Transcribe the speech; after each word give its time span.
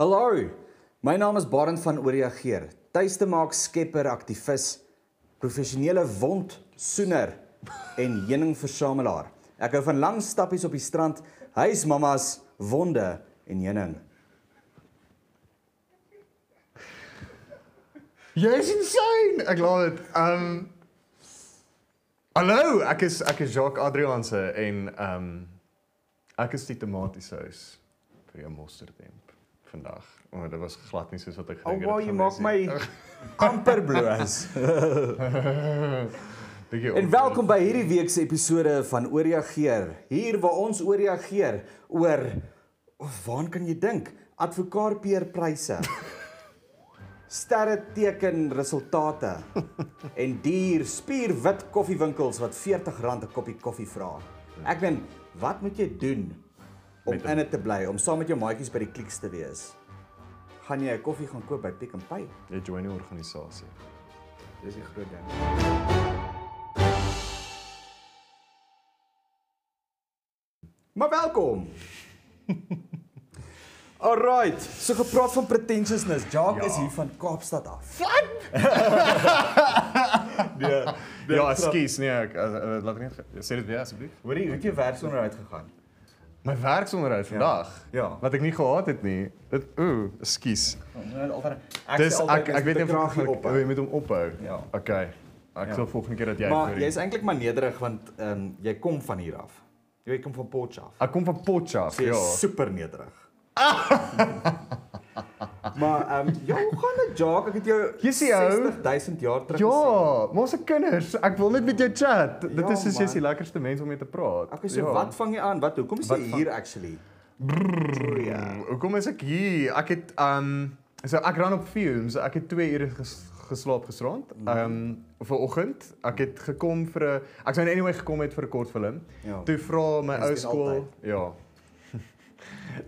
Hallo. 0.00 0.48
My 1.02 1.16
naam 1.16 1.36
is 1.36 1.44
Barend 1.44 1.80
van 1.84 1.98
Ooreageer. 1.98 2.70
Tuiste 2.90 3.26
maak 3.28 3.52
skepper, 3.52 4.06
aktivis, 4.08 4.78
professionele 5.38 6.06
wondsoener 6.22 7.34
en 8.00 8.14
heuningversamelaar. 8.30 9.28
Ek 9.60 9.76
hou 9.76 9.82
van 9.90 10.00
lang 10.00 10.22
stappies 10.24 10.64
op 10.64 10.72
die 10.72 10.80
strand, 10.80 11.20
huismamas, 11.52 12.30
wonde 12.56 13.04
en 13.44 13.60
heuning. 13.66 13.94
Jy 18.40 18.56
is 18.56 18.74
insane. 18.78 19.44
Ek 19.44 19.60
glo 19.60 19.76
dit. 19.84 20.04
Um 20.16 20.46
Hallo, 22.40 22.78
ek 22.88 23.04
is 23.04 23.20
ek 23.20 23.44
is 23.44 23.52
Jacques 23.52 23.84
Adrianse 23.84 24.46
en 24.64 24.86
um 24.96 25.32
ek 26.40 26.56
is 26.56 26.70
die 26.72 26.80
tomatiesous 26.80 27.74
vir 28.32 28.46
jou 28.46 28.54
mosterdemp 28.54 29.29
vandag. 29.70 30.04
O, 30.30 30.38
oh, 30.38 30.50
dit 30.50 30.60
was 30.60 30.76
glad 30.90 31.10
nie 31.14 31.18
soos 31.22 31.36
wat 31.40 31.50
ek 31.54 31.62
Oh, 31.64 31.72
gedink 31.72 31.82
het. 31.82 31.90
wow, 31.90 31.98
dit 32.00 32.06
jy 32.10 32.14
maak 32.16 32.38
my 32.40 32.56
amper 33.48 33.82
bloos. 33.86 34.34
Bietjie 36.70 36.92
En 37.00 37.10
welkom 37.10 37.48
by 37.50 37.58
hierdie 37.64 37.86
week 37.90 38.10
se 38.10 38.22
episode 38.22 38.76
van 38.90 39.08
Ooreageer. 39.10 39.88
Hier 40.12 40.38
waar 40.42 40.58
ons 40.68 40.82
ooreageer 40.86 41.64
oor 41.88 42.22
waaraan 43.00 43.48
kan 43.50 43.66
jy 43.66 43.74
dink? 43.82 44.12
Advokaatpeerpryse. 44.40 45.80
Sterre 47.40 47.76
teken 47.94 48.48
resultate 48.58 49.36
en 50.18 50.32
duur 50.42 50.82
spierwit 50.90 51.66
koffiewinkels 51.74 52.40
wat 52.42 52.54
R40 52.58 53.02
'n 53.02 53.28
koppie 53.34 53.56
koffie 53.62 53.86
vra. 53.86 54.16
Ek 54.66 54.80
meen, 54.82 55.02
wat 55.38 55.62
moet 55.62 55.78
jy 55.78 55.86
doen 55.98 56.24
om 57.04 57.14
'n- 57.16 57.28
in 57.28 57.36
dit 57.36 57.50
te 57.50 57.58
bly, 57.58 57.84
om 57.86 57.98
saam 57.98 58.18
met 58.18 58.28
jou 58.28 58.38
maatjies 58.38 58.70
by 58.70 58.78
die 58.78 58.90
kliks 58.92 59.18
te 59.18 59.28
wees? 59.30 59.74
Gaan 60.66 60.80
jy 60.80 60.92
'n 60.94 61.02
koffie 61.02 61.26
gaan 61.26 61.44
koop 61.46 61.62
by 61.62 61.70
Pick 61.70 61.94
n 61.96 62.02
Pay? 62.08 62.26
Jy 62.50 62.60
join 62.62 62.82
die 62.82 62.92
organisasie. 62.92 63.66
Dis 64.62 64.74
die 64.74 64.84
groot 64.84 65.06
ding. 65.10 65.24
Maar 70.92 71.08
welkom. 71.10 71.68
Alright, 73.98 74.62
so 74.62 74.94
gepraat 74.94 75.32
van 75.32 75.46
pretentiousness. 75.46 76.24
Jacques 76.30 76.64
Ja. 76.64 76.70
is 76.70 76.76
hier 76.76 76.90
van 76.90 77.10
Kaapstad 77.16 77.66
af. 77.66 77.98
Nee. 80.58 80.84
Ja, 81.30 81.50
ekskuus, 81.50 81.96
nee, 82.02 82.10
ek 82.10 82.32
uh, 82.34 82.42
uh, 82.42 82.78
laat 82.82 82.96
ek 82.96 83.02
net 83.04 83.12
ge- 83.14 83.42
sê 83.46 83.54
dit 83.60 83.66
weer 83.68 83.78
asseblief. 83.84 84.10
Hoorie, 84.26 84.44
hoe 84.48 84.56
het 84.56 84.64
jou 84.66 84.72
werksonderhoud 84.74 85.34
gegaan? 85.38 85.68
My 86.42 86.54
werksonderhoud 86.56 87.26
vandag. 87.28 87.68
Ja. 87.92 88.16
Wat 88.20 88.34
ek 88.34 88.40
nie 88.40 88.52
gehad 88.52 88.86
het 88.88 89.02
nie. 89.04 89.30
Dit 89.52 89.66
ooh, 89.76 90.06
ekskuus. 90.24 90.76
Ek 90.96 91.98
Dis 92.00 92.16
sê 92.16 92.24
ek 92.32 92.48
ek 92.48 92.64
weet 92.64 92.76
nie 92.80 92.84
of 92.86 92.94
ek 93.10 93.12
hier 93.18 93.28
op. 93.28 93.44
oh, 93.44 93.56
jy 93.58 93.64
moet 93.68 93.76
hom 93.82 93.90
ophou. 94.00 94.30
Ja. 94.42 94.60
Okay. 94.72 95.10
Ek 95.54 95.68
Ja. 95.68 95.74
sal 95.74 95.86
volgende 95.86 96.16
keer 96.16 96.26
dat 96.32 96.38
jy 96.38 96.48
Maar 96.48 96.74
die- 96.74 96.84
jy's 96.84 96.96
eintlik 96.96 97.22
maar 97.22 97.34
nederig 97.36 97.78
want 97.78 98.12
ehm 98.16 98.30
um, 98.32 98.56
jy 98.62 98.74
kom 98.78 99.00
van 99.02 99.18
hier 99.18 99.36
af. 99.36 99.52
Jy 100.04 100.18
kom 100.20 100.32
van 100.34 100.48
Potchefstroom. 100.48 100.94
Ek 101.00 101.10
kom 101.12 101.24
van 101.24 101.40
Potchefstroom. 101.44 102.14
So 102.14 102.20
Ja. 102.20 102.36
super 102.36 102.70
nederig. 102.70 103.12
maar 105.80 106.02
ehm 106.06 106.28
um, 106.28 106.34
ja, 106.46 106.54
hoe 106.60 106.76
gaan 106.82 106.96
dit, 107.06 107.18
Jacques? 107.18 107.48
Ek 107.48 107.54
het 107.60 107.66
jou 107.66 107.78
Jy 108.04 108.12
sien, 108.12 108.34
ou. 108.34 108.50
60000 108.50 109.20
jaar 109.20 109.44
terug 109.46 109.60
gesien. 109.60 109.90
Ja, 109.90 110.26
maar 110.32 110.42
ons 110.46 110.52
is 110.54 110.64
kinders. 110.64 111.14
Ek 111.20 111.36
wil 111.40 111.50
net 111.50 111.64
met 111.64 111.78
jou 111.78 111.90
chat. 111.92 112.40
Dit 112.40 112.58
Ja, 112.60 112.70
is 112.76 112.82
soos 112.82 112.98
jy's 112.98 113.12
die 113.12 113.20
lekkerste 113.24 113.58
mens 113.60 113.80
om 113.80 113.88
mee 113.88 113.96
te 113.98 114.04
praat. 114.08 114.52
Okay, 114.52 114.68
so 114.68 114.80
ja. 114.84 114.92
wat 114.92 115.14
vang 115.14 115.34
jy 115.34 115.40
aan? 115.40 115.60
Wat 115.60 115.76
hoekom 115.76 115.98
is 116.04 116.08
jy 116.08 116.20
hier 116.36 116.50
actually? 116.50 116.98
Pretoria. 117.46 118.40
Hoekom 118.68 118.96
is 119.00 119.06
ek 119.10 119.20
hier? 119.26 119.72
Ek 119.80 119.88
het 119.96 120.14
um 120.20 120.50
so 121.04 121.16
ek 121.24 121.36
ran 121.40 121.56
op 121.56 121.66
fumes. 121.72 122.16
Ek 122.20 122.34
het 122.40 122.48
2 122.52 122.66
ure 122.76 122.88
ges, 122.98 123.14
geslaap 123.50 123.86
gisterand. 123.88 124.30
Mhm. 124.36 124.58
Um 124.64 125.26
vir 125.26 125.38
oggend. 125.46 125.86
Ek 126.06 126.18
het 126.24 126.38
gekom 126.48 126.86
vir 126.86 127.02
'n 127.08 127.22
ek 127.46 127.54
sou 127.54 127.64
anyway 127.66 127.92
gekom 127.92 128.20
het 128.20 128.34
vir 128.34 128.44
'n 128.44 128.48
kortfilm. 128.50 129.00
Ja. 129.24 129.42
Toe 129.44 129.58
vra 129.58 130.02
my 130.02 130.16
ou 130.28 130.34
skool, 130.36 130.68
altyd. 130.68 130.84
ja. 131.02 131.32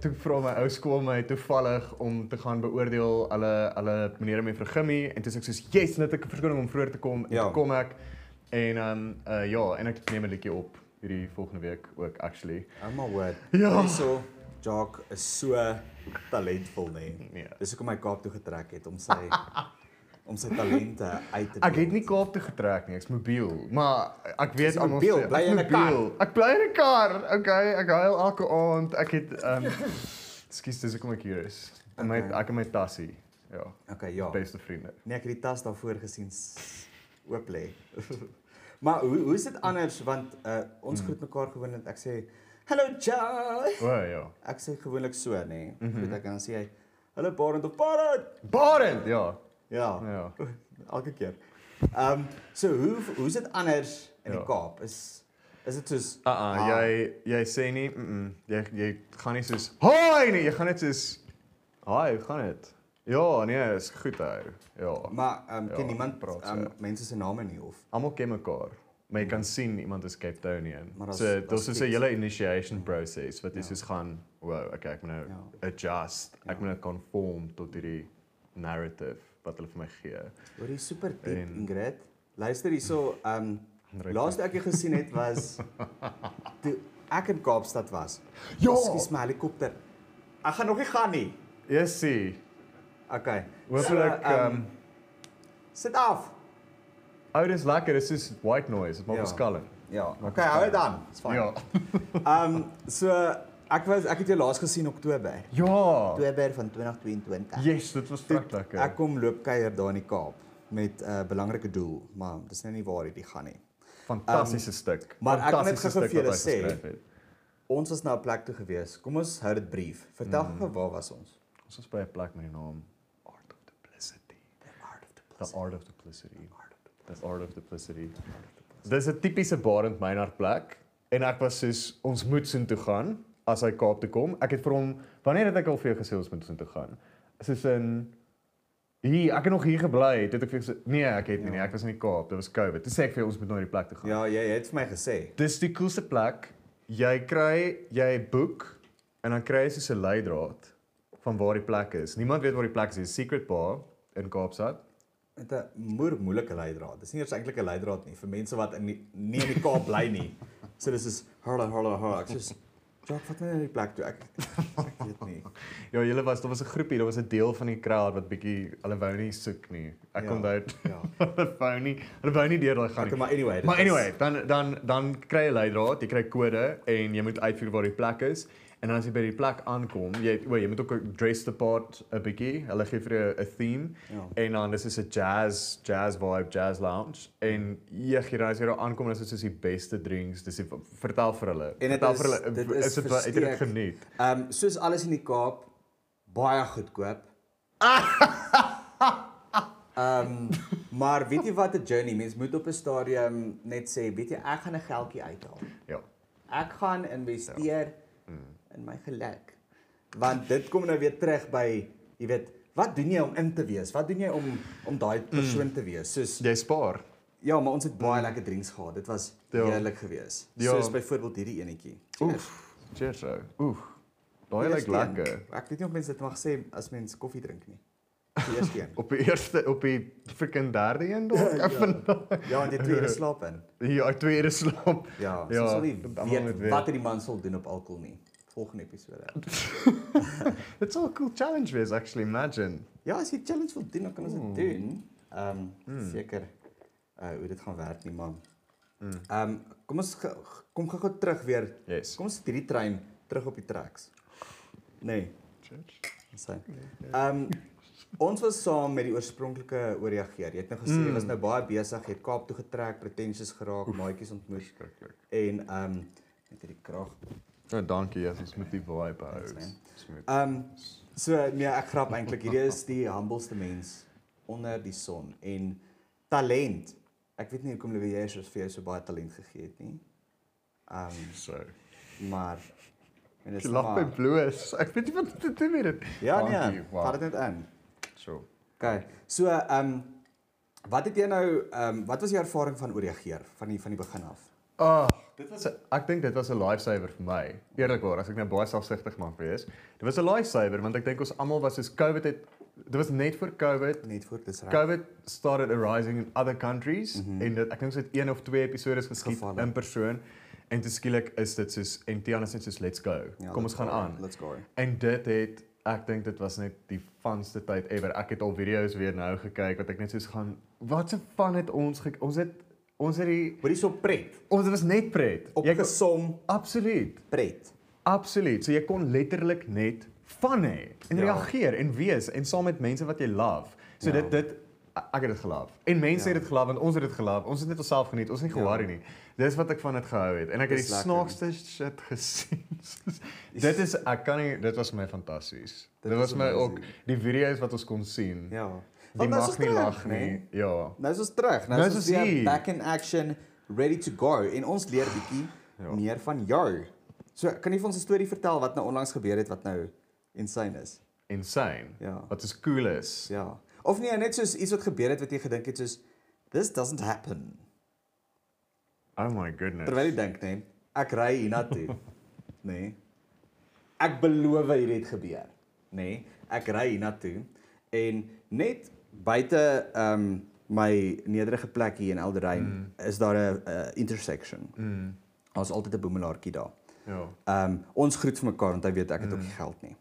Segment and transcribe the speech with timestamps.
[0.00, 4.44] Toe vra my ou skool my toevallig om te gaan beoordeel alle alle meneer en
[4.44, 6.98] mevrou Gimmie en toe sê ek soos yes, net ek 'n verskoning om vroeër te
[6.98, 7.25] kom.
[7.26, 7.43] En Ja.
[7.44, 7.97] toe kom ek
[8.53, 12.66] en um uh ja, en ek neem 'n liedjie op hierdie volgende week ook actually.
[12.82, 13.37] Oh my word.
[13.53, 13.81] Ja.
[13.81, 14.22] Hierso
[14.62, 15.54] Jacques is so
[16.31, 17.00] talentvol, nê.
[17.19, 17.31] Nee.
[17.32, 17.47] Nee.
[17.59, 19.16] Dis hoekom hy Kaap toe getrek het om sy
[20.24, 24.12] om sy talente uit te Ek het nie Kaap toe getrek nie, ek's mobiel, maar
[24.38, 25.96] ek weet almal mobiel, sê- bly ek's in 'n kar.
[26.20, 27.16] Ek bly in 'n kar.
[27.38, 28.94] Okay, ek huil elke aand.
[28.94, 29.64] Ek het um
[30.52, 31.72] Ekskuus, dis hoekom ek hier is.
[31.98, 32.40] En my Okay.
[32.40, 33.14] ek en my tassie.
[33.52, 34.30] Ja, Okay, ja.
[34.30, 34.92] beste vriende.
[35.04, 36.30] Nee, ek het die tas daarvoor gesien
[37.28, 37.68] oop lê.
[38.84, 41.06] maar hoe hoe is dit anders want uh ons Hmm.
[41.08, 41.86] groet mekaar gewoonlik.
[41.86, 42.24] Ek sê
[42.64, 43.72] Hallo Joy.
[43.82, 44.22] O ja.
[44.46, 45.46] Ek sê gewoonlik so, nê.
[45.48, 45.74] Nee.
[45.80, 45.96] Mhm.
[45.98, 46.68] Groet ek en dan sê hy
[47.16, 48.24] Hallo Barend of Barend.
[48.50, 49.34] Barend, ja.
[49.72, 49.88] Ja.
[50.04, 50.32] Ja.
[50.96, 51.34] Elke keer.
[51.96, 54.46] Ehm um, so hoe hoe's dit anders in die Ja.
[54.46, 54.80] Kaap?
[54.84, 55.24] Is
[55.66, 58.90] is dit soos Uh uh, jy jy sê nie, mm, -mm jy jy
[59.22, 61.02] gaan nie soos Hoi nee, jy gaan net soos
[61.86, 62.68] Hi, hoe gaan dit?
[63.04, 64.42] Ja, nee, is goed hou.
[64.78, 64.94] Ja.
[65.10, 66.64] maar ehm um, Ja, ken niemand praat ehm so.
[66.66, 68.70] um, mense se name nie of Almal ken mekaar,
[69.08, 70.92] maar jy kan sien iemand is Cape Townian.
[70.98, 73.66] So daar's daar's so 'n hele initiation process wat jy Ja.
[73.66, 75.68] soos gaan, wow, okay, ek moet nou Ja.
[75.68, 76.34] adjust.
[76.34, 76.54] Ek Ja.
[76.60, 78.06] moet nou conform tot hierdie
[78.54, 80.22] narrative wat hulle vir my gee.
[80.58, 81.98] Hoor jy super diep En- Ingrid.
[82.41, 85.58] Luister hierso ehm um, laaste ek jou gesien het was
[86.62, 86.76] toe
[87.12, 88.20] ek in Kaapstad was.
[88.62, 88.70] Ja.
[88.72, 89.75] Ekskuus my helikopter.
[90.42, 91.26] Ek gaan nog nie gaan nie.
[91.69, 92.38] Yes, see.
[93.12, 93.44] Okay.
[93.69, 93.86] Hopelik
[94.22, 94.64] So, ehm, um
[95.76, 96.31] sit af.
[97.34, 99.22] ou dis lekker, dis soos white noise, dit maak Ja.
[99.22, 99.62] ons kalm.
[99.92, 100.06] Ja.
[100.22, 100.98] Okay, hou dit dan.
[101.10, 101.34] Dis fyn.
[101.34, 101.52] Ja.
[102.25, 103.08] Ehm um, so
[103.76, 105.44] ek was ek het jou laas gesien Oktober.
[105.56, 105.66] Ja.
[106.12, 107.64] Oktober van 2022.
[107.66, 108.80] Yes, dit was Toe vrek lekker.
[108.84, 110.34] Ek kom loop kuier daar in die Kaap
[110.72, 113.60] met 'n uh, belangrike doel, maar dis nou nie waar dit gaan nie.
[114.06, 115.16] Fantastiese stuk.
[115.20, 116.96] maar ek wil net gou vir julle sê.
[117.68, 119.00] Ons was nou 'n plek toe gewees.
[119.00, 120.06] Kom ons hou dit brief.
[120.14, 120.58] Vertel Mm.
[120.58, 121.40] gou waar was ons?
[121.66, 122.82] Ons was by 'n plek met die naam
[123.25, 124.36] Art of Duplicity.
[124.60, 126.48] The Art of The Art of Duplicity.
[127.06, 128.10] The Art of Duplicity.
[128.88, 130.78] Dis 'n tipiese Barend Meinhard plek
[131.10, 134.36] en ek was soos ons moet soontoe gaan as hy Kaap toe kom.
[134.40, 136.98] Ek het vir hom wanneer het ek al vir jou gesê ons moet soontoe gaan?
[137.40, 138.12] Soos in
[139.02, 140.28] hier, ek het nog hier gebly.
[140.30, 141.56] Toe het ek vir gesê nee, ek het nie, Ja.
[141.56, 142.28] nee, ek was in die Kaap.
[142.30, 142.82] Dit was COVID.
[142.84, 144.10] Toe sê ek vir jou ons moet na die plek toe gaan.
[144.10, 145.16] Ja, jy, jy het vir my gesê.
[145.36, 146.52] Dis die coolste plek.
[146.88, 148.66] Jy kry jy boek
[149.24, 150.70] en dan kry jy soos 'n leidraad
[151.22, 152.16] van waar die plek is.
[152.16, 152.96] Niemand weet waar die plek is.
[152.96, 153.80] Dis 'n secret bar
[154.16, 154.80] in Kaapstad.
[155.38, 157.00] Met 'n moer moeilike leidraad.
[157.00, 159.60] Dis nie eers eintlik 'n leidraad nie vir mense wat in die, nie in die
[159.62, 160.36] Kaap bly nie.
[160.78, 162.20] So dis is harde harde.
[162.20, 162.54] Ek sê
[163.08, 164.04] Jacques, vat my na die plek toe.
[164.06, 164.20] Ek
[164.82, 165.40] ek weet nie.
[165.93, 168.28] Ja, julle was, daar was 'n groepie, daar was 'n deel van die crowd wat
[168.31, 169.93] bietjie hulle wou nie soek nie.
[170.14, 171.00] Ek Ja, onthou ja.
[171.19, 173.19] hulle wou nie, hulle wou nie deur daai gaan Okay, nie.
[173.19, 177.22] maar anyway, Maar anyway, dan dan dan kry jy leidraad, jy kry kode en jy
[177.22, 178.46] moet uitvoer waar die plek is.
[178.82, 181.52] En dan as jy by die plek aankom, jy o, jy moet ook dress the
[181.55, 182.64] part 'n bietjie.
[182.67, 183.90] Hulle gee vir jou 'n theme.
[184.11, 184.25] Ja.
[184.43, 188.58] En dan dis is 'n jazz jazz vibe, jazz lounge en jy gee dan as
[188.58, 190.43] jy daar aankom, dan is dit soos die beste drinks.
[190.43, 190.67] Dis die,
[190.99, 191.75] vertel vir hulle.
[191.79, 193.96] En vertel is- vir hulle, is is dit het dit geniet?
[194.19, 195.64] Ehm um, soos alles in die Kaap
[196.32, 197.20] baie goedkoop.
[199.94, 200.49] Ehm um,
[200.88, 204.37] maar weet jy wat 'n journey mens moet op 'n stadium net sê, weet jy,
[204.44, 205.58] ek gaan 'n geldjie uithaal.
[205.87, 206.00] Ja.
[206.50, 208.32] Ek gaan investeer Ja.
[208.32, 208.38] Mm.
[208.76, 209.54] In my geluk.
[210.19, 211.88] Want dit kom nou weer terug by,
[212.19, 213.92] jy weet, wat doen jy om in te wees?
[213.92, 214.44] Wat doen jy om
[214.86, 215.28] om daai Mm.
[215.28, 216.12] persoon te wees?
[216.12, 217.00] Soos Jy spaar.
[217.40, 218.94] ja, maar ons het baie lekker drinks gehad.
[218.94, 219.64] Dit was Ja.
[219.64, 220.48] heerlik geweest.
[220.56, 220.70] Ja.
[220.70, 221.98] Soos byvoorbeeld hierdie enetjie.
[222.20, 222.74] Oef.
[222.94, 223.38] Cheers ou.
[223.58, 223.78] Oef.
[224.48, 224.92] Daai lyk een.
[224.92, 225.42] lekker.
[225.52, 227.78] Ek weet nie of mense dit mag sê as mens koffie drink nie.
[228.34, 228.88] Die eerste een.
[228.96, 231.58] Op die eerste op die freaking derde een dalk.
[231.66, 232.06] Ek vind
[232.48, 233.62] Ja, want jy twee ure slaap in.
[233.94, 235.06] Ja, twee ure slaap.
[235.18, 237.66] Ja, so Ja, sal nie dat almal moet weet wat die man sal doen op
[237.66, 238.18] alkohol nie.
[238.52, 239.25] Volgende episode.
[240.81, 242.78] It's all a cool challenge wees actually imagine.
[243.02, 244.54] Ja, as jy challenge wil doen, dan kan ons dit Mm.
[244.54, 245.08] doen.
[245.32, 246.10] Ehm um, Mm.
[246.10, 246.43] seker
[247.22, 248.40] uh hoe dit gaan werk nie, man.
[248.99, 249.10] Mm.
[249.28, 250.37] Ehm um, kom ons ge-
[250.72, 251.70] kom gou-gou terug weer.
[251.87, 252.14] Yes.
[252.16, 254.10] Kom ons sit hierdie trein terug op die tracks.
[255.00, 256.00] Nee, Cheers.
[256.37, 256.58] sê.
[257.12, 257.49] Ehm um,
[258.19, 260.52] ons was saam met die oorspronklike ooreageer.
[260.52, 261.14] Jy het nou gesê jy Mm.
[261.14, 264.72] was nou baie besig, jy het Kaap toe getrek, pretentious geraak, maatjies ontmoet
[265.31, 265.96] en ehm um,
[266.50, 267.08] met hierdie krag.
[267.72, 268.22] Ja, dankie.
[268.26, 269.42] Yes, ons moet die vibe hou.
[270.26, 270.56] Ehm um,
[271.14, 272.42] so nee, ek grap eintlik.
[272.46, 273.92] Hierdie is die humbleste mens
[274.50, 275.72] onder die son en
[276.32, 276.94] talent.
[277.40, 279.98] Ek weet nie hoekom weer Jesus vir jou so baie talent gegee het nie.
[280.92, 281.58] Ehm um, So.
[282.28, 282.60] maar
[283.44, 284.72] en Ek lag my bloos.
[284.78, 286.04] Ek weet nie wat te doen met dit.
[286.22, 287.04] Ja nee, Dankie, wow.
[287.08, 287.62] vat dit net in.
[288.14, 288.42] So.
[288.78, 289.04] OK.
[289.26, 290.02] So ehm um,
[290.90, 293.96] wat het jy nou ehm um, wat was jou ervaring van ooreageer van die van
[293.96, 294.48] die begin af?
[294.82, 297.55] Ah, dit was 'n ek dink dit was 'n lifesaver vir my.
[297.76, 299.64] Eerlikwaar, as ek nou baie selfsugtig mag wees.
[299.64, 302.44] Dit was 'n lifesaver want ek dink ons almal was soos COVID het
[302.75, 304.06] dit was net voor COVID.
[304.06, 304.70] Net voor dis reg.
[304.70, 307.25] COVID started arising in other countries mm.
[307.25, 307.40] -hmm.
[307.40, 309.61] en dit ek dink dit een of twee episode geskied Gevalle.
[309.61, 310.20] in persoon
[310.69, 313.23] en toe skielik is dit soos en Tiana sê soos let's go.
[313.38, 314.17] Ja, Kom ons gaan go, aan.
[314.20, 314.56] Let's go.
[314.75, 318.11] En dit het ek dink dit was net die funste tyd ever.
[318.17, 321.55] Ek het al video's weer nou gekyk wat ek net soos gaan wat 'n fun
[321.55, 322.52] het ons ons het
[322.96, 324.40] ons het die Hoorie so pret.
[324.48, 325.52] ons was net pret.
[325.52, 327.18] kon- Opgesom absoluut.
[327.30, 327.72] pret.
[328.04, 328.64] Absoluut.
[328.64, 330.06] So jy kon letterlik net
[330.40, 331.22] van hê en Ja.
[331.24, 333.68] reageer en wees en saam met mense wat jy love.
[333.98, 334.20] So Ja.
[334.20, 334.54] dit dit
[334.94, 335.70] ek het dit geloof.
[335.84, 336.32] En mense Ja.
[336.34, 337.44] het dit geloof want ons het dit geloof.
[337.44, 338.30] Ons het net onsself geniet.
[338.30, 338.62] Ons het nie Ja.
[338.70, 339.00] ge-worry nie.
[339.36, 340.48] Dis wat ek van dit gehou het.
[340.50, 342.64] En ek het die snaakste shit gesien.
[343.52, 345.88] dit is ek kan nie dit was my fantasties.
[346.02, 346.94] Dit Dit was my ook amazing.
[347.06, 348.48] die video's wat ons kon sien.
[348.50, 348.68] Ja.
[349.12, 350.49] Die nou mag nie terug, lag nie.
[350.56, 350.93] Ja.
[350.99, 351.67] Nou is ons terug.
[351.69, 352.44] Nou, Nou is ons ons weer hier.
[352.44, 353.37] back in action,
[353.76, 355.47] ready to go en ons leer bietjie
[355.82, 355.94] Ja.
[355.94, 356.85] meer van jou.
[357.35, 359.88] So, kan jy vir ons 'n storie vertel wat nou onlangs gebeur het wat nou
[360.35, 361.00] insane is?
[361.29, 361.88] Insane.
[362.00, 362.25] Ja.
[362.29, 363.26] Wat is cool is.
[363.29, 363.59] Ja.
[363.82, 365.99] Of nee, net soos iets wat gebeur het wat jy gedink het soos
[366.50, 367.59] this doesn't happen.
[369.19, 369.88] Oh my goodness.
[369.88, 370.62] Terwyl jy dink, nee,
[370.97, 371.97] ek ry hiernatoe.
[372.70, 372.94] nee.
[374.00, 375.49] Ek beloof hierdie het gebeur.
[375.91, 377.43] Nee, ek ry hiernatoe
[377.93, 383.07] en net buite ehm um, my nederige plek hier in Elderrein mm.
[383.07, 384.71] is daar 'n uh, intersection.
[384.76, 385.16] Mm.
[385.52, 386.71] Daar's altyd 'n boemelaartjie daar.
[387.07, 387.28] Ja.
[387.45, 389.97] Ehm um, ons groet vir mekaar want hy weet ek het ook nie geld nie.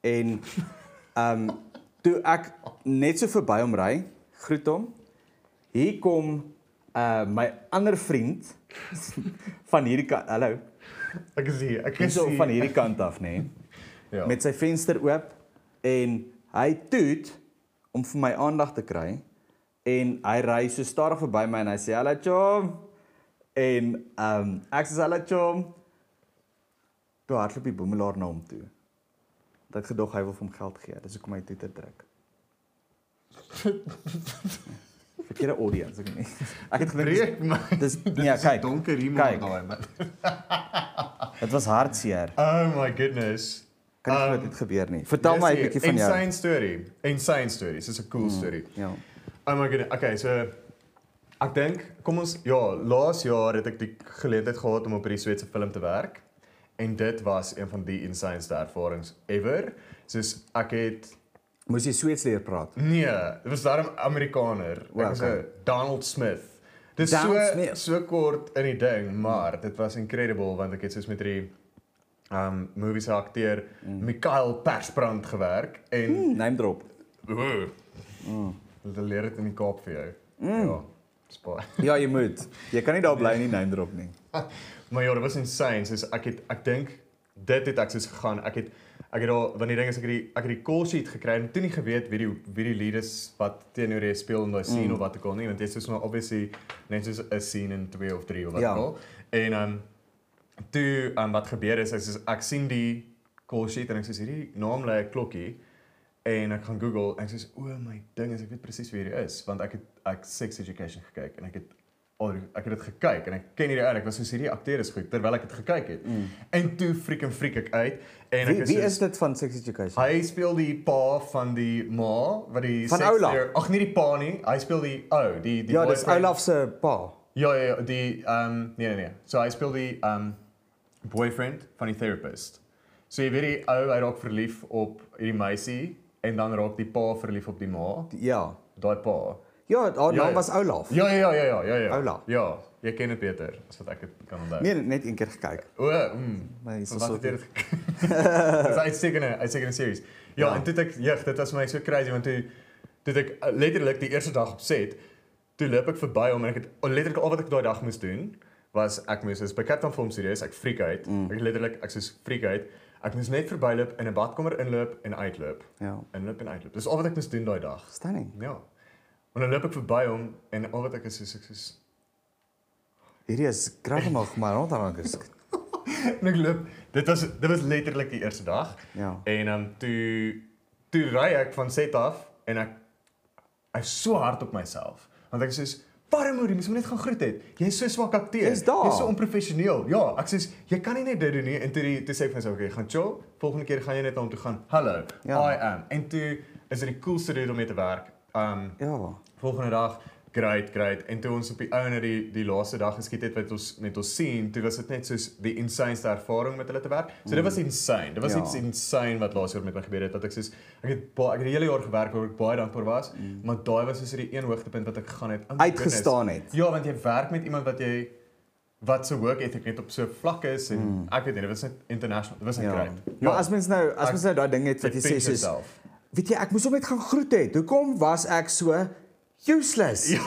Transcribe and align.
En 0.00 0.40
ehm 1.12 1.48
um, 1.48 1.58
toe 2.00 2.20
ek 2.22 2.52
net 2.82 3.18
so 3.18 3.26
verby 3.26 3.60
hom 3.60 3.74
ry, 3.74 4.06
groet 4.30 4.66
hom. 4.66 4.94
Hier 5.70 5.98
kom 5.98 6.54
uh 6.96 7.24
my 7.28 7.52
ander 7.70 7.96
vriend 7.96 8.56
van 9.72 9.84
hierdie 9.84 10.06
kant. 10.06 10.28
Hallo. 10.28 10.58
Ek 11.34 11.46
is 11.46 11.60
hier. 11.60 11.84
Ek 11.84 11.98
is 11.98 12.14
so 12.16 12.30
van 12.36 12.48
hierdie 12.48 12.72
kant 12.72 13.00
af, 13.00 13.20
nê. 13.20 13.38
Nee, 13.38 13.50
ja. 14.16 14.26
met 14.26 14.42
sy 14.42 14.52
venster 14.56 15.00
oop 15.02 15.32
en 15.86 16.16
hy 16.56 16.68
toet 16.92 17.32
om 17.96 18.04
vir 18.04 18.20
my 18.20 18.32
aandag 18.36 18.74
te 18.76 18.84
kry 18.84 19.16
en 19.86 20.16
hy 20.26 20.38
ry 20.44 20.62
so 20.72 20.84
stadig 20.84 21.22
verby 21.22 21.46
my 21.48 21.62
en 21.64 21.72
hy 21.72 21.78
sê 21.80 21.94
hallo 21.96 22.14
chom. 22.22 22.72
En 23.56 23.92
ehm 23.96 24.48
um, 24.48 24.56
ek 24.80 24.90
sê 24.90 25.00
hallo 25.04 25.20
chom. 25.30 25.62
Toe 27.26 27.38
hardloop 27.40 27.66
die 27.66 27.74
boemelaar 27.74 28.18
na 28.20 28.28
hom 28.30 28.42
toe. 28.50 28.64
Dat 29.70 29.82
ek 29.82 29.92
gedog 29.94 30.14
hy 30.14 30.22
wil 30.26 30.34
vir 30.36 30.46
hom 30.46 30.52
geld 30.58 30.82
gee. 30.84 30.98
Dis 31.04 31.16
hoekom 31.18 31.38
hy 31.38 31.42
toe 31.46 31.58
te 31.62 31.70
druk. 31.78 32.04
Verkeerde 35.26 35.56
audience 35.56 36.02
ek 36.02 36.10
nie. 36.14 36.26
Ek 36.70 36.84
het 36.84 36.92
gedink 36.92 37.80
dis 37.80 37.96
nee 38.04 38.34
kyk 38.42 38.60
donker 38.62 39.00
iemand 39.00 39.38
kyk. 39.38 39.40
daai 39.42 39.62
man. 39.70 39.80
dit 41.40 41.54
was 41.54 41.70
hartseer. 41.70 42.34
Oh 42.40 42.74
my 42.76 42.90
goodness. 42.92 43.65
Kan 44.06 44.14
nie 44.14 44.36
Um, 44.36 44.38
um, 44.38 44.46
dit 44.48 44.58
gebeur 44.62 44.90
nie 44.94 45.02
vertel 45.10 45.40
my 45.42 45.50
'n 45.56 45.62
bietjie 45.66 45.82
van 45.84 45.98
jou 46.00 46.06
Insane 46.12 46.32
story. 46.32 46.72
Insane 47.12 47.48
story. 47.56 47.80
Dis 47.82 47.98
'n 48.00 48.08
cool 48.14 48.30
story. 48.30 48.62
ja 48.78 48.92
Oh 49.48 49.54
my 49.58 49.68
goodness. 49.70 49.90
Okay, 49.94 50.16
so 50.18 50.46
ek 51.44 51.52
dink 51.54 51.82
kom 52.06 52.18
ons 52.22 52.38
ja, 52.44 52.60
laas 52.82 53.20
jaar 53.22 53.54
het 53.54 53.66
ek 53.70 53.78
die 53.78 53.92
geleentheid 54.22 54.56
gehad 54.58 54.86
om 54.88 54.94
op 54.96 55.04
hierdie 55.06 55.20
Sweedse 55.22 55.46
film 55.46 55.70
te 55.74 55.82
werk 55.82 56.22
en 56.78 56.96
dit 56.96 57.22
was 57.22 57.54
een 57.56 57.68
van 57.68 57.84
die 57.84 58.00
insaneste 58.04 58.54
ervarings 58.54 59.14
ever. 59.28 59.72
Soos 60.06 60.32
ek 60.54 60.70
het 60.76 61.12
moes 61.68 61.86
jy 61.86 61.92
Sweeds 61.92 62.24
leer 62.24 62.40
praat 62.40 62.76
nee, 62.76 63.06
dit 63.42 63.50
was 63.50 63.62
daarom 63.62 63.88
Amerikaner. 63.96 64.82
Ek 64.82 64.92
Wow, 64.94 65.08
was 65.08 65.20
okay. 65.20 65.44
Donald 65.64 66.04
Smith. 66.04 66.42
Dis 66.96 67.10
Donald 67.10 67.36
so 67.36 67.52
Smith. 67.52 67.78
so 67.78 68.00
kort 68.02 68.50
in 68.56 68.64
die 68.64 68.76
ding, 68.76 69.12
maar 69.12 69.60
dit 69.60 69.76
was 69.76 69.96
incredible 69.96 70.56
want 70.56 70.72
ek 70.74 70.82
het 70.82 70.92
soos 70.92 71.06
met 71.06 71.18
hierdie 71.20 71.50
um 72.30 72.68
movie 72.74 73.00
se 73.00 73.12
akteur 73.12 73.62
mm. 73.86 74.04
Mikael 74.04 74.54
Persbrand 74.54 75.26
gewerk 75.26 75.80
en 75.90 76.06
Hmm, 76.14 76.36
name 76.36 76.56
drop. 76.56 76.82
mm. 77.26 78.52
hulle 78.82 79.02
leer 79.08 79.22
dit 79.30 79.38
in 79.38 79.44
die 79.50 79.54
Kaap 79.54 79.80
vir 79.84 79.92
jou. 79.92 80.06
Mm. 80.38 80.68
Ja. 80.68 80.80
Spaar. 81.28 81.64
Ja, 81.82 81.96
jy 81.98 82.06
moet. 82.10 82.44
Jy 82.70 82.82
kan 82.86 82.94
nie 82.94 83.02
daar 83.02 83.16
bly 83.18 83.36
nie 83.38 83.48
name 83.50 83.70
drop 83.72 83.92
nie. 83.92 84.08
Maar 84.94 85.02
ja, 85.02 85.14
dit 85.18 85.22
was 85.24 85.34
insane. 85.36 85.84
Soos 85.88 86.04
ek 86.14 86.24
het 86.30 86.42
ek 86.52 86.60
dink 86.64 86.92
dit 87.46 87.66
het 87.66 87.78
ek 87.82 87.90
soos 87.90 88.06
gegaan. 88.06 88.38
Ek 88.46 88.54
het 88.60 88.68
ek 89.10 89.22
het 89.24 89.30
al 89.30 89.56
want 89.58 89.68
die 89.70 89.76
ding 89.78 89.88
is 89.90 89.96
ek 89.98 90.04
het 90.06 90.12
die 90.12 90.22
ek 90.38 90.44
het 90.46 90.52
die 90.54 90.62
call 90.66 90.86
sheet 90.86 91.08
gekry 91.08 91.34
en 91.40 91.48
toe 91.52 91.62
nie 91.64 91.70
geweet 91.74 92.06
wie 92.12 92.18
die 92.22 92.28
wie 92.54 92.64
die 92.68 92.76
lead 92.78 92.94
is 93.00 93.10
wat 93.38 93.64
teenoor 93.74 94.02
jy 94.06 94.14
speel 94.18 94.44
in 94.46 94.52
daai 94.54 94.64
scene 94.66 94.86
mm. 94.88 94.94
of 94.96 95.02
wat 95.02 95.16
ek 95.18 95.24
al 95.26 95.34
nie 95.38 95.46
want 95.50 95.58
dit 95.58 95.66
is 95.68 95.74
soos 95.78 95.86
maar 95.90 96.02
obviously 96.06 96.50
net 96.90 97.04
soos 97.06 97.20
'n 97.30 97.40
scene 97.40 97.74
in 97.74 97.86
2 97.90 98.14
of 98.16 98.24
3 98.26 98.46
of 98.46 98.52
wat 98.56 98.62
Ja. 98.62 98.72
ook 98.74 98.78
al. 98.78 98.98
En 99.30 99.52
um 99.62 99.76
toe 100.72 101.12
um, 101.16 101.32
wat 101.32 101.46
gebeur 101.52 101.78
is, 101.78 101.92
is 101.92 102.18
ek 102.26 102.42
sien 102.42 102.68
die 102.68 103.04
call 103.46 103.68
sheet 103.68 103.90
en 103.90 103.96
ek 104.00 104.04
sê 104.08 104.18
hierdie 104.24 104.50
naam 104.58 104.84
lê 104.88 105.02
'n 105.04 105.10
klokkie 105.14 105.56
en 106.26 106.52
ek 106.52 106.64
gaan 106.66 106.80
Google 106.80 107.14
en 107.18 107.24
ek 107.28 107.30
sê 107.30 107.46
o 107.56 107.60
my 107.78 108.00
ding 108.18 108.32
is 108.32 108.42
ek 108.42 108.50
weet 108.50 108.62
presies 108.62 108.90
wie 108.92 109.02
hierdie 109.04 109.24
is 109.24 109.42
want 109.46 109.60
ek 109.60 109.72
het 109.78 109.84
ek 110.06 110.24
sex 110.24 110.58
education 110.60 111.02
gekyk 111.12 111.38
en 111.38 111.44
ek 111.50 111.54
het 111.60 111.74
al 112.18 112.32
ek 112.56 112.64
het 112.64 112.72
dit 112.72 112.82
gekyk 112.86 113.26
en 113.28 113.34
ek 113.36 113.44
ken 113.56 113.68
hierdie 113.68 113.84
ou 113.84 113.90
en 113.92 113.96
ek 114.00 114.04
was 114.08 114.16
soos 114.16 114.30
hierdie 114.32 114.50
akteur 114.50 114.80
is 114.80 114.90
goed 114.90 115.10
terwyl 115.12 115.34
ek 115.36 115.42
dit 115.42 115.52
gekyk 115.52 115.88
het. 115.92 116.06
Mm. 116.08 116.24
En 116.58 116.70
toe 116.80 116.94
freak 116.94 117.22
en 117.28 117.30
freak 117.32 117.56
ek 117.60 117.68
uit 117.74 117.98
en 118.32 118.46
Wie 118.48 118.54
ek 118.62 118.66
wie 118.66 118.76
soos- 118.80 118.86
is 118.86 118.98
dit 118.98 119.18
van 119.18 119.36
Sex 119.36 119.60
Education? 119.60 120.02
Hy 120.02 120.22
speel 120.22 120.54
die 120.56 120.74
pa 120.86 121.18
van 121.32 121.54
die 121.54 121.84
ma 121.84 122.40
wat 122.48 122.62
die 122.62 122.88
Van 122.88 122.98
sex 122.98 123.10
Olaf? 123.10 123.32
leer- 123.34 123.50
Ag 123.54 123.68
nee 123.68 123.78
die 123.84 123.92
pa 123.92 124.16
nie, 124.16 124.40
hy 124.46 124.58
speel 124.58 124.80
die 124.80 124.96
ou, 125.12 125.40
die 125.42 125.62
die 125.62 125.74
Ja, 125.74 125.84
dis 125.86 126.02
boyfriend. 126.04 126.24
Olaf 126.24 126.40
se 126.40 126.56
pa. 126.80 127.12
Ja 127.36 127.52
ja, 127.54 127.62
ja, 127.76 127.76
die 127.82 128.24
ehm 128.24 128.50
um, 128.50 128.74
nee 128.78 128.88
nee 128.88 128.96
nee. 128.96 129.10
So 129.26 129.38
hy 129.42 129.50
speel 129.50 129.72
die 129.72 129.98
ehm 130.00 130.16
um, 130.22 130.34
boyfriend 131.12 131.66
van 131.78 131.86
die 131.92 131.96
therapist. 131.96 132.60
So 133.08 133.22
jy 133.22 133.30
weet 133.30 133.42
die 133.46 133.56
ou 133.70 133.82
hy 133.92 133.98
raak 134.02 134.18
verlief 134.18 134.62
op 134.68 135.00
hierdie 135.18 135.36
meisie 135.38 135.96
en 136.26 136.36
dan 136.40 136.54
raak 136.58 136.76
die 136.76 136.86
pa 136.90 137.14
verlief 137.20 137.48
op 137.48 137.58
die 137.62 137.68
ma, 137.70 138.04
Ja. 138.20 138.56
daai 138.80 138.96
pa. 139.04 139.36
Ja, 139.68 139.80
haar 139.96 140.14
Ja, 140.14 140.24
naam 140.24 140.34
was 140.34 140.50
Olaf. 140.54 140.90
Ja 140.94 141.08
ja 141.10 141.32
ja 141.34 141.44
ja 141.44 141.62
ja 141.64 141.76
ja. 141.76 141.96
Olaf. 141.98 142.20
Ja, 142.30 142.44
jy 142.86 142.92
ken 142.94 143.08
dit 143.08 143.18
beter 143.18 143.54
as 143.68 143.78
wat 143.80 143.88
ek 143.96 144.00
dit 144.04 144.10
kan 144.30 144.40
onthou. 144.44 144.60
Nee, 144.62 144.74
net 144.74 145.04
een 145.04 145.14
keer 145.18 145.26
gekyk. 145.26 145.64
O, 145.76 145.88
mm. 146.14 146.36
Maar 146.62 146.78
dis 146.78 146.92
Wat 146.94 147.02
so 147.02 147.12
het 147.16 147.22
jy 147.24 147.30
dit 147.30 147.46
Dis 148.68 148.76
uitstekende, 148.84 149.36
uitstekende 149.42 149.74
series. 149.74 150.02
Ja, 150.34 150.46
Ja. 150.46 150.54
en 150.54 150.62
het 150.66 150.78
ek 150.78 150.94
jeg, 151.00 151.24
dit 151.24 151.36
was 151.38 151.50
vir 151.50 151.60
my 151.60 151.66
so 151.66 151.80
crazy 151.80 152.10
want 152.10 152.24
toe 152.24 152.44
toe 153.02 153.14
het 153.14 153.16
ek 153.24 153.52
letterlik 153.54 154.00
die 154.00 154.10
eerste 154.12 154.32
dag 154.34 154.52
op 154.52 154.60
set, 154.60 154.96
toe 155.56 155.68
loop 155.68 155.88
ek 155.88 155.96
verby 155.98 156.30
hom 156.32 156.44
en 156.44 156.50
ek 156.54 156.60
het 156.62 156.68
letterlik 156.90 157.18
al 157.22 157.30
wat 157.30 157.40
ek 157.40 157.50
daai 157.50 157.62
dag 157.62 157.82
moes 157.82 157.98
doen 158.02 158.34
was 158.76 159.00
ek 159.12 159.24
moes 159.26 159.40
is 159.44 159.54
by 159.56 159.64
Captain 159.66 159.92
Film 159.92 160.10
Studios, 160.14 160.42
ek 160.44 160.54
freak 160.56 160.80
uit. 160.80 161.08
Mm. 161.08 161.30
Ek 161.32 161.42
letterlik 161.42 161.80
ek 161.84 161.94
soos 161.94 162.12
freak 162.26 162.44
uit. 162.44 162.68
Ek 163.06 163.14
moes 163.16 163.30
net 163.32 163.48
verbyloop 163.50 163.96
in 164.00 164.08
'n 164.08 164.14
badkamer 164.16 164.58
inloop 164.62 164.96
en 165.04 165.16
uitloop. 165.16 165.64
Ja. 165.80 165.96
Inloop 166.16 166.40
en 166.40 166.48
uitloop. 166.48 166.72
Dis 166.74 166.86
al 166.86 167.00
wat 167.00 167.10
ek 167.10 167.14
moes 167.18 167.28
doen 167.32 167.44
daai 167.44 167.60
dag. 167.60 167.84
Stunning. 167.92 168.32
Ja. 168.40 168.56
En 169.36 169.44
dan 169.44 169.50
loop 169.50 169.68
ek 169.68 169.76
verby 169.76 170.04
hom 170.06 170.34
en 170.50 170.72
al 170.72 170.86
wat 170.86 170.94
ek 170.94 171.04
is 171.10 171.20
is 171.20 171.34
ek 171.36 171.44
soos 171.50 171.64
Hierdie 173.26 173.48
is 173.48 173.80
kragmag 173.82 174.36
maar 174.38 174.54
rond 174.54 174.72
aan 174.72 174.98
is. 175.02 175.16
en 176.20 176.28
ek 176.30 176.36
loop. 176.38 176.66
Dit 176.94 177.08
was 177.10 177.24
dit 177.26 177.50
was 177.50 177.62
letterlik 177.62 178.10
die 178.10 178.22
eerste 178.22 178.44
dag. 178.44 178.76
Ja. 178.94 179.20
En 179.24 179.48
ehm 179.48 179.60
um, 179.60 179.66
toe 179.78 180.42
toe 180.90 181.08
ry 181.10 181.32
ek 181.34 181.54
van 181.54 181.70
set 181.70 181.94
af 181.94 182.22
en 182.46 182.62
ek 182.62 182.76
ek's 183.76 183.92
so 184.02 184.14
hard 184.14 184.42
op 184.42 184.54
myself. 184.56 185.08
Want 185.30 185.42
ek 185.42 185.52
sê 185.52 185.66
Paramoor, 186.08 186.48
jy 186.48 186.54
moet 186.54 186.68
net 186.78 186.86
gaan 186.86 186.98
groet 187.02 187.20
het. 187.20 187.42
Jy's 187.58 187.78
so 187.78 187.88
swak 187.90 188.14
akteur. 188.14 188.46
Jy's 188.52 188.62
so 188.64 189.06
onprofessioneel. 189.10 189.84
Ja, 189.90 190.02
ek 190.22 190.28
sê 190.30 190.38
jy 190.70 190.78
kan 190.80 190.94
nie 190.94 191.02
net 191.04 191.18
dit 191.20 191.32
doen 191.34 191.44
nie. 191.44 191.56
En 191.58 191.72
toe 191.74 191.82
die 191.82 191.96
toe 192.06 192.14
sê 192.14 192.28
ek 192.28 192.34
vir 192.34 192.38
myself, 192.40 192.54
okay, 192.54 192.70
gaan 192.76 192.86
chill. 192.88 193.16
Volgende 193.42 193.66
keer 193.66 193.82
gaan 193.82 193.98
jy 193.98 194.02
net 194.06 194.14
na 194.14 194.20
hom 194.22 194.30
toe 194.30 194.38
gaan. 194.38 194.60
Hallo. 194.70 195.00
Ja. 195.26 195.40
I 195.52 195.56
am. 195.72 195.82
En 195.90 196.06
toe 196.12 196.38
is 196.70 196.78
dit 196.78 196.88
die 196.92 196.98
coolste 197.02 197.34
dude 197.34 197.50
om 197.50 197.56
mee 197.58 197.66
te 197.66 197.74
werk. 197.74 198.12
Um 198.36 198.70
Ja. 198.78 198.94
volgende 199.42 199.70
dag 199.70 199.98
great, 200.36 200.70
great. 200.74 201.04
En 201.10 201.20
toe 201.24 201.30
ons 201.34 201.50
op 201.54 201.58
die 201.62 201.68
ouene 201.74 201.98
die 202.04 202.16
die 202.34 202.44
laaste 202.46 202.78
dag 202.80 202.94
geskiet 202.98 203.22
het 203.26 203.34
wat 203.38 203.52
ons 203.56 203.66
met 203.84 203.96
ons 204.00 204.10
sien, 204.18 204.50
toe 204.54 204.62
was 204.64 204.76
dit 204.80 204.90
net 204.92 205.08
soos 205.08 205.26
die 205.42 205.54
insaneste 205.62 206.08
ervaring 206.12 206.56
met 206.60 206.68
hulle 206.70 206.82
te 206.84 206.92
werk. 206.92 207.12
So 207.24 207.34
dit 207.38 207.44
was 207.46 207.56
insane. 207.62 208.12
Dit 208.16 208.22
was 208.24 208.36
Ja. 208.36 208.42
iets 208.44 208.54
insane 208.60 209.18
wat 209.22 209.34
laas 209.38 209.52
jaar 209.56 209.64
met 209.64 209.74
my 209.74 209.82
gebeur 209.86 210.02
het 210.06 210.12
dat 210.12 210.24
ek 210.28 210.32
soos 210.36 210.50
ek 210.82 210.90
het 210.92 211.06
baie 211.18 211.32
ek 211.38 211.42
het 211.44 211.48
die 211.50 211.56
hele 211.56 211.70
jaar 211.70 211.82
gewerk 211.86 212.12
waar 212.12 212.28
ek 212.30 212.36
baie 212.36 212.56
dankbaar 212.60 212.84
was, 212.84 213.12
mm. 213.16 213.40
maar 213.44 213.56
daai 213.64 213.86
was 213.86 213.98
soos 213.98 214.10
die 214.20 214.28
een 214.36 214.44
hoogtepunt 214.44 214.86
wat 214.86 214.96
ek 215.02 215.08
gegaan 215.08 215.30
het. 215.30 215.42
Oh 215.50 215.56
Uitgestaan 215.56 216.26
goodness. 216.26 216.52
het. 216.52 216.60
Ja, 216.60 216.70
want 216.70 216.84
jy 216.84 216.94
werk 217.02 217.30
met 217.30 217.44
iemand 217.44 217.64
wat 217.64 217.78
jy 217.80 218.08
wat 218.86 219.06
se 219.06 219.16
work 219.18 219.40
ethic 219.40 219.64
net 219.64 219.78
op 219.78 219.90
so 219.90 220.06
vlak 220.20 220.44
is 220.44 220.70
en 220.70 220.78
mm. 220.78 221.08
ek 221.10 221.24
weet 221.24 221.34
nie, 221.34 221.40
dit 221.46 221.50
was 221.50 221.62
net 221.62 221.72
international. 221.88 222.38
Dit 222.38 222.46
was 222.46 222.56
net 222.60 222.66
Ja. 222.66 222.72
great. 222.76 223.20
Maar 223.20 223.40
as 223.40 223.48
mens 223.48 223.66
nou 223.66 223.82
as 223.96 224.06
Ek- 224.06 224.12
mens 224.12 224.22
nou 224.22 224.34
daai 224.34 224.48
ding 224.50 224.66
het 224.66 224.82
wat 224.82 224.92
jy 224.94 225.00
sê 225.00 225.20
soos 225.20 225.44
weet 226.16 226.28
jy 226.28 226.36
ek 226.40 226.52
moes 226.54 226.64
hom 226.64 226.72
net 226.72 226.84
gaan 226.84 227.00
groet 227.00 227.32
het. 227.32 227.54
Hoekom 227.54 227.98
was 227.98 228.26
ek 228.26 228.48
so 228.48 228.86
useless? 229.44 230.08
Ja. 230.08 230.24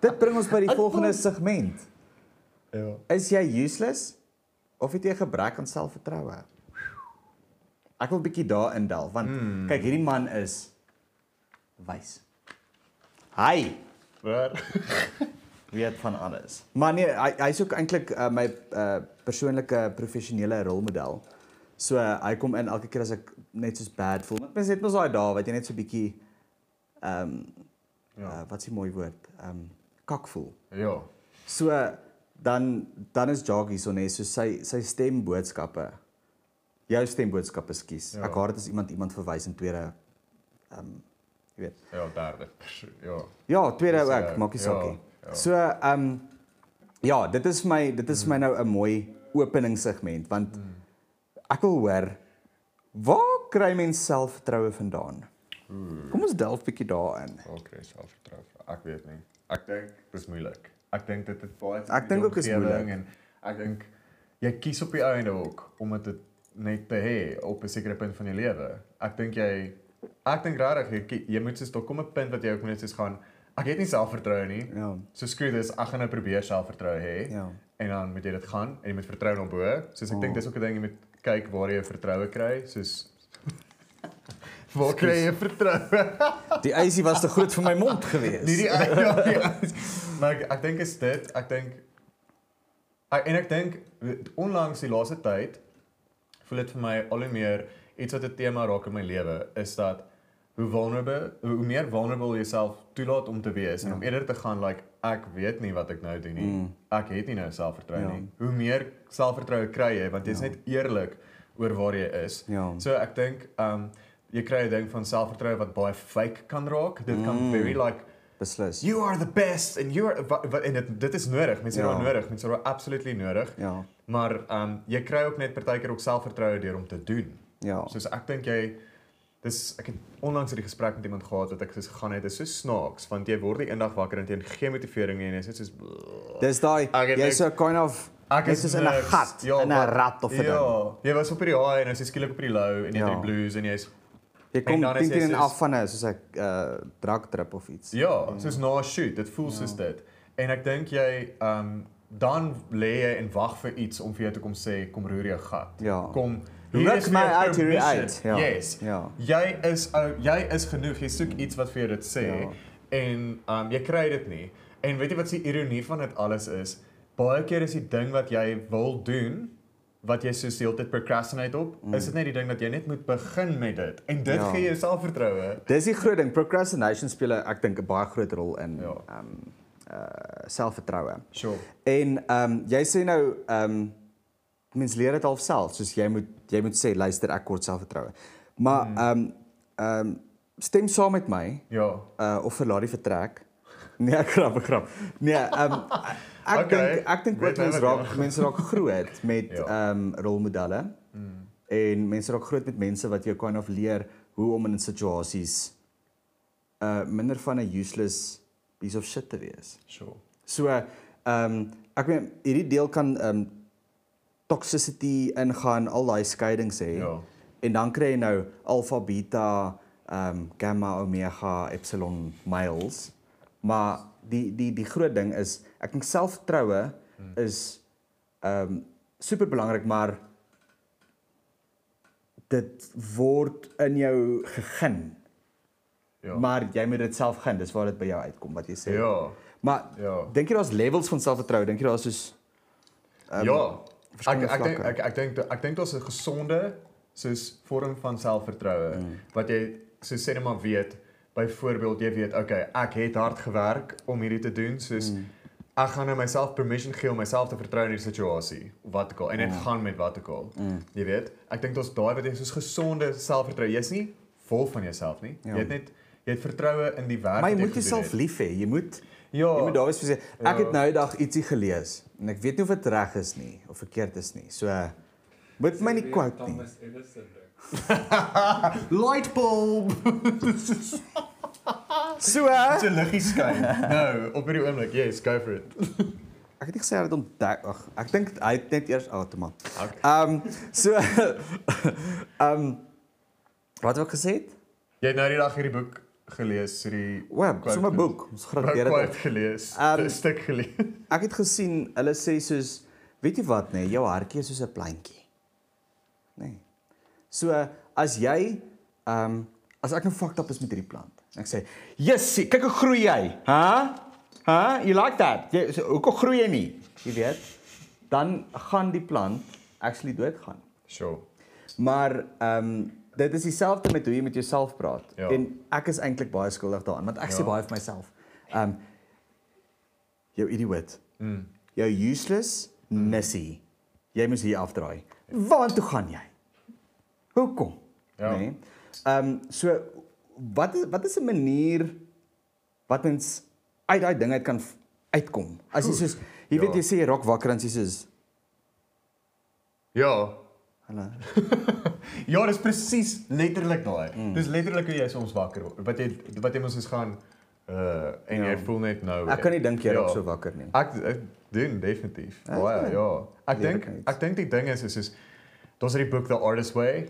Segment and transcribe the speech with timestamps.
[0.00, 1.86] Dit bring ons by die volgende segment.
[2.72, 2.96] Ja.
[3.14, 4.16] Is jy useless
[4.80, 6.44] of het jy 'n gebrek aan selfvertroue?
[8.00, 9.66] Ek wil 'n bietjie daarin delf want hmm.
[9.68, 10.72] kyk hierdie man is
[11.76, 12.20] wys.
[13.36, 13.76] Hy
[14.26, 14.64] Maar
[15.70, 16.62] weet van alles.
[16.72, 21.20] Maar nee, hy hy's ook eintlik uh, my uh, persoonlike professionele rolmodel.
[21.76, 24.38] So uh, hy kom in elke keer as ek net soos bad voel.
[24.46, 26.14] Want mens het mos daai dae wat jy net so bietjie
[27.02, 27.46] ehm um,
[28.16, 28.28] Ja.
[28.30, 29.26] uh, wat is die mooi woord?
[29.40, 29.70] Ehm um,
[30.08, 30.52] kak voel.
[30.72, 31.02] ja.
[31.46, 31.70] So
[32.42, 35.84] dan dan is Joggie so net so sy sy stemboodskappe.
[36.88, 38.12] Jou stemboodskappe skus.
[38.14, 38.20] Ja.
[38.20, 38.26] Ja.
[38.30, 39.92] Ek haat dit as iemand iemand verwys in tweede
[40.70, 41.02] ehm um,
[41.56, 41.84] jy weet.
[41.92, 42.48] Ja, derde.
[43.04, 43.18] Ja.
[43.48, 44.98] Ja, tweede Dis, ook, uh, maak nie saak ja, nie.
[45.26, 45.34] ja.
[45.34, 46.08] So ehm um,
[47.02, 50.72] ja, dit is my dit is my nou 'n mooi openingssegment want Hmm.
[51.50, 52.10] Ek wil hoor
[52.92, 55.24] waar kry mens selfvertroue vandaan?
[55.68, 56.08] Hmm.
[56.10, 57.36] Kom ons delf bietjie daarin.
[57.46, 58.44] Waar kry jy selfvertroue?
[58.68, 59.18] Ek weet nie.
[59.50, 60.70] Ek dink dis moeilik.
[60.92, 62.88] Ek dink dit het baie Ek dink ook is moeilik.
[62.88, 63.06] en
[63.42, 63.84] ek dink
[64.40, 66.16] jy kies op die einde ook om dit
[66.54, 68.78] net te hê op 'n sekere punt van jou lewe.
[69.00, 69.72] Ek dink jy
[70.26, 72.80] ek dink regtig jy, jy moet soos daar kom 'n punt wat jy ook net
[72.80, 73.18] soos gaan
[73.58, 74.70] ek het nie selfvertroue nie.
[74.74, 74.96] Ja.
[75.14, 77.30] So screw this, ek gaan nou probeer selfvertroue hê.
[77.30, 77.50] Ja.
[77.78, 79.82] En dan moet jy dit gaan en jy moet vertrou na bo.
[79.92, 80.20] Soos ek Oh.
[80.20, 82.94] dink dis ook 'n ding jy moet kyk waar jy vertroue kry, soos
[84.76, 86.02] Waar kry jy vertroue?
[86.66, 88.44] Die eisie was te groot vir my mond gewees.
[88.46, 88.82] Nie die ja,
[89.32, 89.52] ja.
[90.20, 91.76] Maar ek, ek dink is dit, ek dink
[93.14, 93.78] ek, en ek dink
[94.36, 95.60] onlangs die laaste tyd
[96.46, 97.64] voel dit vir my al hoe meer
[97.96, 100.04] iets wat 'n tema raak in my lewe is dat
[100.56, 103.94] hoe vulnerable hoe meer vulnerable jouself toelaat om te wees en Ja.
[103.94, 106.44] om eerder te gaan like ek weet nie wat ek nou doen nie.
[106.44, 106.74] Mm.
[106.90, 108.08] Ek het nie nou selfvertroue Ja.
[108.08, 108.28] nie.
[108.38, 110.48] Hoe meer selfvertroue kry jy want jy's Ja.
[110.48, 111.16] net eerlik
[111.58, 112.44] oor waar jy is.
[112.48, 112.72] Ja.
[112.78, 113.90] So ek dink um
[114.32, 117.04] jy kry 'n ding van selfvertroue wat baie fake kan raak.
[117.06, 117.52] Dit kan Mm.
[117.52, 117.98] very like
[118.40, 118.82] beslis.
[118.82, 121.62] you are the best and you are wa- wa- en dit dit is nodig.
[121.62, 121.94] Mense het Ja.
[121.98, 122.28] dit nodig.
[122.28, 123.54] Mense het dit absolutely nodig.
[123.58, 123.84] Ja.
[124.06, 127.32] Maar um jy kry ook net partykeer ook selfvertroue deur om te doen.
[127.60, 127.84] Ja.
[127.88, 128.74] Soos ek dink jy
[129.46, 132.24] dis ek het onlangs 'n gesprek met iemand gehad wat ek soos gegaan het.
[132.24, 135.32] Is so snaaks want jy word die eendag wakker en het geen motivering nie en
[135.34, 135.72] jy is net soos
[136.40, 140.32] Dis daai jy's so kind of Ek soos in 'n gat, in 'n rat of
[140.32, 142.92] 'n Ja, jy was op die high en as jy skielik op die low en
[142.92, 143.14] jy het Ja.
[143.14, 143.88] die blues en jy's
[144.52, 147.68] Jy kom is teen jy teen soos- af van 'n soos 'n uh, drugtrip of
[147.68, 147.92] iets.
[147.92, 150.02] Ja, soos na 'n shoot, dit voel soos dit.
[150.38, 154.32] En ek dink jy um dan lê jy en wag vir iets om vir jou
[154.32, 155.68] te kom sê kom roer jou gat.
[155.80, 156.08] Ja.
[156.12, 156.42] Kom
[156.84, 158.00] Ruk is my uit hierdie permission.
[158.00, 158.36] uit, ja.
[158.38, 158.78] Yes.
[158.80, 159.10] Ja.
[159.16, 160.98] Jy is ou, jy is genoeg.
[161.00, 162.50] Jy soek iets wat vir jou dit sê Ja.
[162.90, 164.50] en um jy kry dit nie.
[164.82, 166.78] En weet jy wat die ironie van dit alles is?
[167.16, 169.50] Baie keer is die ding wat jy wil doen
[170.06, 171.94] wat jy soos die hele tyd procrastinate op, mm.
[171.94, 174.50] is dit net die ding dat jy net moet begin met dit en dit Ja.
[174.52, 175.56] gee jou selfvertroue.
[175.66, 176.30] Dis die groot ding.
[176.32, 178.94] Procrastination speel ek dink 'n baie groot rol in Ja.
[179.18, 179.52] um
[179.90, 181.14] uh selfvertroue.
[181.30, 181.56] Sure.
[181.84, 183.92] En ehm um, jy sê nou ehm um,
[184.76, 188.12] mens leer dit half self, soos jy moet jy moet sê luister ek kort selfvertroue.
[188.60, 189.26] Maar ehm um,
[189.76, 190.14] ehm um,
[190.58, 191.88] stem saam met my Ja.
[192.20, 193.42] uh of verlaat die vertrek.
[193.98, 194.88] Nee, ek grap, ek grap.
[195.20, 195.82] Nee, ehm um,
[196.52, 196.68] ek Okay.
[196.94, 199.64] dink ek dink ook mense wat raak mense raak groot met Ja.
[199.66, 200.82] ehm um, rolmodelle.
[201.12, 201.42] Mm.
[201.68, 204.06] En mense raak groot met mense wat jou kind of leer
[204.38, 205.72] hoe om in situasies
[206.84, 208.40] uh minder van 'n useless
[208.78, 209.78] piece of shit te wees.
[209.86, 210.16] Sure.
[210.44, 210.84] So ehm
[211.26, 213.46] um, ek meen hierdie deel kan ehm um,
[214.46, 216.96] toxicity ingaan, al daai skeidings hê.
[216.98, 217.16] Ja.
[217.66, 223.10] En dan kry jy nou alpha, beta, ehm um, gamma, omega, epsilon males.
[223.60, 227.32] Maar die die die groot ding is ek dink selfvertroue Hmm.
[227.40, 227.80] is
[228.44, 228.84] ehm um,
[229.18, 230.18] super belangrik, maar
[232.52, 234.98] dit word in jou gegeen.
[236.26, 236.36] Ja.
[236.38, 238.94] Maar jy moet dit self gun, dis waar dit by jou uitkom wat jy sê.
[238.98, 239.12] Ja.
[239.60, 240.16] Maar Ja.
[240.32, 241.64] dink jy daar's levels van selfvertroue?
[241.66, 242.34] Dink jy daar's soos
[243.30, 243.78] ehm, ja.
[244.16, 245.02] Ek verskillende ek dink vlakke?
[245.02, 246.72] ek ek dink ek dink daar's 'n gesonde
[247.14, 249.16] soos vorm van selfvertroue Mm.
[249.34, 250.96] wat jy so sê net maar weet.
[251.34, 255.26] Byvoorbeeld jy weet, okay, ek het hard gewerk om hierdie te doen, soos Mm.
[255.76, 259.12] ek gaan nou myself permission gee om myself te vertrou in die situasie of wat
[259.12, 259.60] ook al en dit Mm.
[259.60, 260.52] gaan met wat ook al.
[260.94, 263.70] Jy weet, ek dink daar's daai wat jy soos gesonde selfvertroue.
[263.70, 264.14] Jy's nie
[264.48, 265.36] vol van jouself nie.
[265.44, 265.52] Ja.
[265.52, 265.90] Jy het net
[266.26, 268.48] jy het vertroue in die werk Maar jy moet jouself lief hê.
[268.58, 269.00] Jy moet
[269.36, 269.52] Ja.
[269.58, 270.56] jy moet daar wees vir sê ek Ja.
[270.64, 273.60] het nou die dag ietsie gelees en ek weet nie of dit reg is nie
[273.68, 274.46] of verkeerd is nie.
[274.48, 274.66] So
[275.58, 276.56] moet my nie quote nie.
[276.56, 277.42] Thomas Edison ding.
[279.04, 279.92] Light bulb.
[282.18, 283.60] So Dit 'n liggie skyn.
[283.60, 284.92] nou, op hierdie oomblik.
[284.94, 285.64] Yes, go for it.
[286.60, 287.64] ek het nie gesê hy het ontdek.
[287.66, 289.66] Ag, ek dink hy het net eers outomaat.
[289.74, 289.98] Okay.
[290.06, 290.40] Ehm
[290.72, 290.94] so
[292.44, 292.76] ehm
[293.82, 294.54] wat wou ek gesê het?
[295.02, 295.98] Jy het nou die dag hierdie boek
[296.34, 298.26] gelees, hierdie Web, sommer boek.
[298.32, 298.92] Ons gradeer dit.
[298.92, 299.20] quote op.
[299.22, 299.70] gelees.
[299.78, 300.74] Um, 'n stuk gelees.
[301.14, 302.82] Ek het gesien hulle sê soos
[303.22, 305.22] weet jy wat nê, nee, jou hartjie is soos 'n plantjie.
[306.40, 306.46] Nê.
[306.46, 306.56] Nee.
[307.30, 307.52] So
[307.96, 308.60] as jy
[309.06, 309.46] ehm um,
[309.82, 311.22] as ek nou fucked up is met hierdie plant.
[311.36, 311.64] Ek sê,
[311.96, 313.94] "Jessie, kyk hoe groei jy." Hæ?
[314.46, 314.84] Hæ?
[314.86, 315.52] You like that?
[315.52, 316.80] Jy so, hoekom groei jy nie?
[317.04, 317.38] Jy weet,
[318.10, 319.42] dan gaan die plant
[319.78, 320.58] actually doodgaan.
[320.86, 321.18] Sure.
[321.78, 325.04] Maar ehm um, dit is dieselfde met hoe jy met jouself praat.
[325.16, 325.28] Ja.
[325.32, 327.36] En ek is eintlik baie skuldig daaraan want ek Ja.
[327.38, 328.12] sê baie vir myself.
[328.54, 328.76] Um,
[330.36, 330.98] jou idioot.
[331.18, 331.46] Mm.
[331.74, 333.60] Jou useless nissie.
[334.12, 335.04] Jy moet hier afdraai.
[335.28, 336.22] Waartoe gaan jy?
[337.36, 337.78] Hoekom?
[338.16, 338.36] Ja.
[338.36, 338.56] Nee.
[339.04, 339.80] Ehm um, so
[340.54, 341.94] wat is wat is 'n manier
[342.86, 343.42] wat mens
[343.86, 344.60] uit daai ding uit kan
[345.10, 345.58] uitkom?
[345.72, 346.16] As jy soos
[346.48, 346.80] jy weet ja.
[346.80, 348.06] jy sê jy raak wakker en jy soos
[349.92, 350.36] Ja.
[350.88, 351.06] Hallo.
[352.30, 354.10] Ja, dis presies letterlik daai.
[354.14, 354.32] Mm.
[354.36, 355.80] Dis letterlik hoe jy soms wakker word.
[355.86, 356.06] Wat jy
[356.44, 357.16] wat jy mos eens gaan
[357.66, 358.52] uh en Ja.
[358.52, 359.18] jy voel net nou.
[359.30, 360.14] Ek kan nie dink jy raak Ja.
[360.14, 360.68] so wakker nie.
[360.72, 361.20] Ek ek
[361.54, 362.38] doen definitief.
[362.46, 362.92] Ja, Baie, ja.
[362.94, 363.08] ja.
[363.52, 365.10] Ek dink ek dink die ding is is is
[365.82, 367.08] daar's hierdie boek The Artist Way.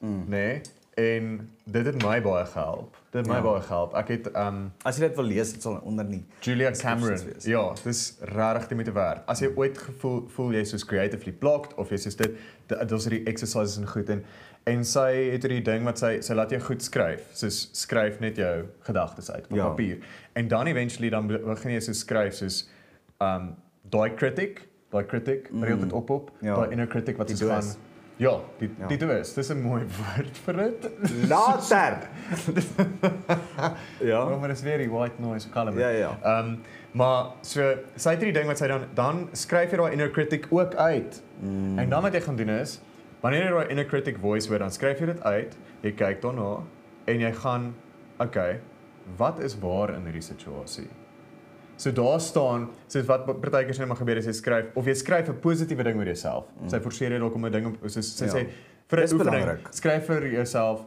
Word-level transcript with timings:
Mm. 0.00 0.24
Nee. 0.32 0.60
En 0.98 1.26
dit 1.64 1.86
het 1.86 2.02
my 2.02 2.16
baie 2.24 2.44
gehelp. 2.50 2.96
Dit 3.12 3.20
het 3.20 3.26
my 3.30 3.36
Ja. 3.38 3.42
baie 3.42 3.60
gehelp. 3.62 3.92
Ek 3.94 4.08
het 4.08 4.26
um 4.36 4.72
As 4.84 4.96
jy 4.98 5.06
dit 5.06 5.16
wil 5.16 5.24
lees, 5.24 5.52
dit 5.52 5.62
sal 5.62 5.76
onder 5.84 6.04
nie. 6.04 6.24
Julia 6.40 6.70
Cameron. 6.74 7.18
Ja, 7.46 7.72
dis 7.84 8.16
regtig 8.20 8.66
die 8.68 8.74
moeite 8.74 8.92
werd. 8.92 9.20
As 9.30 9.40
jy 9.40 9.52
ooit 9.56 9.78
gevoel 9.78 10.24
voel 10.34 10.52
jy 10.52 10.64
soos 10.64 10.84
creatively 10.84 11.32
blocked 11.32 11.74
of 11.78 11.90
jy 11.90 11.96
soos 11.96 12.16
dit 12.16 12.34
dit- 12.66 12.88
daar's 12.88 13.04
hierdie 13.06 13.24
exercises 13.30 13.76
en 13.78 13.86
goed 13.86 14.08
en 14.10 14.24
en 14.66 14.84
sy 14.84 15.30
het 15.32 15.42
hierdie 15.46 15.62
ding 15.64 15.84
wat 15.84 15.98
sy 15.98 16.20
sy 16.20 16.34
laat 16.34 16.50
jou 16.50 16.60
goed 16.60 16.82
skryf. 16.82 17.20
Soos 17.32 17.68
skryf 17.72 18.18
net 18.20 18.36
jou 18.36 18.64
gedagtes 18.82 19.30
uit 19.30 19.46
op 19.50 19.56
Ja. 19.56 19.68
papier. 19.68 19.98
En 20.34 20.48
dan 20.48 20.66
eventually 20.66 21.10
dan 21.10 21.26
be- 21.26 21.38
begin 21.38 21.70
jy 21.72 21.80
so 21.80 21.92
skryf 21.92 22.34
soos 22.34 22.68
um 23.20 23.54
daai 23.90 24.14
critic, 24.16 24.66
daai 24.90 25.04
critic 25.06 25.48
wat 25.52 25.68
jy 25.68 25.76
dit 25.78 25.92
ophop, 25.92 26.30
Ja. 26.42 26.54
daai 26.56 26.70
inner 26.72 26.86
critic 26.86 27.16
wat 27.16 27.30
gaan 27.30 27.48
doos. 27.60 27.76
Ja, 28.18 28.34
die 28.58 28.68
Ja. 28.80 28.86
die 28.90 28.96
doos. 28.98 29.32
Dis 29.34 29.50
'n 29.50 29.60
mooi 29.62 29.82
woord 29.98 30.38
vir 30.44 30.54
dit. 30.54 30.88
Later. 31.28 31.98
Ja, 34.00 34.28
ja. 34.30 34.36
maar 34.36 34.48
dis 34.48 34.62
weer 34.62 34.78
die 34.78 34.90
white 34.90 35.20
noise 35.22 35.48
column. 35.50 35.78
Ja, 35.78 35.88
ja. 35.88 36.18
Ehm 36.22 36.46
um, 36.48 36.58
maar 36.92 37.26
so 37.42 37.74
sy 37.96 38.10
het 38.10 38.22
hierdie 38.22 38.32
ding 38.40 38.46
wat 38.46 38.58
sy 38.58 38.66
dan 38.66 38.86
dan 38.94 39.28
skryf 39.32 39.70
jy 39.70 39.76
daai 39.76 39.92
inner 39.92 40.10
critic 40.10 40.46
ook 40.50 40.74
uit. 40.74 41.22
Mm. 41.40 41.78
En 41.78 41.88
dan 41.90 42.02
wat 42.02 42.12
jy 42.14 42.20
gaan 42.20 42.36
doen 42.36 42.48
is 42.48 42.80
wanneer 43.20 43.44
jy 43.44 43.50
daai 43.50 43.68
inner 43.70 43.84
critic 43.86 44.18
voice 44.18 44.48
hoor, 44.48 44.58
dan 44.58 44.70
skryf 44.72 44.98
jy 45.00 45.06
dit 45.06 45.22
uit, 45.22 45.56
jy 45.82 45.92
kyk 45.92 46.22
daarna 46.22 46.62
en 47.04 47.20
jy 47.20 47.32
gaan 47.32 47.74
okay, 48.18 48.60
wat 49.16 49.38
is 49.40 49.58
waar 49.58 49.94
in 49.94 50.04
hierdie 50.04 50.22
situasie? 50.22 50.88
So 51.78 51.92
daar 51.94 52.20
staan, 52.20 52.68
soos 52.90 53.06
wat 53.06 53.26
partykeer 53.26 53.76
sê 53.76 53.86
maar 53.86 53.96
gebeur 54.00 54.18
as 54.18 54.26
jy 54.26 54.34
skryf 54.34 54.76
of 54.76 54.86
jy 54.90 54.94
skryf 54.98 55.28
'n 55.30 55.38
positiewe 55.40 55.84
ding 55.84 55.98
oor 55.98 56.06
jouself. 56.10 56.46
Mm. 56.60 56.68
Sy 56.72 56.80
forceer 56.80 57.10
jou 57.14 57.20
dalk 57.20 57.34
om 57.34 57.44
'n 57.46 57.52
ding 57.52 57.66
op 57.66 57.76
soos 57.88 58.06
sy 58.16 58.24
Ja. 58.26 58.32
sê 58.32 58.48
vir 58.88 58.98
'n 58.98 59.02
oefening, 59.02 59.44
belangrik. 59.46 59.68
skryf 59.72 60.06
vir 60.06 60.26
jouself 60.26 60.84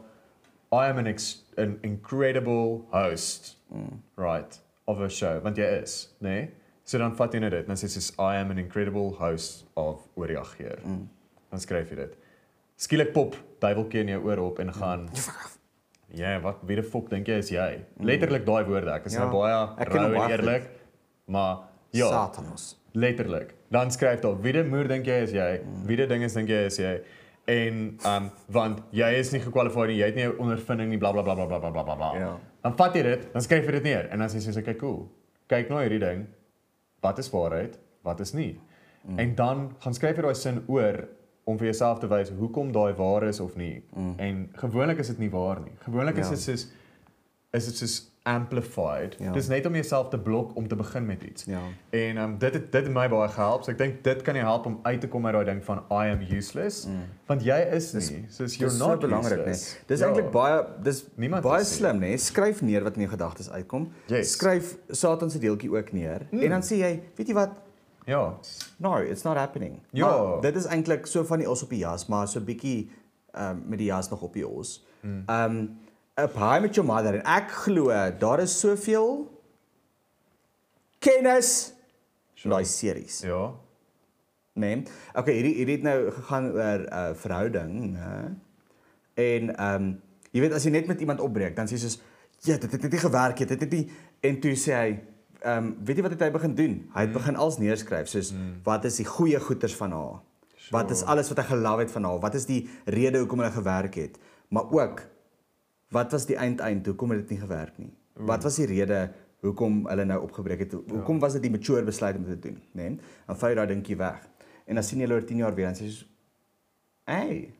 I 0.72 0.88
am 0.88 0.98
an 0.98 1.06
ex 1.06 1.42
an 1.58 1.78
incredible 1.82 2.84
host. 2.90 3.56
Mm. 3.74 4.00
Right, 4.16 4.58
of 4.86 5.00
a 5.00 5.08
show, 5.08 5.40
want 5.40 5.56
jy 5.56 5.64
is, 5.82 6.08
né? 6.20 6.28
Nee? 6.28 6.50
So 6.84 6.98
dan 6.98 7.14
vat 7.16 7.32
jy 7.32 7.40
net 7.40 7.50
dit. 7.52 7.66
Dan 7.66 7.76
sê 7.76 7.84
jy 7.84 7.88
soos 7.88 8.12
I 8.18 8.36
am 8.36 8.50
an 8.50 8.58
incredible 8.58 9.10
host 9.12 9.64
of 9.76 10.00
ooreageer. 10.16 10.78
Mm. 10.84 11.08
Dan 11.50 11.60
skryf 11.60 11.88
jy 11.90 11.96
dit. 11.96 12.16
Skielik 12.76 13.12
pop 13.14 13.36
duiweltjie 13.60 14.00
in 14.00 14.08
jou 14.08 14.24
oor 14.24 14.38
op 14.50 14.58
en 14.58 14.72
gaan 14.72 15.08
Ja, 16.14 16.38
wat 16.40 16.56
wie 16.66 16.76
die 16.76 16.84
fok 16.84 17.08
dink 17.08 17.26
jy 17.26 17.38
is 17.40 17.48
jy? 17.50 17.84
Letterlik 18.04 18.44
daai 18.44 18.64
woorde. 18.68 18.90
Ek 18.92 19.06
is 19.06 19.14
Ja, 19.14 19.24
nou 19.24 19.32
baie 19.32 19.52
rou 19.88 20.04
en 20.04 20.12
baie 20.12 20.60
goed. 20.60 20.68
Maar 21.24 21.58
ja, 21.90 22.08
Satanos. 22.08 22.80
Letterlik. 22.92 23.54
Dan 23.68 23.90
skryf 23.90 24.20
daar 24.20 24.40
wie 24.40 24.52
die 24.52 24.62
muur 24.68 24.88
dink 24.88 25.06
jy 25.06 25.22
is 25.24 25.32
jy? 25.32 25.48
Wie 25.86 25.96
die 25.96 26.06
ding 26.06 26.24
is 26.26 26.36
dink 26.36 26.48
jy 26.48 26.64
is 26.68 26.78
jy? 26.80 26.92
En 27.50 27.78
um 28.06 28.28
want 28.52 28.82
jy 28.94 29.08
is 29.18 29.32
nie 29.32 29.40
gekwalifiseer 29.42 29.90
nie, 29.90 29.98
jy 30.00 30.10
het 30.10 30.18
nie 30.18 30.28
ondervinding 30.30 30.92
nie, 30.92 31.00
blablabla 31.00 31.34
bla 31.34 31.46
bla 31.46 31.58
bla 31.58 31.70
bla 31.70 31.86
bla 31.86 31.96
bla. 31.96 32.10
Ja. 32.20 32.34
Dan 32.62 32.76
vat 32.78 32.98
jy 32.98 33.02
dit, 33.06 33.24
dan 33.32 33.44
skryf 33.44 33.66
jy 33.66 33.78
dit 33.78 33.88
neer 33.88 34.10
en 34.12 34.22
dan 34.22 34.30
sê 34.30 34.38
jy 34.38 34.44
soos 34.50 34.60
okay, 34.60 34.76
cool. 34.80 35.06
Kyk 35.50 35.72
nou 35.72 35.80
hierdie 35.82 36.02
ding. 36.02 36.26
Wat 37.02 37.18
is 37.18 37.32
waarheid? 37.32 37.80
Wat 38.06 38.20
is 38.22 38.34
nie? 38.36 38.52
Mm. 39.02 39.18
En 39.18 39.34
dan 39.34 39.64
gaan 39.82 39.96
skryf 39.96 40.20
jy 40.20 40.26
daai 40.28 40.38
sin 40.38 40.62
oor 40.70 41.02
om 41.44 41.58
vir 41.58 41.72
jouself 41.72 41.98
te 41.98 42.10
wys 42.10 42.30
hoekom 42.38 42.70
daai 42.74 42.92
waar 42.98 43.26
is 43.26 43.40
of 43.42 43.56
nie. 43.58 43.82
Mm. 43.96 44.14
En 44.22 44.44
gewoonlik 44.62 45.02
is 45.02 45.10
dit 45.14 45.24
nie 45.24 45.30
waar 45.32 45.60
nie. 45.64 45.74
Gewoonlik 45.82 46.20
ja. 46.20 46.28
is 46.28 46.36
dit 46.36 46.44
soos 46.44 46.68
is 47.52 47.68
dit 47.68 47.82
soos 47.82 47.96
amplified. 48.22 49.16
Ja. 49.18 49.32
Dis 49.32 49.48
net 49.48 49.66
om 49.66 49.74
jouself 49.74 50.08
te 50.08 50.18
blok 50.18 50.56
om 50.56 50.68
te 50.68 50.76
begin 50.76 51.06
met 51.06 51.22
iets. 51.22 51.44
Ja. 51.44 51.60
En 51.90 52.16
um, 52.16 52.38
dit 52.38 52.54
het 52.54 52.72
dit 52.72 52.84
het 52.84 52.92
my 52.94 53.08
baie 53.08 53.28
gehelp. 53.28 53.64
So 53.64 53.70
ek 53.70 53.78
dink 53.78 54.04
dit 54.04 54.22
kan 54.22 54.34
jou 54.38 54.46
help 54.46 54.66
om 54.66 54.78
uit 54.82 55.00
te 55.00 55.08
kom 55.08 55.26
uit 55.26 55.34
daai 55.34 55.44
ding 55.44 55.64
van 55.64 55.82
I 55.90 56.12
am 56.12 56.22
useless. 56.30 56.84
Mm. 56.86 57.00
Want 57.26 57.42
jy 57.44 57.58
is 57.74 57.92
nie. 57.92 58.24
Soos 58.28 58.56
you're 58.56 58.70
Dis 58.70 58.78
not 58.78 58.90
so 59.00 59.06
belangrik, 59.06 59.38
useless. 59.38 59.78
Dis 59.86 60.00
Ja. 60.00 60.06
eintlik 60.06 60.30
baie 60.30 60.62
dis 60.82 61.04
Niemand 61.14 61.42
baie 61.42 61.60
is 61.60 61.70
nie. 61.70 61.76
slim, 61.78 62.00
né? 62.00 62.16
Skryf 62.16 62.62
neer 62.62 62.82
wat 62.82 62.94
in 62.94 63.00
jou 63.06 63.10
gedagtes 63.10 63.50
uitkom. 63.50 63.92
Yes. 64.06 64.32
Skryf 64.32 64.76
Satan 64.90 65.30
se 65.30 65.38
deeltjie 65.38 65.70
ook 65.76 65.92
neer. 65.92 66.26
Mm. 66.30 66.40
En 66.42 66.50
dan 66.50 66.62
sê 66.62 66.76
jy, 66.78 67.02
weet 67.16 67.26
jy 67.28 67.34
wat? 67.34 67.50
Ja. 68.06 68.34
No, 68.78 68.96
it's 68.98 69.22
not 69.22 69.36
happening. 69.36 69.80
Ja. 69.90 70.06
Maar 70.06 70.40
dit 70.40 70.56
is 70.56 70.64
eintlik 70.66 71.06
so 71.06 71.24
van 71.24 71.38
die 71.38 71.50
os 71.50 71.62
op 71.62 71.70
die 71.70 71.78
jas, 71.78 72.06
maar 72.06 72.28
so 72.28 72.38
'n 72.40 72.44
bietjie 72.44 72.90
ehm 73.32 73.50
um, 73.50 73.62
met 73.66 73.78
die 73.78 73.86
jas 73.86 74.10
nog 74.10 74.22
op 74.22 74.32
die 74.32 74.46
os. 74.48 74.86
Hmm. 75.00 75.22
Ehm 75.26 75.50
um, 75.56 75.78
'n 76.20 76.28
Pie 76.28 76.60
met 76.60 76.74
jou 76.74 76.84
mother 76.86 77.14
en 77.14 77.24
ek 77.24 77.50
glo 77.64 77.88
daar 78.18 78.40
is 78.40 78.58
soveel 78.60 79.40
kennis 80.98 81.72
in 82.44 82.50
daai 82.50 82.64
series. 82.64 83.20
Ja. 83.24 83.54
Nee. 84.52 84.82
Okay, 85.14 85.34
hierdie 85.38 85.54
hierdie 85.54 85.76
het 85.78 85.84
nou 85.86 86.10
gegaan 86.10 86.50
oor 86.52 86.80
'n 86.82 86.88
uh, 86.92 87.14
verhouding, 87.14 87.92
né? 87.96 88.34
En 89.14 89.56
ehm 89.56 89.82
um, 89.82 90.02
jy 90.32 90.40
weet 90.40 90.52
as 90.52 90.64
jy 90.64 90.70
net 90.70 90.86
met 90.86 91.00
iemand 91.00 91.20
opbreek, 91.20 91.56
dan 91.56 91.66
sê 91.66 91.76
jy 91.76 91.78
soos 91.78 92.00
ja, 92.42 92.56
dit 92.58 92.72
het 92.72 92.82
net 92.82 92.92
nie 92.92 93.00
gewerk 93.00 93.38
nie, 93.38 93.46
dit 93.46 93.60
het 93.60 93.72
nie 93.72 93.90
en 94.20 94.40
toe 94.40 94.52
sê 94.56 94.72
hy 94.72 94.90
ehm 95.42 95.64
um, 95.64 95.76
weet 95.84 95.96
jy 95.96 96.02
wat 96.02 96.12
het 96.16 96.20
hy 96.20 96.30
begin 96.30 96.54
doen? 96.54 96.74
Hy 96.94 97.00
het 97.00 97.08
Mm. 97.08 97.18
begin 97.18 97.36
als 97.36 97.58
neerskryf 97.58 98.08
soos 98.08 98.32
mm. 98.32 98.60
wat 98.64 98.84
is 98.84 98.96
die 98.96 99.06
goeie 99.06 99.40
goeters 99.40 99.74
van 99.76 99.92
haar? 99.92 100.20
Sure. 100.56 100.72
Wat 100.76 100.90
is 100.90 101.02
alles 101.02 101.28
wat 101.28 101.38
hy 101.38 101.44
gelove 101.44 101.80
het 101.80 101.90
van 101.90 102.04
haar? 102.04 102.20
Wat 102.20 102.34
is 102.34 102.46
die 102.46 102.68
rede 102.84 103.18
hoekom 103.18 103.38
hulle 103.38 103.50
gewerk 103.52 103.94
het? 103.94 104.18
Maar 104.48 104.70
ook 104.70 105.02
wat 105.92 106.12
was 106.12 106.26
die 106.26 106.36
eindeind 106.36 106.86
hoekom 106.86 107.10
het 107.14 107.24
dit 107.24 107.34
nie 107.36 107.42
gewerk 107.42 107.78
nie? 107.78 107.92
Mm. 108.16 108.26
Wat 108.26 108.42
was 108.42 108.56
die 108.60 108.66
rede 108.66 109.10
hoekom 109.42 109.86
hulle 109.88 110.04
nou 110.04 110.20
opgebreek 110.22 110.64
het? 110.64 110.76
Hoekom 110.90 111.20
was 111.22 111.36
dit 111.38 111.42
die 111.46 111.50
mature 111.50 111.82
besluit 111.84 112.16
om 112.16 112.24
dit 112.24 112.40
te 112.40 112.48
doen, 112.48 112.60
né? 112.72 112.88
Nee? 112.88 112.98
Vat 113.26 113.48
jy 113.50 113.56
daai 113.58 113.66
dingetjie 113.74 113.98
weg. 114.00 114.20
En 114.70 114.78
dan 114.78 114.86
sien 114.86 115.00
jy 115.00 115.08
hulle 115.08 115.20
oor 115.20 115.28
10 115.28 115.42
jaar 115.42 115.56
weer 115.56 115.70
en 115.70 115.78
sê 115.78 115.88
soos 115.88 116.04
hey, 117.10 117.54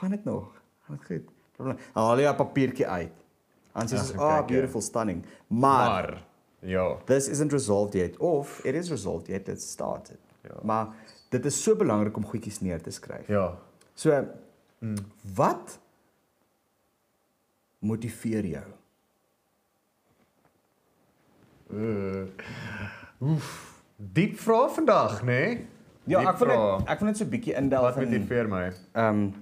gaan 0.00 0.16
dit 0.16 0.24
nog? 0.24 0.48
Gaan 0.86 0.98
dit 0.98 1.06
goed? 1.06 1.28
Probleem. 1.56 1.78
Haal 1.94 2.20
jy 2.20 2.30
'n 2.30 2.36
papiertjie 2.36 2.86
uit. 2.86 3.16
Dan 3.72 3.86
sê 3.86 3.96
jy 3.96 4.14
Ja, 4.14 4.20
ah, 4.20 4.36
ja. 4.36 4.44
beautiful, 4.44 4.80
stunning. 4.80 5.24
Maar, 5.46 5.86
maar 5.86 6.26
ja. 6.58 6.96
this 7.04 7.28
isn't 7.28 7.52
resolved 7.52 7.94
yet 7.94 8.16
of 8.18 8.64
it 8.64 8.74
is 8.74 8.90
resolved 8.90 9.26
yet 9.26 9.48
it's 9.48 9.70
started. 9.70 10.18
Ja. 10.42 10.58
Maar 10.62 10.88
dit 11.28 11.44
is 11.44 11.62
so 11.62 11.76
belangrik 11.76 12.16
om 12.16 12.26
goedjies 12.26 12.60
neer 12.60 12.82
te 12.82 12.90
skryf. 12.90 13.26
Ja. 13.26 13.58
So 13.94 14.26
mm. 14.78 14.96
wat 15.34 15.78
motiveer 17.80 18.44
jou? 18.46 18.64
Uh, 21.70 22.26
oef. 23.20 23.50
Diep 23.96 24.38
vraag 24.40 24.72
vandag, 24.74 25.20
né? 25.22 25.26
Nee? 25.26 25.66
Ja, 26.04 26.18
Diep 26.18 26.28
ek 26.32 26.38
wil 26.40 26.48
net 26.48 26.88
ek 26.90 26.98
wil 27.02 27.08
net 27.10 27.16
so 27.20 27.24
'n 27.24 27.30
bietjie 27.30 27.54
indelf 27.54 27.94
Wat 27.94 28.02
in 28.02 28.10
motiveer 28.10 28.48
my? 28.48 28.72
ehm 28.92 29.06
um, 29.06 29.34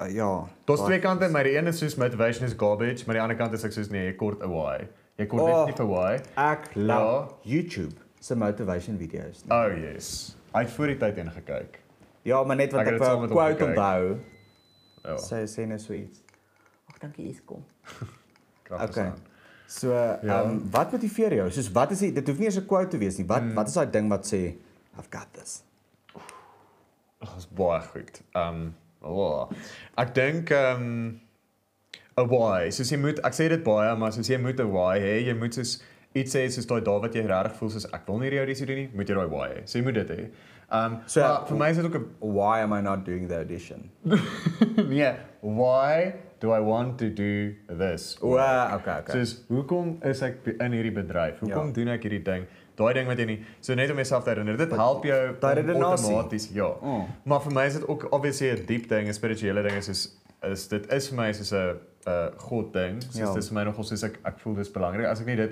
uh, 0.00 0.08
ja. 0.14 0.48
Daar's 0.64 0.80
wat- 0.80 0.88
twee 0.88 0.98
kante, 0.98 1.28
maar 1.28 1.44
die 1.44 1.56
een 1.56 1.66
is 1.66 1.78
soos 1.78 1.94
motivation 1.96 2.44
is 2.46 2.54
garbage, 2.56 3.04
maar 3.06 3.14
die 3.14 3.22
ander 3.22 3.36
kant 3.36 3.52
is 3.52 3.64
ek 3.64 3.72
soos 3.72 3.90
nee, 3.90 4.04
jy 4.06 4.14
kort 4.16 4.42
'n 4.42 4.48
why. 4.50 4.88
Jy 5.16 5.26
kort 5.26 5.42
Oh. 5.42 5.56
net 5.66 5.66
nie 5.66 5.74
vir 5.76 5.86
why. 5.86 6.20
Ek 6.36 6.74
love 6.74 7.34
YouTube 7.42 7.94
se 8.20 8.34
motivation 8.34 8.96
video's. 8.98 9.44
nie. 9.44 9.52
Oh 9.56 9.68
yes. 9.78 10.36
Hy 10.54 10.60
het 10.60 10.70
voor 10.70 10.86
die 10.86 10.96
tyd 10.96 11.16
in 11.18 11.30
gekyk. 11.30 11.80
Ja, 12.22 12.42
maar 12.44 12.56
net 12.56 12.72
wat 12.72 12.86
Ek 12.86 12.94
ek 12.94 12.98
wou 13.00 13.26
quote 13.28 13.64
onthou. 13.64 14.18
Ja. 15.04 15.16
Sy 15.16 15.44
sê 15.46 15.66
net 15.66 15.80
so 15.80 15.92
iets. 15.92 16.22
Ag, 16.88 16.98
dankie, 16.98 17.28
is 17.30 17.40
kragtig 18.64 18.88
Okay. 18.90 19.04
aan. 19.10 19.18
So, 19.66 19.92
ehm 19.92 20.26
Ja. 20.26 20.42
um, 20.42 20.70
wat 20.70 20.92
motiveer 20.92 21.34
jou? 21.34 21.50
Soos 21.50 21.72
wat 21.72 21.90
is 21.90 21.98
die 21.98 22.12
dit 22.12 22.26
hoef 22.28 22.38
nie 22.38 22.46
eens 22.46 22.56
'n 22.56 22.66
quote 22.66 22.88
te 22.88 22.98
wees 22.98 23.18
nie. 23.18 23.26
Wat 23.26 23.40
Hmm. 23.42 23.54
wat 23.54 23.68
is 23.68 23.74
daai 23.74 23.90
ding 23.90 24.08
wat 24.08 24.24
sê 24.26 24.54
I've 24.98 25.08
got 25.10 25.26
this? 25.32 25.62
Ag, 27.20 27.36
is 27.36 27.46
baie 27.46 27.80
goed. 27.82 28.20
Um 28.34 28.74
oh, 29.02 29.50
ek 29.96 30.14
dink 30.14 30.50
um 30.50 31.20
'n 32.16 32.28
why. 32.28 32.70
Soos 32.70 32.90
jy 32.90 32.98
moet 32.98 33.18
ek 33.24 33.32
sê 33.32 33.48
dit 33.48 33.62
baie, 33.64 33.96
maar 33.96 34.12
soos 34.12 34.28
jy 34.28 34.38
moet 34.38 34.58
'n 34.60 34.70
why 34.72 34.98
hê. 34.98 35.24
Jy 35.26 35.34
moet 35.34 35.54
soos 35.54 35.82
iets 36.14 36.34
sê 36.34 36.48
soos 36.50 36.66
daai 36.66 36.80
dae 36.80 37.00
wat 37.00 37.12
jy 37.14 37.26
regtig 37.26 37.56
voel 37.58 37.70
soos 37.70 37.86
ek 37.92 38.06
wil 38.08 38.18
nie 38.18 38.30
die 38.30 38.38
audisie 38.38 38.66
doen 38.66 38.76
nie, 38.76 38.90
moet 38.94 39.06
jy 39.08 39.14
daai 39.14 39.28
why 39.28 39.48
hê. 39.48 39.62
So 39.68 39.78
jy 39.78 39.84
moet 39.84 39.94
dit 39.94 40.08
hê. 40.08 40.30
Um 40.70 40.98
So, 41.06 41.20
maar 41.20 41.46
vir 41.46 41.56
my 41.56 41.70
is 41.70 41.76
dit 41.76 41.86
ook 41.86 41.94
'n 41.94 42.06
Why 42.20 42.60
am 42.62 42.72
I 42.72 42.80
not 42.80 43.04
doing 43.04 43.28
the 43.28 43.36
audition? 43.36 43.90
nee, 44.88 45.14
why 45.42 46.14
do 46.40 46.52
I 46.52 46.60
want 46.60 46.98
to 46.98 47.08
do 47.10 47.54
this? 47.68 48.16
O, 48.22 48.34
okay, 48.78 48.98
okay. 49.02 49.12
Soos 49.18 49.44
hoekom 49.50 49.96
is 50.06 50.22
ek 50.22 50.46
in 50.58 50.72
hierdie 50.76 50.92
bedryf? 50.94 51.40
Hoekom 51.42 51.66
Ja. 51.70 51.72
doen 51.72 51.88
ek 51.88 52.02
hierdie 52.06 52.22
ding? 52.24 52.46
Daai 52.78 52.92
ding 52.94 53.08
wat 53.10 53.18
jy 53.18 53.24
nie 53.26 53.38
so 53.60 53.74
net 53.74 53.90
om 53.90 53.96
jouself 53.98 54.24
te 54.24 54.30
herinner. 54.30 54.56
Dit 54.56 54.70
help 54.70 55.04
jou 55.04 55.18
outomaties, 56.14 56.48
ja. 56.54 56.68
Oh. 56.80 57.08
Maar 57.24 57.40
vir 57.40 57.52
my 57.52 57.64
is 57.66 57.74
dit 57.80 57.88
ook 57.88 58.06
obviously 58.12 58.50
'n 58.54 58.66
diep 58.66 58.88
ding, 58.88 59.08
'n 59.08 59.12
spirituele 59.14 59.62
ding 59.62 59.76
is 59.76 59.86
soos 59.86 60.08
is 60.42 60.68
dit 60.68 60.86
is 60.92 61.08
vir 61.08 61.16
my 61.16 61.32
soos 61.32 61.52
'n 61.52 61.76
'n 62.06 62.30
God 62.38 62.72
ding. 62.72 63.02
Soos 63.02 63.16
Ja. 63.18 63.26
dit 63.34 63.42
is 63.42 63.48
vir 63.48 63.54
my 63.54 63.64
nogal 63.64 63.84
soos 63.84 64.04
ek 64.04 64.18
ek 64.24 64.38
voel 64.38 64.54
dis 64.54 64.68
belangrik. 64.70 65.06
As 65.06 65.20
ek 65.20 65.26
nie 65.26 65.36
dit 65.36 65.50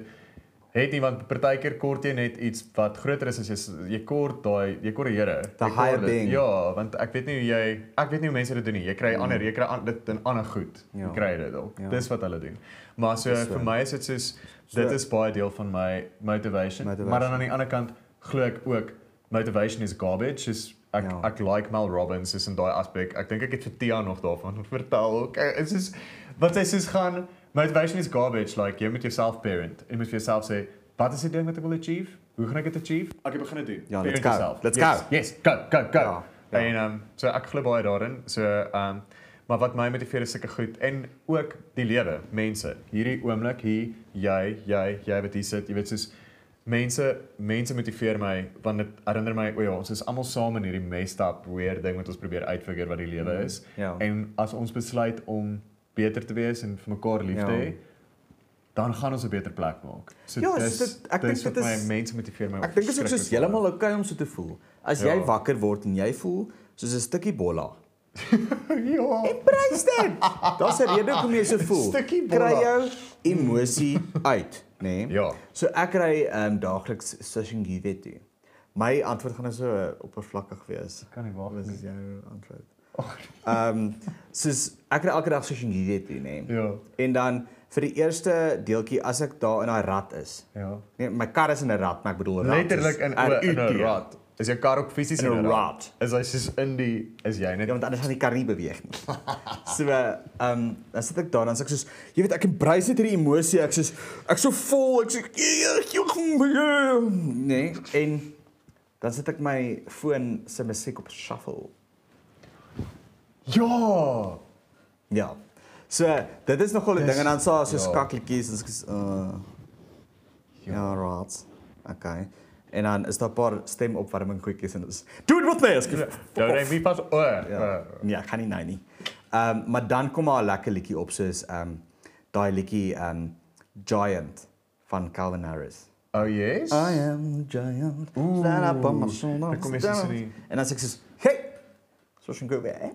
het 0.83 0.93
nie 0.93 1.01
want 1.01 1.23
partykeer 1.29 1.77
kort 1.81 2.05
jy 2.05 2.13
net 2.17 2.37
iets 2.43 2.65
wat 2.77 2.99
groter 3.01 3.31
is 3.31 3.39
as 3.41 3.49
jy 3.49 3.57
jy 3.95 4.01
kort 4.09 4.43
daai 4.45 4.77
jy 4.85 4.93
kort 4.93 5.09
die 5.09 5.17
Here. 5.17 5.37
The 5.59 5.69
higher 5.73 5.99
being. 6.03 6.29
Ja, 6.33 6.73
want 6.77 6.95
ek 7.01 7.13
weet 7.17 7.27
nie 7.31 7.37
hoe 7.39 7.47
jy 7.49 7.61
ek 7.97 8.11
weet 8.11 8.21
nie 8.25 8.29
hoe 8.29 8.37
mense 8.37 8.55
dit 8.59 8.65
doen 8.67 8.77
nie. 8.77 8.85
Jy 8.85 8.95
kry 8.99 9.15
mm. 9.17 9.23
ander, 9.25 9.43
jy 9.47 9.53
kry 9.57 9.69
an, 9.77 9.85
dit 9.87 10.09
in 10.13 10.21
ander 10.25 10.45
goed. 10.45 10.83
Ja. 10.93 11.07
Jy 11.07 11.13
kry 11.17 11.31
dit 11.41 11.55
ook. 11.55 11.81
Ja. 11.81 11.89
Dis 11.95 12.09
wat 12.13 12.21
hulle 12.27 12.41
doen. 12.43 12.59
Maar 12.97 13.17
so, 13.19 13.35
so. 13.35 13.53
vir 13.55 13.65
my 13.65 13.79
is 13.85 13.95
dit 13.97 14.05
soos 14.11 14.29
So- 14.67 14.81
dit 14.83 14.91
is 14.97 15.05
baie 15.09 15.33
deel 15.33 15.51
van 15.51 15.71
my 15.71 15.91
motivation. 16.21 16.87
Motivation. 16.89 17.09
Maar 17.11 17.21
dan 17.21 17.33
aan 17.33 17.45
die 17.45 17.53
ander 17.53 17.69
kant 17.71 17.93
glo 18.27 18.43
ek 18.43 18.61
ook 18.67 18.93
motivation 19.31 19.83
is 19.83 19.95
garbage. 19.97 20.45
Dis 20.51 20.75
ek 20.93 21.05
Ja. 21.11 21.21
ek 21.29 21.39
like 21.41 21.71
Mel 21.71 21.89
Robbins 21.89 22.35
is 22.35 22.47
in 22.49 22.57
daai 22.57 22.73
aspek. 22.73 23.15
Ek 23.17 23.29
dink 23.29 23.43
ek 23.43 23.53
het 23.53 23.65
vir 23.65 23.73
Tia 23.79 24.01
nog 24.03 24.21
daarvan 24.21 24.65
vertel. 24.75 25.31
Ek 25.37 25.61
is 25.63 25.71
soos 25.71 25.93
wat 26.39 26.57
hy 26.57 26.65
soos 26.65 26.87
gaan 26.93 27.27
motivation 27.57 27.99
is 27.99 28.09
garbage 28.13 28.57
like 28.61 28.85
jy 28.85 28.91
moet 28.93 29.03
jouself 29.03 29.41
parent. 29.43 29.85
Jy 29.89 29.97
moet 29.97 30.11
vir 30.11 30.19
jouself 30.19 30.47
sê 30.49 30.63
wat 31.01 31.13
is 31.17 31.27
die 31.27 31.33
ding 31.33 31.49
wat 31.49 31.59
ek 31.59 31.65
wil 31.65 31.77
achieve? 31.77 32.17
Hoe 32.37 32.49
gaan 32.51 32.61
ek 32.61 32.71
dit 32.71 32.81
achieve? 32.83 33.15
Ek 33.25 33.39
begin 33.41 33.63
dit 33.63 33.71
doen. 33.73 33.85
Ja, 33.93 34.03
let's 34.05 34.21
go. 34.21 34.29
yourself. 34.29 34.65
Let's 34.65 34.81
yes, 34.81 35.01
go. 35.01 35.17
Yes, 35.17 35.35
go 35.43 35.55
go 35.73 35.85
go. 35.93 36.03
Ja, 36.09 36.25
ja. 36.53 36.59
En 36.59 36.75
ehm 36.75 36.85
um, 36.85 36.99
so 37.21 37.33
ek 37.33 37.49
glo 37.53 37.65
baie 37.65 37.85
daarin. 37.87 38.21
So 38.33 38.45
ehm 38.45 39.01
um, 39.01 39.03
maar 39.47 39.61
wat 39.63 39.77
my 39.79 39.89
motiveer 39.95 40.25
is 40.27 40.33
sulke 40.35 40.49
goed 40.51 40.79
en 40.83 41.05
ook 41.31 41.53
die 41.79 41.85
lewe, 41.87 42.21
mense. 42.35 42.73
Hierdie 42.91 43.21
oomblik 43.23 43.61
hier, 43.63 43.93
jy, 44.13 44.57
jy, 44.67 44.87
jy 45.07 45.21
wat 45.23 45.37
hier 45.39 45.47
sit, 45.47 45.69
jy 45.71 45.77
weet 45.77 45.93
soos 45.93 46.09
mense 46.67 47.05
mense 47.39 47.75
motiveer 47.79 48.19
my 48.19 48.49
want 48.65 48.83
dit 48.83 49.05
herinner 49.07 49.37
my 49.39 49.47
o 49.55 49.63
ja, 49.63 49.77
ons 49.77 49.93
is 49.95 50.03
almal 50.11 50.27
saam 50.27 50.59
in 50.59 50.67
hierdie 50.67 50.83
messed 50.83 51.23
up 51.23 51.47
weird 51.47 51.85
ding 51.87 51.95
wat 52.01 52.11
ons 52.11 52.19
probeer 52.19 52.43
uitfigure 52.51 52.91
wat 52.91 52.99
die 52.99 53.09
lewe 53.13 53.39
is. 53.45 53.61
Ja. 53.79 53.95
En 54.03 54.33
as 54.43 54.55
ons 54.57 54.75
besluit 54.75 55.23
om 55.31 55.61
beter 55.97 56.25
te 56.27 56.35
wees 56.37 56.63
en 56.67 56.77
vir 56.79 56.95
mekaar 56.95 57.25
lief 57.25 57.41
te 57.41 57.53
Ja. 57.53 57.59
hê, 57.59 57.75
dan 58.77 58.93
gaan 58.95 59.13
ons 59.13 59.25
'n 59.25 59.29
beter 59.33 59.53
plek 59.53 59.83
maak. 59.85 60.13
So 60.27 60.41
Ja, 60.41 60.59
dis 60.59 60.79
dit- 60.79 61.07
ek 61.11 61.21
dink 61.23 61.43
dit 61.43 61.57
is- 61.57 61.65
my 61.65 61.77
mense 61.95 62.15
motiveer 62.15 62.51
my. 62.51 62.59
Ek 62.61 62.75
dink 62.75 62.87
dit 62.87 62.99
is 63.05 63.11
soos 63.11 63.31
heeltemal 63.31 63.67
oukei 63.73 63.95
om 63.95 64.05
so 64.05 64.15
te 64.15 64.27
voel. 64.27 64.59
As 64.85 65.01
jy 65.03 65.17
Ja. 65.17 65.25
wakker 65.25 65.57
word 65.59 65.85
en 65.85 65.95
jy 65.97 66.13
voel 66.13 66.51
soos 66.77 66.95
'n 66.95 67.01
stukkie 67.01 67.33
bolla. 67.35 67.71
Ja. 68.97 69.23
Prys 69.45 69.85
dit. 69.85 70.21
Daar's 70.59 70.79
'n 70.81 70.89
rede 70.97 71.13
hoekom 71.13 71.33
jy 71.35 71.45
so 71.45 71.59
voel. 71.69 71.91
Stukkie 71.93 72.27
bolla. 72.27 72.49
Kry 72.51 72.61
jou 72.63 72.91
emosie 73.23 73.99
uit, 74.35 74.65
nê? 74.81 75.07
Nee? 75.07 75.09
Ja. 75.09 75.33
So 75.53 75.67
ek 75.75 75.93
ry 75.95 76.25
ehm 76.31 76.53
um, 76.53 76.59
daagliks 76.61 77.17
session 77.21 77.65
Givet 77.65 78.03
toe. 78.03 78.21
My 78.75 79.01
antwoord 79.03 79.35
gaan 79.35 79.45
nou 79.45 79.55
so 79.55 79.95
oppervlakkig 80.01 80.67
wees. 80.67 81.05
Kan 81.11 81.25
nie 81.25 81.33
wag 81.33 81.53
is 81.65 81.81
jou 81.81 82.21
antwoord? 82.31 82.65
Ehm 83.47 83.79
um, 83.79 84.15
soos 84.37 84.63
ek 84.93 85.07
ry 85.07 85.13
elke 85.15 85.31
dag 85.31 85.45
social 85.47 85.71
media 85.71 86.01
toe, 86.07 86.19
nê. 86.21 86.41
Ja. 86.51 86.67
En 86.99 87.13
dan 87.15 87.47
vir 87.77 87.89
die 87.89 87.95
eerste 88.03 88.35
deeltjie 88.67 89.01
as 89.05 89.23
ek 89.25 89.39
daar 89.43 89.65
in 89.65 89.71
daai 89.73 89.83
rat 89.87 90.13
is. 90.19 90.39
Ja. 90.57 90.77
Nee, 91.01 91.11
my 91.11 91.29
kar 91.33 91.53
is 91.55 91.63
in 91.63 91.73
'n 91.73 91.79
rat, 91.81 92.05
maar 92.05 92.15
ek 92.15 92.19
bedoel 92.25 92.45
rat. 92.45 92.57
Letterlik 92.57 92.99
in 92.99 93.13
'n 93.13 93.83
rat. 93.83 94.17
Is 94.37 94.51
jou 94.51 94.57
kar 94.61 94.79
ook 94.79 94.91
fisies 94.93 95.23
In 95.23 95.33
'n 95.33 95.47
rat. 95.49 95.93
Is 96.01 96.13
hy 96.13 96.23
soos 96.23 96.51
in 96.61 96.77
die 96.77 97.15
is 97.25 97.39
jy 97.39 97.55
net 97.57 97.69
Ja, 97.69 97.73
want 97.73 97.85
anders 97.85 98.03
gaan 98.03 98.11
die 98.13 98.19
kar 98.21 98.35
nie 98.35 98.45
beweeg 98.45 98.83
nie. 98.85 98.93
So, 99.77 99.89
ehm 99.89 100.23
um, 100.41 100.77
dan 100.93 101.03
sit 101.03 101.19
ek 101.19 101.33
daar 101.33 101.47
dan 101.47 101.57
sê 101.57 101.65
ek 101.65 101.69
soos 101.73 101.87
jy 102.15 102.23
weet 102.23 102.33
ek 102.33 102.45
embrace 102.45 102.89
net 102.89 102.99
hierdie 102.99 103.17
emosie. 103.17 103.61
Ek 103.61 103.73
soos 103.73 103.93
ek 104.29 104.39
so 104.39 104.51
vol, 104.51 105.03
ek 105.03 105.11
sê 105.11 105.23
nee 107.49 107.73
en 107.93 108.21
dan 109.01 109.13
sit 109.13 109.29
ek 109.29 109.41
my 109.41 109.83
foon 109.89 110.43
se 110.47 110.65
musiek 110.65 110.99
op 110.99 111.09
shuffle. 111.09 111.71
Ja. 113.47 114.39
Ja. 115.09 115.35
So, 115.89 116.07
dit 116.45 116.61
is 116.61 116.73
nogal 116.73 116.95
'n 116.99 117.07
ding 117.07 117.19
en 117.19 117.25
dan 117.25 117.41
sa 117.41 117.65
so 117.65 117.77
ja. 117.77 117.83
skakletjies 117.83 118.49
en 118.49 118.55
is 118.67 118.85
uh 118.89 119.35
ja, 120.67 120.95
rats. 120.95 121.45
Okay. 121.91 122.29
En 122.71 122.83
dan 122.83 123.07
is 123.07 123.19
daar 123.19 123.29
'n 123.29 123.33
paar 123.33 123.61
stemopwarming 123.65 124.43
goedjies 124.43 124.75
en 124.75 124.85
dis 124.85 125.05
Do 125.25 125.39
it 125.39 125.45
with 125.45 125.61
me. 125.61 125.69
Ek 125.69 126.09
Nou 126.35 126.53
nee, 126.53 126.65
wie 126.65 126.81
pas 126.81 126.99
o. 127.11 127.21
Ja. 127.21 127.47
Ja. 127.49 127.83
Nee, 128.03 128.17
ek 128.17 128.27
gaan 128.27 128.39
nie 128.39 128.49
nou 128.49 128.65
nie. 128.65 128.79
Ehm 129.31 129.57
um, 129.57 129.71
maar 129.71 129.87
dan 129.87 130.11
kom 130.11 130.25
maar 130.25 130.43
'n 130.43 130.47
lekker 130.47 130.73
liedjie 130.73 130.99
op 130.99 131.11
soos 131.11 131.45
ehm 131.45 131.61
um, 131.61 131.83
daai 132.31 132.53
liedjie 132.53 132.95
ehm 132.95 133.17
um, 133.17 133.37
Giant 133.85 134.49
van 134.85 135.11
Calvin 135.11 135.45
Harris. 135.45 135.87
Oh 136.13 136.29
yes. 136.29 136.71
I 136.73 136.99
am 137.11 137.45
giant. 137.49 138.09
Oeh, 138.17 138.39
Stand 138.39 138.77
up 138.77 138.85
on 138.85 138.99
my 138.99 139.09
shoulders. 139.09 139.61
kom 139.61 139.75
jy 139.75 140.03
in 140.03 140.09
die- 140.09 140.33
En 140.49 140.59
sê 140.59 140.73
ek 140.73 140.79
soos, 142.27 142.39
"Hey, 142.41 142.47
so 142.47 142.47
sien 142.47 142.49
gou 142.49 142.61
weer." 142.63 142.93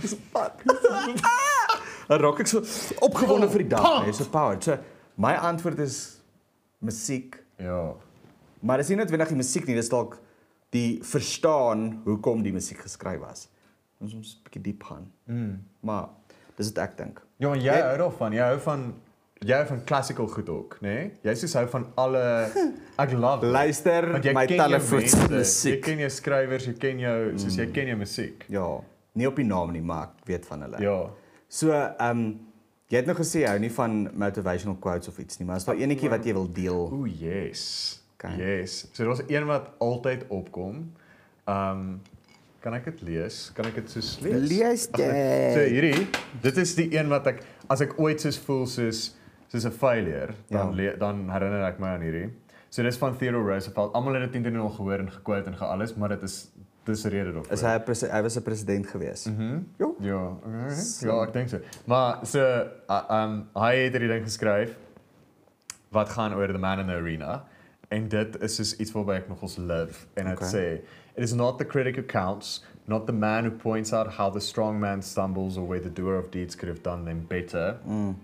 Dis 0.00 0.14
fuck. 0.32 0.62
Dan 2.08 2.20
raak 2.20 2.40
ek 2.40 2.46
so 2.50 2.60
opgewonde 3.00 3.48
vir 3.48 3.58
die 3.64 3.68
dag, 3.72 4.04
hè, 4.04 4.12
so 4.12 4.24
powered. 4.28 4.62
So 4.64 4.76
my 5.16 5.34
antwoord 5.34 5.78
is 5.78 6.20
musiek, 6.84 7.38
Ja. 7.58 7.94
maar 8.60 8.76
dis 8.78 8.88
nie 8.88 8.96
noodwendig 8.96 9.28
die 9.28 9.36
musiek 9.36 9.66
nie, 9.66 9.74
dis 9.74 9.88
dalk 9.88 10.18
die 10.74 10.98
verstaan 11.02 12.02
hoekom 12.04 12.42
die 12.42 12.52
musiek 12.52 12.78
geskryf 12.82 13.20
was. 13.20 13.48
Ons 14.00 14.14
moet 14.14 14.26
'n 14.26 14.42
bietjie 14.44 14.62
diep 14.62 14.82
gaan. 14.82 15.10
Mm. 15.26 15.64
Maar 15.80 16.08
dis 16.56 16.66
wat 16.72 16.78
ek 16.90 16.96
dink. 16.98 17.22
Ja, 17.38 17.54
jy 17.54 17.62
Jy- 17.62 17.80
hou 17.82 17.96
daarvan. 17.98 18.32
Jy 18.32 18.40
hou 18.42 18.58
van 18.58 18.94
jy 19.44 19.58
hou 19.60 19.66
van 19.68 19.82
classical 19.88 20.28
goed 20.32 20.48
ook, 20.48 20.78
né? 20.80 20.94
Nee? 20.94 21.10
Jy 21.28 21.34
soos 21.42 21.54
hou 21.58 21.64
van 21.72 21.86
alle 22.00 22.24
ek 23.04 23.12
love 23.12 23.44
dit. 23.44 23.52
Luister 23.54 24.08
jy 24.24 24.34
my 24.36 24.46
telefoon 24.50 25.04
Jy 25.04 25.28
musiek. 25.34 25.82
ken 25.84 26.02
jou 26.04 26.10
skrywers, 26.16 26.68
jy 26.70 26.76
ken 26.86 27.04
jou 27.04 27.18
soos 27.42 27.58
jy 27.60 27.68
ken 27.74 27.92
jou 27.92 27.98
musiek. 28.00 28.46
Ja, 28.52 28.68
nie 29.14 29.28
op 29.30 29.38
die 29.38 29.46
naam 29.48 29.74
nie, 29.74 29.84
maar 29.84 30.10
ek 30.10 30.30
weet 30.32 30.48
van 30.50 30.66
hulle. 30.66 30.82
Ja. 30.84 30.98
So, 31.48 31.74
ehm 31.74 32.10
um, 32.10 32.24
jy 32.92 33.00
het 33.00 33.08
nou 33.08 33.16
gesê 33.18 33.42
jy 33.42 33.50
hou 33.50 33.60
nie 33.62 33.72
van 33.74 34.00
motivational 34.26 34.78
quotes 34.80 35.10
of 35.10 35.18
iets 35.22 35.40
nie, 35.40 35.46
maar 35.48 35.60
is 35.62 35.68
daar 35.68 35.78
enetjie 35.80 36.10
wat 36.12 36.26
jy 36.26 36.34
wil 36.36 36.50
deel? 36.52 36.82
Ooh, 36.92 37.06
yes. 37.08 38.00
Okay. 38.24 38.36
Yes. 38.38 38.86
So 38.92 39.04
daar's 39.04 39.22
een 39.26 39.46
wat 39.46 39.70
altyd 39.78 40.24
opkom. 40.28 40.92
Um 41.48 42.02
kan 42.64 42.72
ek 42.78 42.86
dit 42.88 43.02
lees? 43.04 43.50
Kan 43.52 43.66
ek 43.68 43.82
dit 43.82 43.90
soos 43.92 44.14
lees? 44.24 44.46
Lees 44.48 44.86
nee. 44.96 45.50
So 45.52 45.60
dit. 45.60 45.74
hierdie, 45.74 46.06
dit 46.40 46.60
is 46.62 46.72
die 46.78 46.86
een 46.96 47.10
wat 47.12 47.26
ek 47.34 47.42
as 47.68 47.82
ek 47.84 47.92
ooit 48.00 48.22
soos 48.24 48.38
voel 48.40 48.64
soos 48.70 49.02
soos 49.54 49.64
'n 49.64 49.70
failure, 49.78 50.32
dan 50.50 50.74
Ja. 50.76 50.96
dan 50.98 51.30
herinner 51.30 51.64
ek 51.64 51.78
my 51.78 51.86
aan 51.88 52.00
hierdie. 52.00 52.30
So 52.70 52.82
dis 52.82 52.96
van 52.96 53.16
Theodore 53.16 53.44
Roosevelt. 53.52 53.92
Almal 53.94 54.14
het 54.14 54.22
dit 54.22 54.34
intendeel 54.34 54.62
al 54.62 54.68
gehoor 54.70 54.98
en 54.98 55.10
gequote 55.10 55.46
en 55.50 55.56
gealles, 55.56 55.94
maar 55.94 56.08
dit 56.08 56.22
is 56.22 56.50
dis 56.84 57.04
rede 57.04 57.32
daarvoor. 57.32 57.52
Is 57.52 57.60
hy 57.62 57.68
'n 57.78 58.10
hy 58.16 58.22
was 58.22 58.36
'n 58.36 58.42
president 58.42 58.86
gewees? 58.86 59.26
Mhm. 59.26 59.42
Mm 59.42 59.66
Ja. 59.78 59.86
Ja, 60.00 60.26
okay. 60.26 60.70
So- 60.74 61.06
ja, 61.06 61.22
ek 61.22 61.32
dink 61.32 61.48
so. 61.48 61.58
Maar 61.86 62.26
so 62.26 62.40
uh, 62.90 63.02
um 63.10 63.48
hy 63.54 63.74
het 63.76 63.92
hierdie 63.92 64.08
ding 64.08 64.24
geskryf 64.24 64.76
wat 65.90 66.08
gaan 66.08 66.34
oor 66.34 66.46
the 66.48 66.58
man 66.58 66.78
in 66.80 66.86
the 66.86 66.92
arena 66.94 67.44
en 67.90 68.08
dit 68.08 68.42
is 68.42 68.54
soos 68.56 68.76
iets 68.80 68.92
waarby 68.92 69.12
ek 69.12 69.28
nogals 69.28 69.56
live 69.56 70.06
en 70.16 70.24
dit 70.24 70.34
Okay. 70.38 70.48
sê 70.48 70.80
it 71.16 71.22
is 71.22 71.32
not 71.32 71.58
the 71.58 71.64
critic 71.64 71.94
who 71.96 72.02
counts 72.02 72.64
not 72.86 73.06
the 73.06 73.12
man 73.12 73.44
who 73.44 73.50
points 73.56 73.92
out 73.92 74.06
how 74.18 74.30
the 74.32 74.40
strong 74.40 74.80
man 74.80 75.02
stumbles 75.02 75.56
or 75.56 75.64
where 75.66 75.80
the 75.80 75.92
doer 75.92 76.16
of 76.18 76.30
deeds 76.30 76.56
could 76.56 76.68
have 76.68 76.82
done 76.82 77.04
them 77.04 77.24
better 77.28 77.76
Mm. 77.86 78.14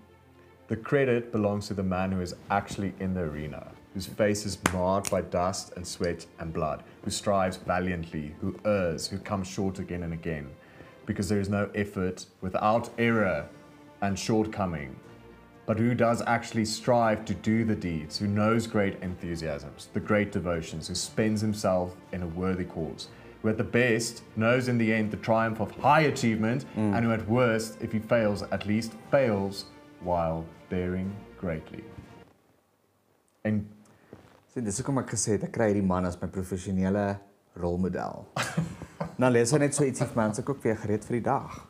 The 0.71 0.77
credit 0.77 1.33
belongs 1.33 1.67
to 1.67 1.75
the 1.75 1.83
man 1.83 2.13
who 2.13 2.21
is 2.21 2.37
actually 2.49 2.95
in 3.01 3.13
the 3.13 3.21
arena 3.21 3.73
whose 3.93 4.07
face 4.07 4.47
is 4.47 4.57
marred 4.73 5.11
by 5.11 5.21
dust 5.21 5.73
and 5.75 5.85
sweat 5.85 6.25
and 6.39 6.53
blood 6.53 6.85
who 7.03 7.11
strives 7.11 7.57
valiantly 7.57 8.33
who 8.41 8.57
errs 8.65 9.09
who 9.09 9.19
comes 9.19 9.49
short 9.49 9.81
again 9.81 10.05
and 10.05 10.13
again 10.13 10.49
because 11.07 11.29
there 11.29 11.41
is 11.41 11.49
no 11.49 11.69
effort 11.75 12.25
without 12.41 12.89
error 12.99 13.49
and 14.03 14.17
shortcoming 14.17 14.95
but 15.67 15.77
who 15.77 15.93
does 15.93 16.23
actually 16.27 16.65
strive 16.65 17.25
to 17.25 17.33
do 17.33 17.65
the 17.65 17.77
deeds, 17.77 18.19
who 18.19 18.27
knows 18.27 18.67
great 18.67 19.01
enthusiasms, 19.03 19.89
the 19.93 20.01
great 20.01 20.33
devotions, 20.33 20.89
who 20.89 20.97
spends 20.97 21.41
himself 21.41 21.95
in 22.11 22.25
a 22.25 22.27
worthy 22.27 22.65
cause, 22.65 23.07
who 23.41 23.51
at 23.51 23.57
the 23.57 23.63
best 23.63 24.25
knows 24.35 24.67
in 24.67 24.79
the 24.79 24.93
end 24.93 25.13
the 25.13 25.17
triumph 25.19 25.61
of 25.61 25.71
high 25.77 26.01
achievement, 26.01 26.65
mm. 26.77 26.97
and 26.97 27.05
who 27.05 27.13
at 27.13 27.25
worst, 27.29 27.81
if 27.81 27.93
he 27.93 28.01
fails, 28.01 28.43
at 28.51 28.67
least 28.67 28.95
fails 29.13 29.67
while 30.05 30.45
bearing 30.69 31.13
greatly. 31.41 31.85
En 33.43 33.67
Sien, 34.51 34.65
dis 34.67 34.81
hoekom 34.83 34.99
ek 34.99 35.13
gesê 35.15 35.37
het 35.37 35.45
ek 35.47 35.53
kry 35.55 35.69
hierdie 35.71 35.87
man 35.87 36.09
as 36.09 36.17
my 36.19 36.27
professionele 36.27 37.05
rolmodel. 37.61 38.25
nou 39.23 39.31
lees 39.31 39.53
hy 39.55 39.61
net 39.63 39.77
so 39.77 39.87
ietsie 39.87 40.09
vir 40.09 40.19
my, 40.19 40.25
dan 40.27 40.35
se 40.35 40.43
ek 40.43 40.51
ook 40.51 40.65
weer 40.65 40.79
gereed 40.81 41.07
vir 41.07 41.21
die 41.21 41.27
dag. 41.29 41.61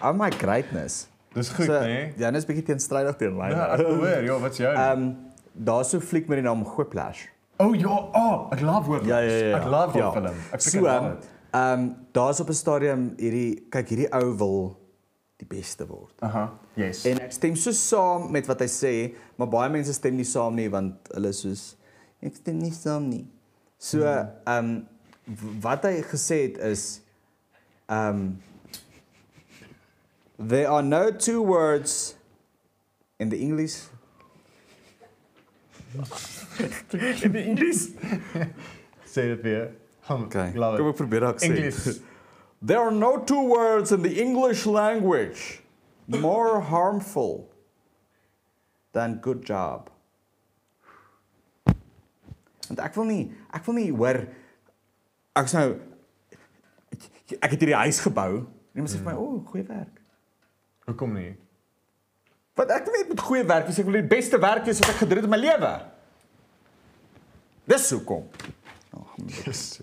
Oh 0.00 0.14
my 0.16 0.30
greatness. 0.32 1.06
dis 1.36 1.50
goed, 1.52 1.68
so, 1.68 1.76
né? 1.84 2.14
Ja, 2.16 2.30
net 2.32 2.46
'n 2.46 2.48
bietjie 2.48 2.64
teenstrydig 2.70 3.18
teen 3.20 3.36
my. 3.36 3.50
Ja, 3.52 3.66
ek 3.74 3.84
hoor, 3.84 4.24
ja, 4.24 4.38
wat's 4.40 4.62
jou? 4.62 4.72
Ehm 4.72 5.02
um, 5.02 5.10
daar's 5.52 5.92
so 5.92 6.00
fliek 6.00 6.28
met 6.28 6.40
die 6.40 6.46
naam 6.46 6.64
Whiplash. 6.64 7.26
oh 7.60 7.76
ja, 7.76 7.92
oh, 8.12 8.48
ek 8.52 8.64
love 8.64 8.88
hoor. 8.88 9.04
Ek 9.04 9.68
love 9.68 9.92
die 9.92 10.10
film. 10.16 10.40
Ek 10.52 10.60
so, 10.64 10.80
love 10.80 11.12
it. 11.12 11.28
ehm 11.52 11.80
um, 11.80 11.86
daar's 12.16 12.40
op 12.40 12.48
'n 12.48 12.56
stadium 12.56 13.06
hierdie 13.20 13.68
kyk 13.68 13.92
hierdie 13.92 14.08
ou 14.12 14.32
wil 14.40 14.60
die 15.40 15.48
beste 15.48 15.86
word. 15.88 16.14
Aha. 16.24 16.48
Yes. 16.74 17.04
En 17.08 17.20
ek 17.20 17.34
stem 17.36 17.56
so 17.60 17.74
saam 17.76 18.30
met 18.32 18.48
wat 18.48 18.62
hy 18.64 18.68
sê, 18.72 18.92
maar 19.36 19.50
baie 19.52 19.72
mense 19.72 19.92
stem 19.96 20.16
nie 20.16 20.26
saam 20.28 20.56
nie 20.56 20.68
want 20.72 21.10
hulle 21.14 21.32
is 21.34 21.42
soos 21.44 21.64
ek 22.24 22.38
stem 22.40 22.60
nie 22.62 22.74
saam 22.74 23.08
nie. 23.12 23.24
So 23.78 24.04
ehm 24.06 24.58
um, 24.58 24.76
wat 25.60 25.84
hy 25.84 26.00
gesê 26.06 26.42
het 26.48 26.60
is 26.72 26.88
ehm 27.86 28.20
um, 28.20 28.28
There 30.38 30.68
are 30.68 30.82
no 30.82 31.10
two 31.10 31.40
words 31.40 32.14
in 33.18 33.30
the 33.30 33.38
English 33.40 33.86
in 37.22 37.32
die 37.32 37.42
Engels. 37.42 37.88
Sê 39.06 39.22
dit 39.22 39.42
weer. 39.42 39.70
Okay. 40.08 40.52
Kom 40.52 40.74
it. 40.74 40.80
ek 40.80 40.98
probeer 40.98 41.26
dit 41.30 41.40
sê. 41.40 41.48
English. 41.48 42.02
There 42.64 42.80
are 42.80 42.90
no 42.90 43.18
two 43.24 43.42
words 43.48 43.92
in 43.92 44.02
the 44.02 44.20
English 44.20 44.66
language 44.66 45.60
more 46.08 46.60
harmful 46.60 47.50
than 48.92 49.20
good 49.20 49.44
job. 49.44 49.90
Want 52.66 52.80
ek 52.82 52.94
wil 52.96 53.06
nie, 53.06 53.24
ek 53.54 53.62
wil 53.68 53.76
nie 53.78 53.90
hoor 53.92 54.22
ek 55.36 55.50
sou 55.52 55.66
ek 57.36 57.50
het 57.52 57.60
hierdie 57.60 57.76
huis 57.76 58.00
gebou 58.02 58.30
en 58.46 58.80
iemand 58.80 58.90
sê 58.92 58.98
vir 59.00 59.06
my, 59.10 59.16
"O, 59.18 59.36
oh, 59.36 59.46
goeie 59.50 59.66
werk." 59.66 60.00
Hoekom 60.86 61.12
nie? 61.14 61.36
Wat 62.56 62.70
ek 62.70 62.86
weet 62.88 63.08
met 63.08 63.20
goeie 63.20 63.44
werk, 63.44 63.68
is 63.68 63.78
ek 63.78 63.84
wil 63.84 64.00
die 64.00 64.08
beste 64.08 64.38
werk 64.40 64.64
wees 64.64 64.78
wat 64.80 64.88
ek 64.94 65.02
gedoen 65.02 65.16
het 65.20 65.24
in 65.24 65.30
my 65.30 65.36
lewe. 65.36 65.72
Dis 67.66 67.90
hoekom. 67.90 68.28
Ag, 68.96 69.16
Yes. 69.44 69.80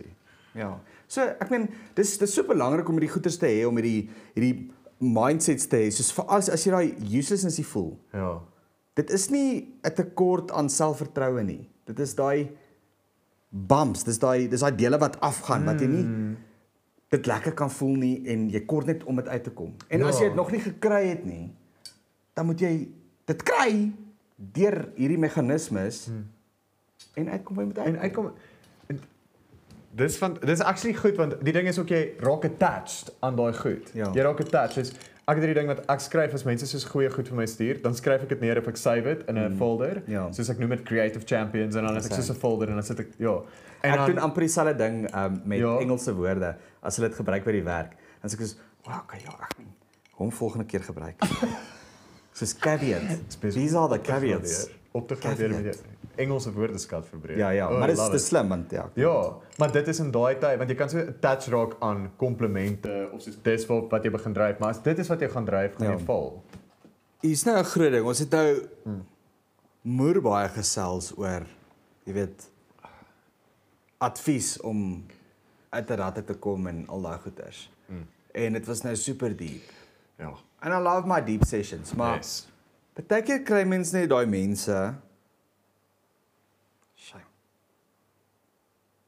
Ja. 0.54 0.80
So 1.14 1.22
ek 1.22 1.52
meen 1.54 1.68
dis 1.98 2.16
dis 2.22 2.34
super 2.34 2.56
belangrik 2.56 2.88
om 2.90 2.98
hierdie 2.98 3.12
goeders 3.14 3.38
te 3.42 3.50
hê 3.52 3.62
om 3.70 3.78
hierdie 3.78 4.08
hierdie 4.34 4.72
mindsets 5.04 5.68
te 5.70 5.84
hê. 5.84 5.92
Soos 5.94 6.10
veral 6.16 6.40
as, 6.42 6.50
as 6.50 6.64
jy 6.66 6.74
daai 6.74 6.96
uselessness 7.20 7.60
voel. 7.70 7.92
Ja. 8.16 8.40
Dit 8.98 9.12
is 9.14 9.30
nie 9.34 9.74
'n 9.84 9.94
tekort 9.94 10.52
aan 10.52 10.70
selfvertroue 10.70 11.44
nie. 11.44 11.70
Dit 11.86 12.00
is 12.00 12.16
daai 12.16 12.50
bumps, 13.52 14.04
dis 14.04 14.18
daai 14.18 14.48
dis 14.50 14.62
daai 14.62 14.76
dele 14.76 14.98
wat 14.98 15.20
afgaan 15.22 15.66
wat 15.66 15.82
jy 15.82 15.88
nie 15.88 16.08
dit 17.14 17.28
lekker 17.30 17.54
kan 17.54 17.70
voel 17.70 17.96
nie 18.02 18.16
en 18.26 18.48
jy 18.50 18.64
kort 18.66 18.88
net 18.90 19.04
om 19.04 19.16
dit 19.16 19.28
uit 19.28 19.44
te 19.44 19.52
kom. 19.52 19.74
En 19.90 20.00
Ja. 20.00 20.08
as 20.08 20.20
jy 20.20 20.28
dit 20.28 20.36
nog 20.36 20.52
nie 20.52 20.62
gekry 20.62 21.08
het 21.10 21.26
nie, 21.26 21.54
dan 22.34 22.46
moet 22.46 22.60
jy 22.60 22.88
dit 23.28 23.44
kry 23.44 23.92
deur 24.38 24.90
hierdie 24.96 25.18
meganismes 25.20 26.10
en 27.16 27.30
uitkom 27.30 27.56
by 27.56 27.64
met 27.64 27.78
En 27.78 28.00
uitkom 28.00 28.32
dis 29.96 30.18
van 30.18 30.38
dis 30.42 30.62
actually 30.66 30.96
goed 30.98 31.18
want 31.20 31.36
die 31.46 31.54
ding 31.54 31.68
is 31.70 31.80
ook 31.80 31.92
jy 31.94 32.04
raak 32.26 32.46
attached 32.50 33.14
aan 33.22 33.36
daai 33.38 33.54
goed. 33.54 33.92
Ja. 33.94 34.10
Jy 34.14 34.26
raak 34.26 34.40
attached. 34.42 34.78
Is 34.78 34.94
ek 35.24 35.38
het 35.38 35.46
hierdie 35.46 35.60
ding 35.62 35.70
wat 35.72 35.84
ek 35.92 36.02
skryf 36.04 36.34
as 36.36 36.44
mense 36.44 36.68
soos 36.68 36.84
goeie 36.90 37.10
goed 37.14 37.30
vir 37.32 37.38
my 37.38 37.46
stuur, 37.48 37.78
dan 37.84 37.96
skryf 37.96 38.26
ek 38.26 38.34
dit 38.34 38.42
neer 38.44 38.60
of 38.60 38.68
ek 38.68 38.80
save 38.80 39.04
dit 39.04 39.22
in 39.32 39.38
'n 39.40 39.58
folder. 39.60 40.02
Ja. 40.08 40.26
Soos 40.32 40.50
ek 40.50 40.60
noem 40.60 40.76
dit 40.76 40.84
creative 40.84 41.26
champions 41.26 41.76
en 41.76 41.86
dan 41.86 41.96
het 41.96 42.06
ek 42.06 42.18
soos 42.20 42.30
'n 42.30 42.40
folder 42.40 42.70
en 42.70 42.76
dan 42.82 42.84
sit 42.84 43.00
ek 43.00 43.14
ja. 43.18 43.38
En 43.84 43.92
ek 43.92 43.98
dan 43.98 44.10
doen 44.16 44.20
amper 44.20 44.42
dieselfde 44.42 44.76
ding 44.76 45.16
um, 45.16 45.42
met 45.46 45.60
Ja. 45.60 45.78
Engelse 45.80 46.14
woorde 46.16 46.56
as 46.82 46.96
hulle 46.98 47.10
dit 47.10 47.18
gebruik 47.18 47.44
by 47.44 47.52
die 47.52 47.64
werk. 47.64 47.96
Dan 48.22 48.30
sê 48.30 48.34
ek 48.34 48.40
soos 48.48 48.58
Wow, 48.86 49.00
okay, 49.04 49.20
ja, 49.24 49.32
ek 49.32 49.56
gaan 49.56 49.72
hom 50.20 50.32
volgende 50.32 50.66
keer 50.66 50.84
gebruik. 50.84 51.16
Soos 52.34 52.54
caveat. 52.58 53.02
These 53.40 53.78
are 53.78 53.88
the 53.88 54.00
caveats. 54.02 54.68
Op 54.94 55.08
te 55.10 55.16
gradeer 55.16 55.50
met 55.50 55.58
Caveat. 55.58 55.76
jou 55.84 56.02
Engelse 56.16 56.52
woordeskat 56.54 57.08
verbreek. 57.10 57.38
Ja, 57.38 57.50
ja, 57.50 57.68
Oh, 57.72 57.80
maar 57.80 57.88
dit 57.90 57.98
is 57.98 58.10
te 58.10 58.18
slim 58.22 58.48
want 58.50 58.72
ja. 58.72 58.90
Ja, 58.94 59.38
maar 59.58 59.72
dit 59.72 59.88
is 59.88 60.00
in 60.00 60.12
daai 60.14 60.36
tyd 60.38 60.58
want 60.62 60.70
jy 60.70 60.76
kan 60.78 60.90
so 60.90 61.00
attach 61.00 61.46
raak 61.50 61.76
aan 61.80 62.12
komplimente 62.22 63.10
of 63.14 63.22
soos 63.22 63.38
dis 63.42 63.66
wat 63.66 63.90
wat 63.92 64.04
jy 64.06 64.12
begin 64.14 64.34
dryf, 64.34 64.60
maar 64.60 64.70
as 64.70 64.82
dit 64.86 65.00
is 65.00 65.08
wat 65.10 65.20
jy 65.26 65.30
gaan 65.30 65.46
dryf, 65.46 65.76
gaan 65.76 65.88
Ja. 65.88 65.98
jy 65.98 66.06
val. 66.06 66.44
Hier's 67.22 67.44
nou 67.46 67.58
'n 67.58 67.64
groot 67.66 67.92
ding. 67.92 68.06
Ons 68.06 68.20
het 68.20 68.30
nou 68.32 68.68
moer 69.82 70.22
baie 70.22 70.50
gesels 70.50 71.14
oor 71.18 71.46
jy 72.06 72.14
weet 72.14 72.50
advies 73.98 74.62
om 74.62 75.06
uit 75.70 75.90
'n 75.90 75.96
ratte 75.96 76.24
te 76.24 76.34
kom 76.34 76.68
en 76.68 76.88
al 76.88 77.02
daai 77.02 77.18
goeters. 77.20 77.70
Mm. 77.88 78.08
En 78.32 78.54
dit 78.54 78.66
was 78.66 78.82
nou 78.82 78.96
super 78.96 79.36
diep. 79.38 79.64
Ja. 80.18 80.34
And 80.60 80.74
I 80.74 80.78
love 80.78 81.08
my 81.08 81.22
deep 81.24 81.44
sessions, 81.44 81.94
maar 81.94 82.16
Yes. 82.18 82.48
Partykeer 82.94 83.42
kry 83.48 83.64
mens 83.66 83.92
net 83.96 84.10
daai 84.12 84.26
mense 84.30 84.76
shame. 87.00 87.26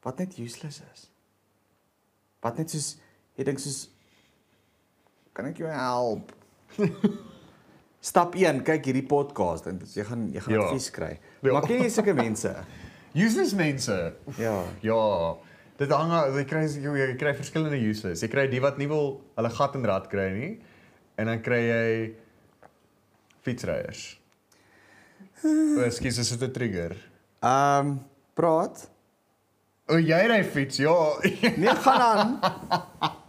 Wat 0.06 0.18
net 0.22 0.34
useless 0.42 0.80
is. 0.92 1.06
Wat 2.42 2.58
net 2.58 2.72
soos 2.74 2.96
jy 3.38 3.46
dink 3.46 3.62
soos 3.62 3.84
kan 5.36 5.50
ek 5.50 5.60
jou 5.62 5.70
help? 5.70 6.32
Stap 8.06 8.36
1, 8.38 8.60
kyk 8.66 8.84
hierdie 8.90 9.06
podcast 9.06 9.66
en 9.70 9.80
jy 9.82 10.04
gaan 10.06 10.28
jy 10.34 10.42
gaan 10.44 10.54
Ja. 10.56 10.66
advies 10.68 10.90
kry. 10.94 11.14
Ja. 11.42 11.52
Maar 11.52 11.66
ken 11.66 11.82
jy 11.84 11.90
sulke 11.90 12.14
mense? 12.16 12.52
Useless 13.26 13.54
mense. 13.56 13.94
Ja. 14.38 14.56
Ja. 14.84 15.00
Dit 15.78 15.92
hang 15.92 16.12
jy 16.36 16.44
kry 16.48 16.62
jy, 16.66 17.08
kry 17.20 17.32
verskillende 17.38 17.78
useless. 17.80 18.22
Jy 18.24 18.28
kry 18.32 18.46
die 18.52 18.60
wat 18.64 18.78
nie 18.80 18.88
wil 18.90 19.20
hulle 19.36 19.50
gat 19.54 19.74
in 19.78 19.86
rad 19.88 20.06
kry 20.12 20.28
nie. 20.34 20.52
En 21.20 21.30
dan 21.30 21.42
kry 21.44 21.62
jy 21.64 21.86
fietsryers. 23.46 24.04
O, 25.46 25.80
ekskuus, 25.86 26.18
is 26.22 26.30
dit 26.34 26.42
'n 26.48 26.52
trigger? 26.52 26.96
Ehm 27.40 27.86
um, 27.86 27.90
praat. 28.34 28.88
O, 29.88 29.98
jy 30.02 30.22
ry 30.26 30.42
fiets. 30.44 30.76
Ja. 30.82 30.96
Nee, 31.62 31.74
gaan 31.84 32.00
aan. 32.00 32.38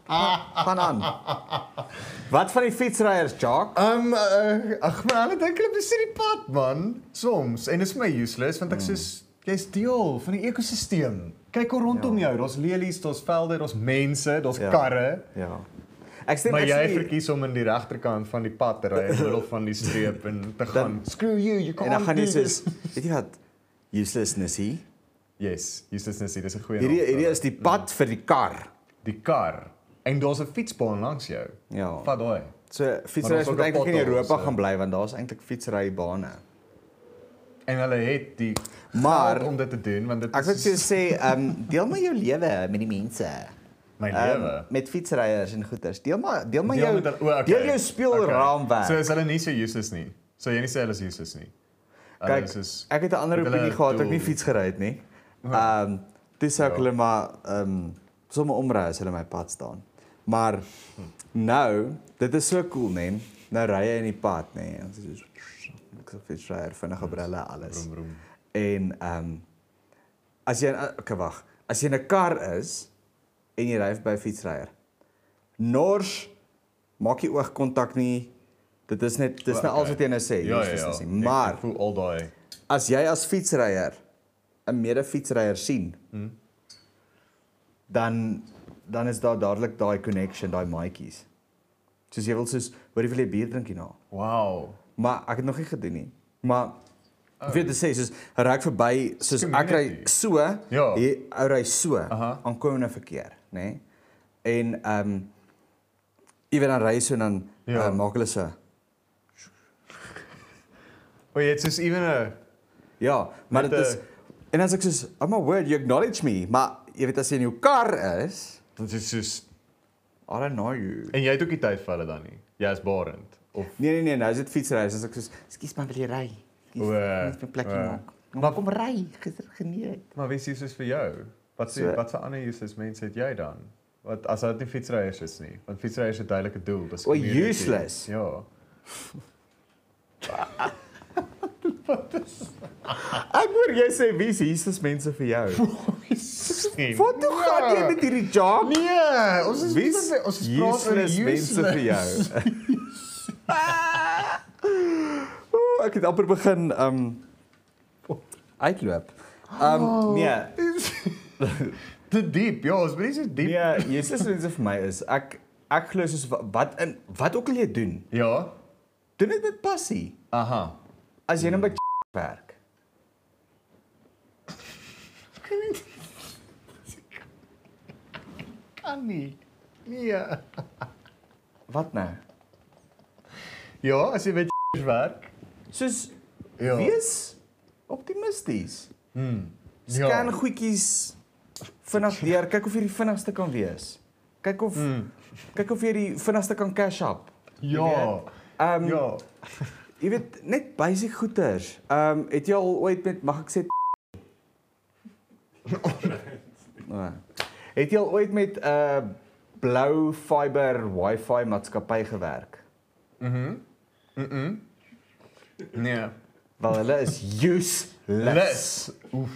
Ga- 0.08 0.64
gaan 0.64 0.80
aan. 0.80 1.00
Wat 2.32 2.52
van 2.52 2.62
die 2.64 2.72
fietsryers, 2.72 3.34
Jacques? 3.40 3.76
Um 3.84 4.14
uh, 4.14 4.80
ag 4.82 5.04
man, 5.06 5.18
hulle 5.28 5.38
dink 5.42 5.58
hulle 5.60 5.72
besit 5.76 6.00
die 6.06 6.14
pad 6.16 6.48
man, 6.48 7.04
soms. 7.12 7.68
En 7.68 7.80
dit 7.84 7.88
is 7.88 7.94
my 8.00 8.08
useless 8.22 8.60
want 8.64 8.72
ek 8.74 8.80
Hmm. 8.82 8.88
soos 8.96 9.24
jy's 9.48 9.68
deel 9.72 10.20
van 10.24 10.34
die 10.38 10.48
ekosisteem. 10.50 11.34
Kyk 11.52 11.72
hoe 11.72 11.82
rondom 11.82 12.18
jou, 12.20 12.34
daar's 12.38 12.56
lelies, 12.60 13.02
daar's 13.02 13.22
velde, 13.24 13.58
daar's 13.58 13.74
mense, 13.76 14.40
daar's 14.44 14.58
Ja. 14.60 14.70
karre. 14.72 15.22
Ja. 15.36 15.60
Ek 16.28 16.38
stem 16.38 16.52
Maar 16.52 16.66
jy 16.68 16.74
actually- 16.76 16.98
verkies 17.02 17.30
om 17.30 17.44
in 17.48 17.54
die 17.56 17.64
regterkant 17.64 18.28
van 18.28 18.44
die 18.44 18.52
pad 18.52 18.82
te 18.82 18.88
ry 18.92 19.00
in 19.06 19.16
die 19.16 19.24
middel 19.24 19.42
van 19.50 19.66
die 19.66 19.74
streep 19.74 20.26
en 20.26 20.42
te 20.58 20.66
gaan. 20.66 21.00
Screw 21.08 21.38
you, 21.40 21.60
you 21.60 21.74
can't. 21.74 21.88
En 21.88 21.98
dan 21.98 22.04
gaan 22.04 22.18
jy 22.18 22.26
soos 22.26 22.34
this." 22.64 22.64
weet 22.96 23.04
jy 23.06 23.12
wat 23.14 23.38
uselessness 23.96 24.58
hier. 24.58 24.78
Yes, 25.38 25.86
uselessness, 25.92 26.34
dis 26.34 26.56
'n 26.56 26.64
goeie 26.66 26.80
Hierdie 26.82 27.02
hierdie 27.06 27.30
is 27.30 27.40
die 27.40 27.52
pad 27.52 27.92
vir 27.92 28.06
die 28.08 28.22
kar. 28.26 28.68
die 29.04 29.20
kar. 29.24 29.72
En 30.04 30.20
daar's 30.20 30.40
'n 30.42 30.48
fietsbaan 30.54 31.00
langs 31.00 31.28
jou. 31.28 31.48
Ja. 31.70 32.02
Vat 32.04 32.20
daai. 32.20 32.42
So 32.70 32.84
ook 32.84 33.48
moet 33.48 33.60
eintlik 33.60 33.86
in 33.88 33.98
Europa 34.08 34.38
so- 34.38 34.44
gaan 34.44 34.56
bly 34.56 34.78
want 34.78 34.92
daar's 34.92 35.14
eintlik 35.14 35.42
fietsrybane. 35.42 36.32
En 37.66 37.78
hulle 37.80 37.96
het 37.96 38.38
die 38.38 38.54
Maar- 38.94 39.46
om 39.46 39.58
dit 39.58 39.70
te 39.70 39.82
doen 39.82 40.06
want 40.08 40.22
dit 40.22 40.36
Ek 40.36 40.44
wil 40.44 40.54
is 40.56 40.92
sê, 40.92 41.18
ehm 41.18 41.40
um, 41.40 41.66
deel 41.70 41.88
maar 41.88 42.00
jou 42.00 42.16
lewe 42.16 42.68
met 42.70 42.80
die 42.80 42.88
mense. 42.88 43.28
My 44.00 44.10
Ehm, 44.10 44.42
lewe. 44.42 44.66
met 44.70 44.90
fietsryers 44.90 45.54
en 45.54 45.64
goeters. 45.66 46.02
Deel 46.02 46.18
maar 46.18 46.50
deel 46.50 46.64
maar 46.64 46.76
Deel 46.76 46.86
jou 46.86 46.96
met 46.96 47.04
hulle- 47.04 47.18
o, 47.22 47.26
okay. 47.32 47.44
deel 47.44 47.66
jou 47.66 47.78
speelraamwerk. 47.80 48.84
Okay. 48.84 48.86
So 48.88 48.94
is 49.00 49.08
hulle 49.08 49.26
nie 49.26 49.40
so 49.40 49.52
useless 49.52 49.92
nie. 49.92 50.12
So 50.38 50.50
jy 50.52 50.60
nie 50.60 50.68
sê 50.68 50.80
hulle 50.84 50.92
is 50.92 51.02
useless 51.02 51.36
nie. 51.36 51.52
Hulle 52.20 52.34
Kyk, 52.34 52.44
is 52.44 52.52
soos- 52.54 52.86
ek 52.90 53.02
het 53.02 53.12
'n 53.12 53.16
ander 53.16 53.40
opinie 53.40 53.72
gehad, 53.72 54.00
ek 54.02 54.10
nie 54.10 54.20
fiets 54.20 54.44
gery 54.44 54.66
het 54.66 54.80
nie. 54.80 55.02
Ehm 55.44 55.92
um, 55.92 56.00
dis 56.40 56.60
ek 56.60 56.72
Ja. 56.72 56.76
hulle 56.78 56.92
maar 56.92 57.30
ehm 57.46 57.62
um, 57.62 57.94
sommer 58.30 58.56
omry 58.56 58.80
as 58.90 59.00
hulle 59.00 59.12
my 59.12 59.24
pad 59.24 59.52
staan. 59.52 59.84
Maar 60.26 60.60
nou, 61.32 61.96
dit 62.18 62.34
is 62.34 62.48
so 62.48 62.64
cool, 62.68 62.90
nee. 62.90 63.20
Nou 63.50 63.66
ry 63.68 63.84
jy 63.86 63.98
in 63.98 64.04
die 64.04 64.14
pad, 64.20 64.46
nee. 64.56 64.78
Ons 64.84 64.98
is 64.98 65.20
so 65.20 65.26
ek 66.00 66.10
sê 66.12 66.20
fietsryer, 66.28 66.74
vinnige 66.74 67.08
brille, 67.08 67.38
alles. 67.38 67.78
Vroom, 67.84 67.94
vroom. 67.94 68.16
En 68.52 68.96
ehm 69.00 69.18
um, 69.18 69.44
as 70.46 70.62
jy 70.62 70.70
okay 71.00 71.18
wag, 71.18 71.44
as 71.70 71.82
jy 71.82 71.88
in 71.88 71.94
'n 71.96 72.06
kar 72.08 72.38
is 72.58 72.90
en 73.58 73.68
jy 73.68 73.78
ry 73.82 73.92
by 74.06 74.16
fietsryer. 74.22 74.70
Nors 75.58 76.28
maak 77.02 77.24
jy 77.26 77.30
oogkontak 77.34 77.96
nie. 77.98 78.30
Dit 78.88 79.02
is 79.04 79.18
net 79.20 79.38
dis 79.44 79.58
nou 79.62 79.66
Okay. 79.72 79.78
alles 79.80 79.90
wat 79.90 80.00
jy 80.00 80.08
nou 80.08 80.20
sê. 80.24 80.38
Ja, 80.46 80.62
ja, 80.64 80.76
ja. 80.78 80.90
is 80.94 81.00
nie. 81.02 81.24
Maar 81.26 81.54
ek 81.56 81.60
voel 81.60 81.78
al 81.80 81.94
daai. 81.94 82.30
as 82.70 82.88
jy 82.90 83.02
as 83.08 83.26
fietsryer 83.26 83.94
'n 84.68 84.82
mede-fietsryer 84.82 85.56
sien, 85.58 85.96
Hmm. 86.12 86.32
dan 87.88 88.44
dan 88.90 89.08
is 89.08 89.20
daar 89.20 89.40
dadelik 89.40 89.78
daai 89.78 90.00
connection, 90.00 90.52
daai 90.52 90.66
maatjies. 90.66 91.26
Soos 92.10 92.26
jy 92.26 92.34
wil 92.36 92.46
soos, 92.48 92.72
hoor 92.94 93.04
jy 93.04 93.10
wil 93.10 93.20
jy 93.20 93.30
bier 93.30 93.50
drink 93.50 93.68
hierna? 93.68 93.90
Wow. 94.10 94.70
Maar 94.96 95.24
ek 95.28 95.38
het 95.38 95.46
nog 95.46 95.58
nie 95.58 95.66
gedoen 95.66 95.94
nie. 95.94 96.12
Maar 96.42 96.72
Oh. 97.40 97.52
weet 97.54 97.68
dit 97.68 97.76
sê 97.78 97.92
soos 97.94 98.10
ry 98.36 98.56
verby 98.64 99.16
soos 99.22 99.44
ek 99.44 99.70
ry 99.70 99.84
Community. 99.84 100.10
so, 100.10 100.38
Ja. 100.74 100.96
hy 100.96 101.10
ou 101.42 101.48
ry 101.48 101.64
so 101.64 101.98
Aha. 101.98 102.40
aankomende 102.44 102.90
verkeer, 102.90 103.32
nê? 103.54 103.60
Nee? 103.62 103.82
En 104.44 104.74
ehm 104.84 105.00
um, 105.12 105.30
ewen 106.50 106.68
dan 106.70 106.82
ry 106.82 107.00
so 107.00 107.14
en 107.14 107.20
dan 107.20 107.50
Ja. 107.66 107.74
ja. 107.74 107.88
uh, 107.90 107.94
maak 107.96 108.14
hulle 108.14 108.26
so. 108.26 108.48
O, 111.36 111.40
jy 111.44 111.50
het 111.54 111.62
soos 111.62 111.78
even 111.78 112.02
'n 112.02 112.34
Ja, 113.00 113.30
maar 113.50 113.70
dit 113.70 113.74
is 113.80 113.98
en 114.52 114.62
as 114.62 114.74
ek 114.74 114.82
soos 114.82 115.04
I'm 115.22 115.34
a 115.34 115.40
word 115.40 115.68
you 115.68 115.78
acknowledge 115.80 116.24
me, 116.24 116.48
maar 116.50 116.78
jy 116.96 117.06
weet 117.06 117.18
as 117.18 117.30
jy 117.30 117.36
in 117.36 117.42
jou 117.42 117.60
kar 117.60 117.94
is, 118.24 118.62
dit 118.76 118.92
is 118.94 119.10
soos 119.10 119.44
I 120.30 120.40
don't 120.40 120.56
know 120.56 120.74
you. 120.74 121.10
en 121.14 121.22
jy 121.22 121.32
het 121.32 121.42
ook 121.42 121.50
nie 121.54 121.60
tyd 121.60 121.80
vir 121.86 121.94
hulle 121.98 122.06
dan 122.08 122.24
nie. 122.24 122.40
Jy 122.58 122.72
is 122.72 122.82
barend 122.82 123.38
of 123.54 123.66
Nee 123.78 123.92
nee 123.92 124.02
nee, 124.02 124.18
nou 124.18 124.32
is 124.32 124.38
dit 124.38 124.50
fietsry, 124.50 124.78
as 124.86 125.04
ek 125.04 125.14
soos 125.14 125.30
skus 125.48 125.76
maar 125.78 125.86
wil 125.88 125.96
jy 125.98 126.08
ry? 126.10 126.32
O, 126.82 126.92
net 126.92 127.44
'n 127.44 127.52
plekkie 127.52 127.74
o. 127.74 127.86
maak. 127.86 128.02
Maar- 128.34 128.54
kom 128.54 128.70
ry, 128.70 129.08
gister 129.20 129.46
geniet. 129.58 130.16
maar 130.16 130.28
wie 130.28 130.38
is 130.38 130.48
useless 130.48 130.74
vir 130.76 130.86
jou? 130.86 131.14
Wat 131.58 131.70
sê 131.70 131.74
So- 131.82 131.96
wat 131.96 132.10
se 132.10 132.18
ander 132.18 132.40
useless 132.48 132.76
mense 132.76 133.04
het 133.06 133.16
jy 133.16 133.34
dan? 133.36 133.56
Wat 134.04 134.26
as 134.28 134.42
dit 134.42 134.60
nie 134.60 134.68
fietsryers 134.68 135.22
is 135.22 135.40
nie, 135.40 135.60
want 135.66 135.80
fietsryers 135.80 136.18
het 136.18 136.28
'n 136.28 136.30
duidelike 136.34 136.64
doel, 136.64 136.88
dis 136.88 137.06
O, 137.08 137.12
community. 137.12 137.48
useless. 137.50 138.06
Ja. 138.06 138.44
Ek 143.38 143.50
hoor 143.54 143.74
jy 143.76 143.88
sê 143.92 144.12
wie 144.18 144.28
is 144.32 144.40
Jesus 144.40 144.80
mense 144.82 145.12
vir 145.18 145.28
jou? 145.28 145.48
Wat 146.98 147.20
toe 147.22 147.32
gaan 147.44 147.76
jy 147.76 147.84
met 147.88 148.02
hierdie 148.06 148.30
job? 148.32 148.70
Nee, 148.70 149.46
ons 149.48 149.62
is 149.64 149.74
Wie 149.74 149.90
ons 149.94 150.40
is 150.42 150.48
praat 150.48 150.88
oor 150.88 151.04
useless 151.04 151.18
mense 151.20 151.62
vir 151.62 151.80
jou? 151.92 152.08
Ek 155.88 155.98
het 156.00 156.06
amper 156.10 156.26
begin 156.30 156.72
um 156.84 157.02
uitloop. 158.58 159.12
Um 159.64 160.14
nee, 160.18 160.38
te 162.12 162.22
diep. 162.30 162.64
Ja, 162.68 162.76
ons 162.84 162.96
moet 162.98 163.06
nie 163.08 163.14
so 163.16 163.24
diep. 163.28 163.52
nee, 163.52 163.86
Jesus 163.98 164.26
mense 164.28 164.50
vir 164.58 164.64
my 164.68 164.76
is 164.90 165.02
ek 165.08 165.38
ek 165.72 165.90
glo 165.94 166.06
soos 166.10 166.26
wa- 166.32 166.42
wat 166.56 166.76
in 166.84 166.96
wat 167.20 167.36
ook 167.40 167.52
al 167.54 167.62
jy 167.62 167.68
doen, 167.72 167.94
Ja. 168.16 168.32
doen 169.20 169.30
dit 169.36 169.44
met 169.44 169.62
passie. 169.62 170.16
Aha. 170.36 170.76
As 171.28 171.44
jy 171.44 171.52
nou 171.54 171.62
by 171.64 171.72
werk. 172.20 172.56
Kan 178.82 179.06
nie. 179.08 179.38
Nee. 179.84 180.16
Wat 181.72 181.94
nou? 181.94 182.10
Ja, 183.84 184.00
as 184.16 184.26
jy 184.28 184.34
met 184.36 184.52
werk. 184.88 185.28
Soos 185.70 186.12
Ja. 186.58 186.76
wees 186.78 187.38
optimisties. 187.88 188.90
Scan 189.86 190.26
Ja. 190.26 190.32
goedjies 190.32 191.16
vinnig 191.82 192.20
deur, 192.20 192.48
kyk 192.48 192.66
of 192.66 192.74
jy 192.74 192.80
die 192.80 192.90
vinnigste 192.92 193.32
kan 193.32 193.52
wees. 193.52 194.00
Kyk 194.42 194.62
of 194.62 194.76
Hmm. 194.76 195.12
kyk 195.56 195.72
of 195.72 195.82
jy 195.82 195.94
die 195.94 196.16
vinnigste 196.18 196.56
kan 196.56 196.74
cash 196.74 197.02
up. 197.02 197.32
Ja. 197.62 198.22
Ehm 198.60 198.84
um, 198.84 198.88
Ja. 198.90 199.18
jy 200.00 200.10
weet 200.10 200.44
net 200.44 200.76
basic 200.76 201.12
goeders. 201.14 201.80
Ehm 201.90 202.20
um, 202.20 202.28
het 202.30 202.48
jy 202.48 202.54
al 202.54 202.76
ooit 202.78 203.04
met 203.06 203.24
mag 203.24 203.40
ek 203.42 203.50
sê 203.50 203.66
Nee. 206.88 207.10
Het 207.76 207.92
jy 207.92 207.98
al 208.00 208.12
ooit 208.12 208.32
met 208.32 208.58
'n 208.58 208.68
uh, 208.68 209.02
blou 209.60 210.14
fiber 210.14 210.94
wifi 210.96 211.44
maatskappy 211.46 212.04
gewerk? 212.04 212.64
Mhm. 213.20 213.54
Mhm. 214.14 214.54
Nee. 215.74 216.06
Wel 216.58 216.76
hulle 216.76 217.00
is 217.02 217.22
useless. 217.44 217.94
Les. 218.08 218.92
Oef. 219.14 219.30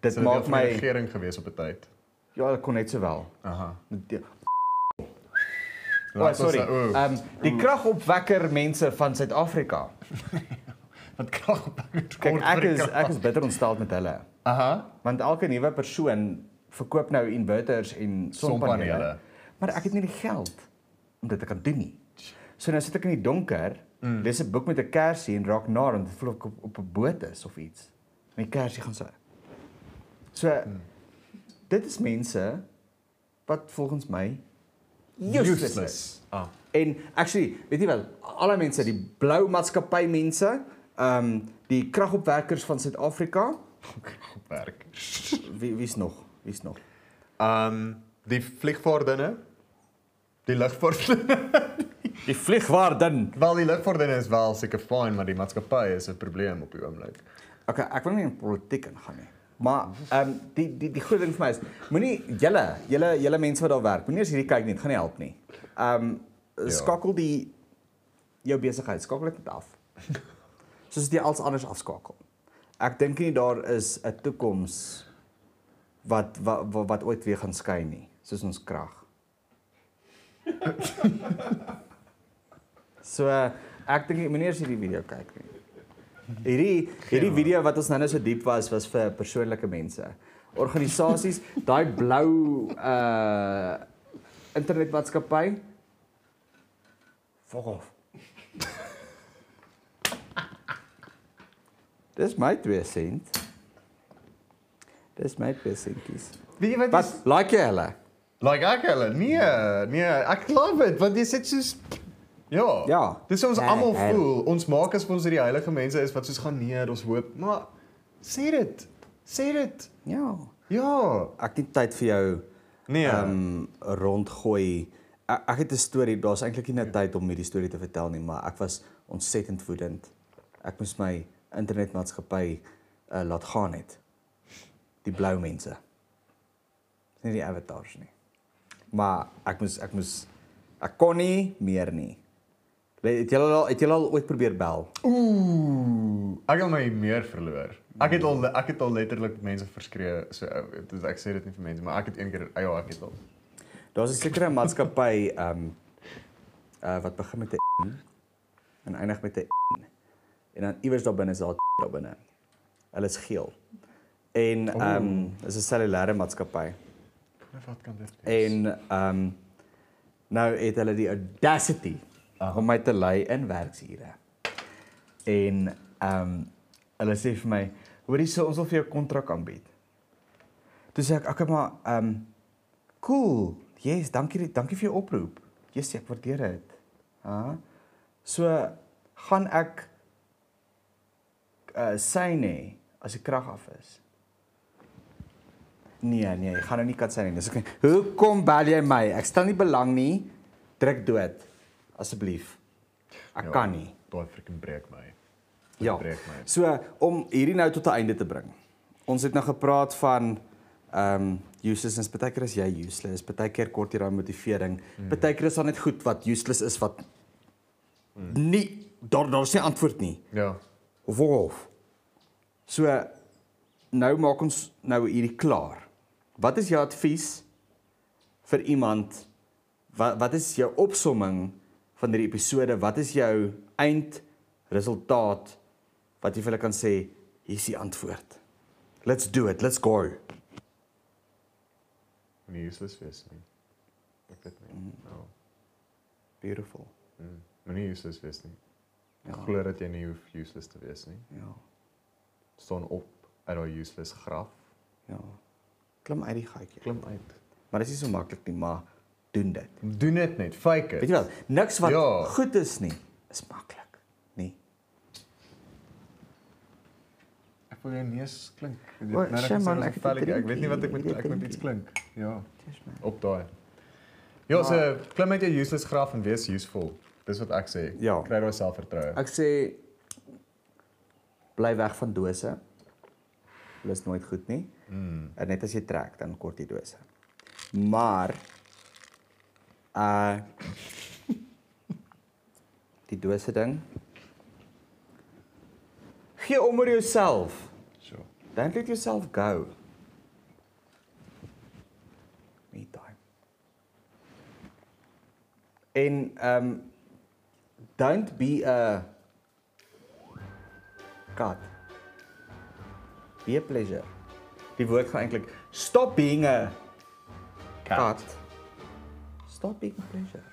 Dit 0.00 0.14
Dit 0.14 0.22
maak 0.22 0.46
my 0.46 0.62
regering 0.64 1.10
gewees 1.10 1.38
op 1.38 1.46
'n 1.46 1.54
tyd. 1.54 1.88
ja, 2.32 2.52
ek 2.52 2.62
kon 2.62 2.74
net 2.74 2.90
so 2.90 3.00
wel. 3.00 3.26
Aha. 3.42 3.74
Die- 3.88 4.22
oh, 6.14 6.32
sorry. 6.32 6.58
Ehm 6.58 6.94
um, 7.12 7.18
die 7.42 7.56
kragopwekker 7.56 8.52
mense 8.52 8.92
van 8.92 9.14
Suid-Afrika. 9.16 9.88
Wat 11.18 11.28
krag 11.34 11.66
op 11.66 11.80
Kyk, 12.18 12.40
ek 12.42 12.62
is 12.62 12.80
ek 12.88 13.08
is 13.08 13.18
bitter 13.18 13.42
ontstel 13.42 13.74
met 13.78 13.90
hulle. 13.90 14.20
Aha. 14.46 14.86
Want 15.02 15.20
elke 15.20 15.46
nuwe 15.50 15.72
persoon 15.72 16.44
verkoop 16.70 17.10
nou 17.10 17.24
inverters 17.32 17.94
en. 17.96 18.28
Sonpanele. 18.30 19.16
Maar 19.58 19.68
ek 19.74 19.82
het 19.88 19.92
nie 19.92 20.04
die 20.06 20.16
geld 20.20 20.54
om 21.20 21.28
dit 21.28 21.38
te 21.38 21.46
kan 21.46 21.58
doen 21.62 21.76
nie. 21.78 21.94
So 22.56 22.70
nou 22.70 22.80
sit 22.82 22.94
ek 22.94 23.04
in 23.04 23.16
die 23.16 23.24
donker, 23.24 23.74
mm. 24.00 24.22
lees 24.22 24.40
'n 24.42 24.50
boek 24.50 24.66
met 24.66 24.78
'n 24.78 24.88
kersie 24.90 25.36
en 25.36 25.44
raak 25.44 25.68
naar 25.68 25.94
en 25.94 26.06
voel 26.06 26.30
ek 26.30 26.44
op, 26.44 26.52
op 26.60 26.78
'n 26.78 26.88
boot 26.92 27.22
is 27.22 27.44
of 27.44 27.56
iets. 27.56 27.90
En 28.34 28.42
die 28.42 28.48
kersie 28.48 28.82
gaan 28.82 28.94
so. 28.94 29.06
So 30.32 30.62
mm. 30.66 30.80
dit 31.68 31.84
is 31.84 31.98
mense 31.98 32.60
wat 33.44 33.60
volgens 33.66 34.06
my 34.06 34.40
useless. 35.18 35.62
useless. 35.62 36.20
Ah. 36.28 36.46
En 36.70 36.96
actually, 37.14 37.56
weet 37.68 37.80
jy 37.80 37.86
wel, 37.86 38.04
al 38.20 38.48
die 38.48 38.56
mense, 38.56 38.84
die 38.84 38.98
blou 39.18 39.48
maatskappy 39.48 40.04
mense, 40.06 40.60
ehm 40.96 41.24
um, 41.24 41.48
die 41.66 41.90
kragopwerkers 41.90 42.64
van 42.64 42.80
Suid-Afrika, 42.80 43.56
werk. 44.48 44.86
wie 45.58 45.74
wie's 45.74 45.96
nog? 45.96 46.24
Wie's 46.42 46.62
nog? 46.62 46.78
Um 47.40 48.02
die 48.28 48.42
vliegvaardinne. 48.42 49.36
Die 50.48 50.56
lugvaardinne. 50.56 51.36
Die 52.28 52.34
vliegwaarden. 52.36 53.32
wel 53.38 53.54
die 53.54 53.64
lugvaardinne 53.68 54.16
is 54.20 54.28
wel 54.28 54.54
seker 54.58 54.80
fyn, 54.82 55.14
maar 55.16 55.26
die 55.28 55.34
maatskappy 55.38 55.94
is 55.96 56.08
'n 56.08 56.16
probleem 56.20 56.62
op 56.62 56.72
die 56.72 56.82
oomblik. 56.84 57.20
Okay, 57.68 57.84
ek 57.92 58.04
wil 58.04 58.12
nie 58.16 58.24
in 58.24 58.36
politiek 58.36 58.86
ingaan 58.90 59.16
nie. 59.16 59.28
Maar 59.58 59.88
ehm 60.10 60.28
um, 60.28 60.40
die 60.54 60.66
die 60.78 60.90
die 60.92 61.00
groot 61.02 61.20
ding 61.20 61.32
vir 61.34 61.44
my 61.44 61.50
is 61.50 61.60
moenie 61.90 62.24
julle 62.40 62.76
julle 62.88 63.12
julle 63.20 63.38
mense 63.38 63.60
wat 63.64 63.70
daar 63.70 63.82
werk, 63.82 64.06
moenie 64.06 64.22
as 64.22 64.28
hierdie 64.32 64.48
kyk 64.48 64.64
nie, 64.64 64.74
dit 64.74 64.80
gaan 64.82 64.88
nie 64.92 64.98
help 65.00 65.18
nie. 65.18 65.34
Ehm 65.76 65.94
um, 65.94 66.20
Ja. 66.58 66.70
skakel 66.74 67.14
die 67.14 67.54
jou 68.42 68.58
besigheid, 68.58 69.02
skakel 69.02 69.24
dit 69.30 69.38
net 69.38 69.48
af. 69.48 69.66
Soos 70.92 71.08
jy 71.08 71.20
als 71.20 71.40
anders 71.40 71.64
afskakel. 71.66 72.16
Ek 72.80 72.98
dink 72.98 73.18
nie 73.18 73.32
daar 73.32 73.64
is 73.64 74.00
'n 74.04 74.14
toekoms 74.22 75.06
wat 76.04 76.38
wat 76.42 76.64
wat, 76.72 76.88
wat 76.88 77.02
ooit 77.04 77.24
weer 77.24 77.36
gaan 77.38 77.52
skyn 77.54 77.88
nie, 77.90 78.08
soos 78.22 78.42
ons 78.44 78.58
krag. 78.64 78.97
So 83.02 83.28
uh, 83.28 83.50
ek 83.88 84.08
dink 84.08 84.28
moenie 84.32 84.50
as 84.52 84.62
hierdie 84.62 84.80
video 84.80 85.02
kyk 85.08 85.30
nie. 85.36 85.46
Hierdie 86.44 86.74
hierdie 87.08 87.32
video 87.32 87.62
wat 87.64 87.78
ons 87.80 87.88
nou 87.92 88.00
net 88.02 88.12
so 88.12 88.20
diep 88.22 88.44
was 88.46 88.68
was 88.72 88.88
vir 88.90 89.12
persoonlike 89.18 89.70
mense. 89.70 90.08
Organisasies, 90.58 91.40
daai 91.68 91.84
blou 91.86 92.28
uh 92.76 93.78
internetmaatskappy. 94.58 95.56
Fuck 97.48 97.66
off. 97.76 97.86
Dis 102.18 102.34
my 102.36 102.56
2 102.56 102.82
sent. 102.84 103.38
Dis 105.14 105.38
my 105.38 105.52
2 105.54 105.76
sentjies. 105.78 106.32
Jy 106.58 106.74
wat? 106.80 106.90
Wat 106.90 107.26
like 107.30 107.54
jy 107.54 107.62
hulle? 107.68 107.88
Like 108.40 108.62
ek 108.64 108.82
hulle. 108.86 109.08
Nee, 109.14 109.38
nee, 109.90 110.04
ek 110.04 110.48
love 110.48 110.84
it 110.86 110.98
want 111.00 111.16
jy 111.18 111.24
sê 111.26 111.40
soos 111.44 111.76
Ja. 112.48 112.84
Ja. 112.88 113.00
Dis 113.28 113.42
ons 113.44 113.58
Nee, 113.58 113.68
almal 113.68 113.94
hel. 113.96 114.14
voel. 114.14 114.42
Ons 114.48 114.66
maak 114.66 114.94
as 114.94 115.04
ons 115.10 115.24
hierdie 115.26 115.40
heilige 115.42 115.70
mense 115.70 116.00
is 116.00 116.12
wat 116.14 116.24
soos 116.26 116.38
gaan 116.40 116.56
neer, 116.58 116.88
ons 116.88 117.02
hoop, 117.04 117.34
maar 117.36 117.66
sê 118.24 118.50
dit. 118.54 118.86
Sê 119.26 119.50
dit. 119.52 119.88
Ja. 120.08 120.30
Ja. 120.72 121.26
Ek 121.44 121.56
het 121.60 121.72
tyd 121.76 121.94
vir 121.94 122.08
jou 122.08 122.40
Nee. 122.88 123.04
ehm 123.06 123.30
um, 123.30 123.68
rondgooi. 123.80 124.88
Ek, 125.28 125.42
ek 125.48 125.58
het 125.58 125.72
'n 125.72 125.76
storie, 125.76 126.16
daar's 126.18 126.40
eintlik 126.42 126.68
nie 126.68 126.80
'n 126.84 126.90
tyd 126.92 127.14
om 127.16 127.28
hierdie 127.28 127.44
storie 127.44 127.68
te 127.68 127.78
vertel 127.78 128.08
nie, 128.08 128.20
maar 128.20 128.46
ek 128.46 128.56
was 128.58 128.82
ontsettend 129.08 129.64
woedend. 129.66 130.08
Ek 130.64 130.78
moes 130.78 130.96
my 130.98 131.26
internetmaatskappy 131.56 132.60
uh, 133.12 133.22
laat 133.24 133.44
gaan 133.44 133.72
het. 133.74 133.98
Die 135.02 135.12
blou 135.12 135.38
mense. 135.38 135.76
Dis 137.14 137.22
nie 137.24 137.32
die 137.32 137.44
avatars 137.44 137.96
nie. 137.98 138.08
Maar 138.90 139.28
ek 139.44 139.60
moes 139.60 139.78
ek 139.78 139.92
moes 139.92 140.26
ek 140.80 140.96
kon 141.00 141.16
nie 141.16 141.54
meer 141.58 141.92
nie. 141.92 142.16
Het 143.02 143.30
julle 143.30 143.50
al 143.54 143.68
het 143.70 143.80
julle 143.80 143.94
al 143.94 144.08
ooit 144.10 144.26
probeer 144.26 144.56
bel? 144.58 144.88
Ooh, 145.06 146.38
ek 146.50 146.62
het 146.64 146.70
my 146.72 146.82
meer 146.90 147.26
verloor. 147.30 147.76
Ek 148.02 148.16
het 148.16 148.24
al 148.26 148.46
ek 148.50 148.72
het 148.72 148.82
al 148.82 148.92
letterlik 148.92 149.36
mense 149.42 149.66
verskree. 149.74 150.24
So 150.34 150.46
dis 150.90 151.06
ek 151.06 151.20
sê 151.22 151.34
dit 151.36 151.46
nie 151.46 151.54
vir 151.54 151.66
mense, 151.70 151.84
maar 151.84 152.00
ek 152.02 152.12
het 152.12 152.18
een 152.18 152.32
keer 152.34 152.48
ja, 152.54 152.72
ek 152.78 152.94
het 152.94 153.04
al. 153.06 153.14
Daar's 153.94 154.16
'n 154.16 154.22
sekere 154.22 154.50
maatskappy 154.50 155.30
ehm 155.34 155.50
um, 155.50 155.76
uh 156.82 156.98
wat 157.02 157.16
begin 157.16 157.38
met 157.38 157.54
'n 157.54 157.94
en 158.84 158.94
eindig 158.94 159.22
met 159.22 159.36
'n 159.36 159.46
N. 159.78 159.84
En 160.52 160.62
dan 160.62 160.74
iewers 160.80 161.02
daar 161.02 161.14
binne 161.14 161.32
is 161.32 161.38
daar 161.38 161.54
'n 161.54 161.82
daar 161.82 161.90
binne. 161.90 162.16
Hulle 162.90 163.06
is 163.06 163.16
geel. 163.16 163.52
En 164.32 164.68
ehm 164.68 164.96
um, 164.96 165.34
is 165.46 165.56
'n 165.56 165.66
cellulêre 165.74 166.14
maatskappy. 166.14 166.72
Wat 167.50 167.82
kan 167.82 167.96
dit 167.98 168.10
wees? 168.22 168.42
En 168.48 168.66
ehm 168.88 169.08
um, 169.08 169.36
nou 170.28 170.48
het 170.56 170.76
hulle 170.76 170.94
die 170.94 171.08
audacity 171.08 171.94
om 172.38 172.66
my 172.68 172.78
te 172.84 172.92
lei 172.92 173.22
in 173.24 173.46
werksure. 173.48 174.12
En 175.24 175.68
ehm 175.98 176.22
um, 176.22 176.34
hulle 176.98 177.14
sê 177.16 177.34
vir 177.38 177.48
my, 177.48 177.62
"Hoorie, 178.06 178.26
so 178.26 178.46
ons 178.46 178.56
wil 178.56 178.66
vir 178.66 178.80
jou 178.82 178.88
kontrak 178.90 179.30
aanbied." 179.30 179.66
Toe 180.92 181.04
sê 181.04 181.14
ek, 181.14 181.28
"Oké, 181.30 181.44
maar 181.44 181.72
ehm 181.84 182.04
um, 182.04 182.26
cool. 183.00 183.56
Yes, 183.80 184.10
dankie, 184.10 184.52
dankie 184.52 184.76
vir 184.76 184.90
jou 184.90 184.96
oproep. 184.98 185.40
Yes, 185.72 185.94
ek 185.94 186.08
waardeer 186.08 186.36
dit." 186.36 186.74
Ha? 187.22 187.56
So 188.22 188.44
gaan 189.14 189.46
ek 189.46 189.88
uh 191.78 191.96
sy 191.96 192.34
nê 192.34 192.76
as 193.00 193.14
die 193.14 193.22
krag 193.22 193.48
af 193.48 193.68
is. 193.78 194.00
Nee, 196.00 196.30
nee, 196.38 196.52
jy 196.54 196.62
gaan 196.62 196.78
nou 196.78 196.86
nie 196.86 196.96
kat 196.98 197.14
sy 197.14 197.24
nie. 197.26 197.34
Dis 197.34 197.50
ek. 197.50 197.66
Hoekom 197.82 198.44
bel 198.46 198.70
jy 198.70 198.80
my? 198.86 199.02
Ek 199.18 199.26
stel 199.26 199.48
nie 199.48 199.56
belang 199.58 199.90
nie. 199.96 200.22
Druk 200.78 201.02
dood. 201.08 201.42
Asseblief. 201.98 202.54
Ek 203.34 203.48
ja, 203.48 203.54
kan 203.54 203.72
nie. 203.74 203.88
Daai 204.12 204.26
freaking 204.30 204.60
breek 204.62 204.86
my. 204.92 205.02
Ja. 205.82 205.96
breek 205.98 206.22
my. 206.30 206.42
So 206.46 206.70
om 207.04 207.24
hierdie 207.32 207.56
nou 207.58 207.68
tot 207.74 207.86
'n 207.86 208.02
einde 208.02 208.14
te 208.14 208.26
bring. 208.26 208.46
Ons 209.06 209.22
het 209.22 209.34
nou 209.34 209.44
gepraat 209.44 209.94
van 209.94 210.38
ehm 210.92 211.22
um, 211.22 211.40
useless. 211.62 211.98
Is 211.98 212.54
jy 212.54 212.86
useless. 212.86 213.22
Partykeer 213.22 213.70
kort 213.70 213.92
jy 213.92 213.98
daai 213.98 214.10
motivering. 214.10 214.80
Mm. 214.96 215.08
Partykeer 215.08 215.46
is 215.46 215.54
daar 215.54 215.64
net 215.64 215.78
goed 215.78 216.02
wat 216.02 216.26
useless 216.26 216.62
is 216.62 216.78
wat 216.78 217.02
mm. 218.14 218.32
nie 218.50 218.86
daar 219.00 219.30
daar's 219.30 219.52
nie 219.52 219.62
antwoord 219.62 220.00
nie. 220.00 220.20
Ja. 220.30 220.56
Of 221.04 221.20
of. 221.20 221.68
So 222.66 222.86
nou 223.90 224.16
maak 224.16 224.40
ons 224.40 224.72
nou 224.80 225.08
hierdie 225.08 225.34
klaar. 225.34 225.87
Wat 226.38 226.58
is 226.60 226.70
jou 226.70 226.80
advies 226.80 227.42
vir 228.48 228.62
iemand 228.70 229.24
wat 229.98 230.18
wat 230.20 230.34
is 230.38 230.52
jou 230.54 230.70
opsomming 230.78 231.48
van 231.98 232.14
hierdie 232.14 232.28
episode? 232.30 232.78
Wat 232.78 232.98
is 233.02 233.12
jou 233.16 233.50
eindresultaat 233.78 235.56
wat 236.22 236.36
jy 236.36 236.42
vir 236.42 236.52
hulle 236.52 236.62
kan 236.62 236.74
sê 236.74 236.92
hier 237.48 237.56
is 237.56 237.66
die 237.70 237.76
antwoord. 237.78 238.38
Let's 239.08 239.28
do 239.30 239.46
it. 239.48 239.62
Let's 239.62 239.78
go. 239.80 240.10
Nie 242.52 242.66
useless 242.68 242.98
wees 243.00 243.24
nie. 243.30 243.40
Ek 244.32 244.44
weet 244.44 244.60
nie. 244.64 244.74
Mm. 244.76 244.92
Ja. 245.04 245.18
Beautiful. 246.44 246.86
Mm. 247.18 247.38
Moenie 247.68 247.88
useless 247.92 248.20
wees 248.24 248.42
nie. 248.44 248.54
Ja. 249.26 249.34
Ek 249.34 249.42
glo 249.48 249.64
dat 249.66 249.80
jy 249.80 249.88
nie 249.92 250.06
hoef 250.06 250.28
useless 250.36 250.70
te 250.72 250.80
wees 250.82 251.06
nie. 251.08 251.18
Ja. 251.38 251.52
Staan 252.60 252.88
op 252.88 253.08
uit 253.48 253.56
daai 253.56 253.80
useless 253.80 254.14
graf. 254.24 254.52
Ja. 255.08 255.20
Klim 256.08 256.22
uit 256.24 256.38
die 256.40 256.46
gaatjie. 256.48 256.80
Klim 256.84 257.02
uit. 257.04 257.34
Maar 257.68 257.82
dit 257.84 257.90
is 257.90 257.98
nie 257.98 258.00
so 258.06 258.12
maklik 258.14 258.46
nie, 258.48 258.54
maar 258.56 258.78
doen 259.36 259.50
dit. 259.52 259.82
Doen 260.00 260.14
dit 260.16 260.38
net. 260.40 260.54
Fake 260.56 260.96
Weet 260.96 261.02
it. 261.04 261.10
jy 261.10 261.18
wel, 261.18 261.26
niks 261.58 261.78
wat 261.84 261.92
Ja. 261.92 262.24
goed 262.32 262.54
is 262.56 262.78
nie, 262.80 262.92
is 263.30 263.42
maklik, 263.50 263.98
nie? 264.40 264.54
Ek 267.68 267.82
wil 267.84 267.92
jou 267.98 268.04
neus 268.08 268.36
klink. 268.58 268.78
Dit 268.98 269.10
nou 269.12 269.26
net 269.30 269.44
gesê 269.44 269.58
man, 269.62 269.80
dat 269.84 269.96
ek 270.24 270.46
weet 270.48 270.60
nie 270.62 270.70
wat 270.72 270.82
ek 270.88 270.90
moet 270.96 271.06
ek 271.12 271.28
moet 271.28 271.36
weet 271.42 271.50
iets 271.52 271.60
klink. 271.60 271.90
Ja. 272.16 272.38
Op 273.04 273.20
daai. 273.22 273.44
Ja, 274.48 274.62
so 274.64 274.96
klim 275.14 275.32
uit 275.36 275.44
jou 275.44 275.52
useless 275.60 275.84
graf 275.84 276.14
en 276.16 276.22
wees 276.24 276.48
useful. 276.48 276.94
Dis 277.28 277.38
wat 277.44 277.50
ek 277.58 277.68
sê. 277.68 277.82
Ja. 278.00 278.16
Kry 278.24 278.40
daai 278.40 278.52
selfvertroue. 278.56 279.12
Ek 279.20 279.28
sê 279.28 279.48
bly 281.58 281.74
weg 281.76 281.94
van 282.00 282.12
dose. 282.16 282.54
Is 283.82 284.04
nooit 284.04 284.24
goed 284.24 284.48
nie. 284.48 284.64
Mm. 284.88 285.30
En 285.34 285.48
net 285.48 285.62
as 285.62 285.72
jy 285.72 285.84
trek, 285.86 286.18
dan 286.18 286.36
kort 286.36 286.56
die 286.56 286.66
dose. 286.66 286.96
Maar 287.72 288.34
uh 289.98 290.38
die 293.08 293.18
dose 293.18 293.52
ding 293.52 293.78
gee 296.48 296.62
om 296.62 296.78
oor 296.78 296.88
jouself. 296.88 297.68
So. 298.00 298.16
Don't 298.54 298.74
let 298.74 298.86
yourself 298.86 299.28
go. 299.32 299.66
Me 302.70 302.86
time. 302.90 303.16
En 305.92 306.32
um 306.40 306.82
don't 307.96 308.36
be 308.38 308.62
a 308.64 309.04
cat. 311.34 311.77
Be 313.48 313.60
pleasure. 313.60 314.04
Die 314.76 314.84
woord 314.86 315.08
gaan 315.08 315.24
eintlik 315.24 315.46
stop 315.70 316.12
being 316.16 316.44
a 316.44 316.68
cat. 317.88 318.20
Stop 319.48 319.80
being 319.80 319.96
a 319.96 320.04
pleasure. 320.10 320.44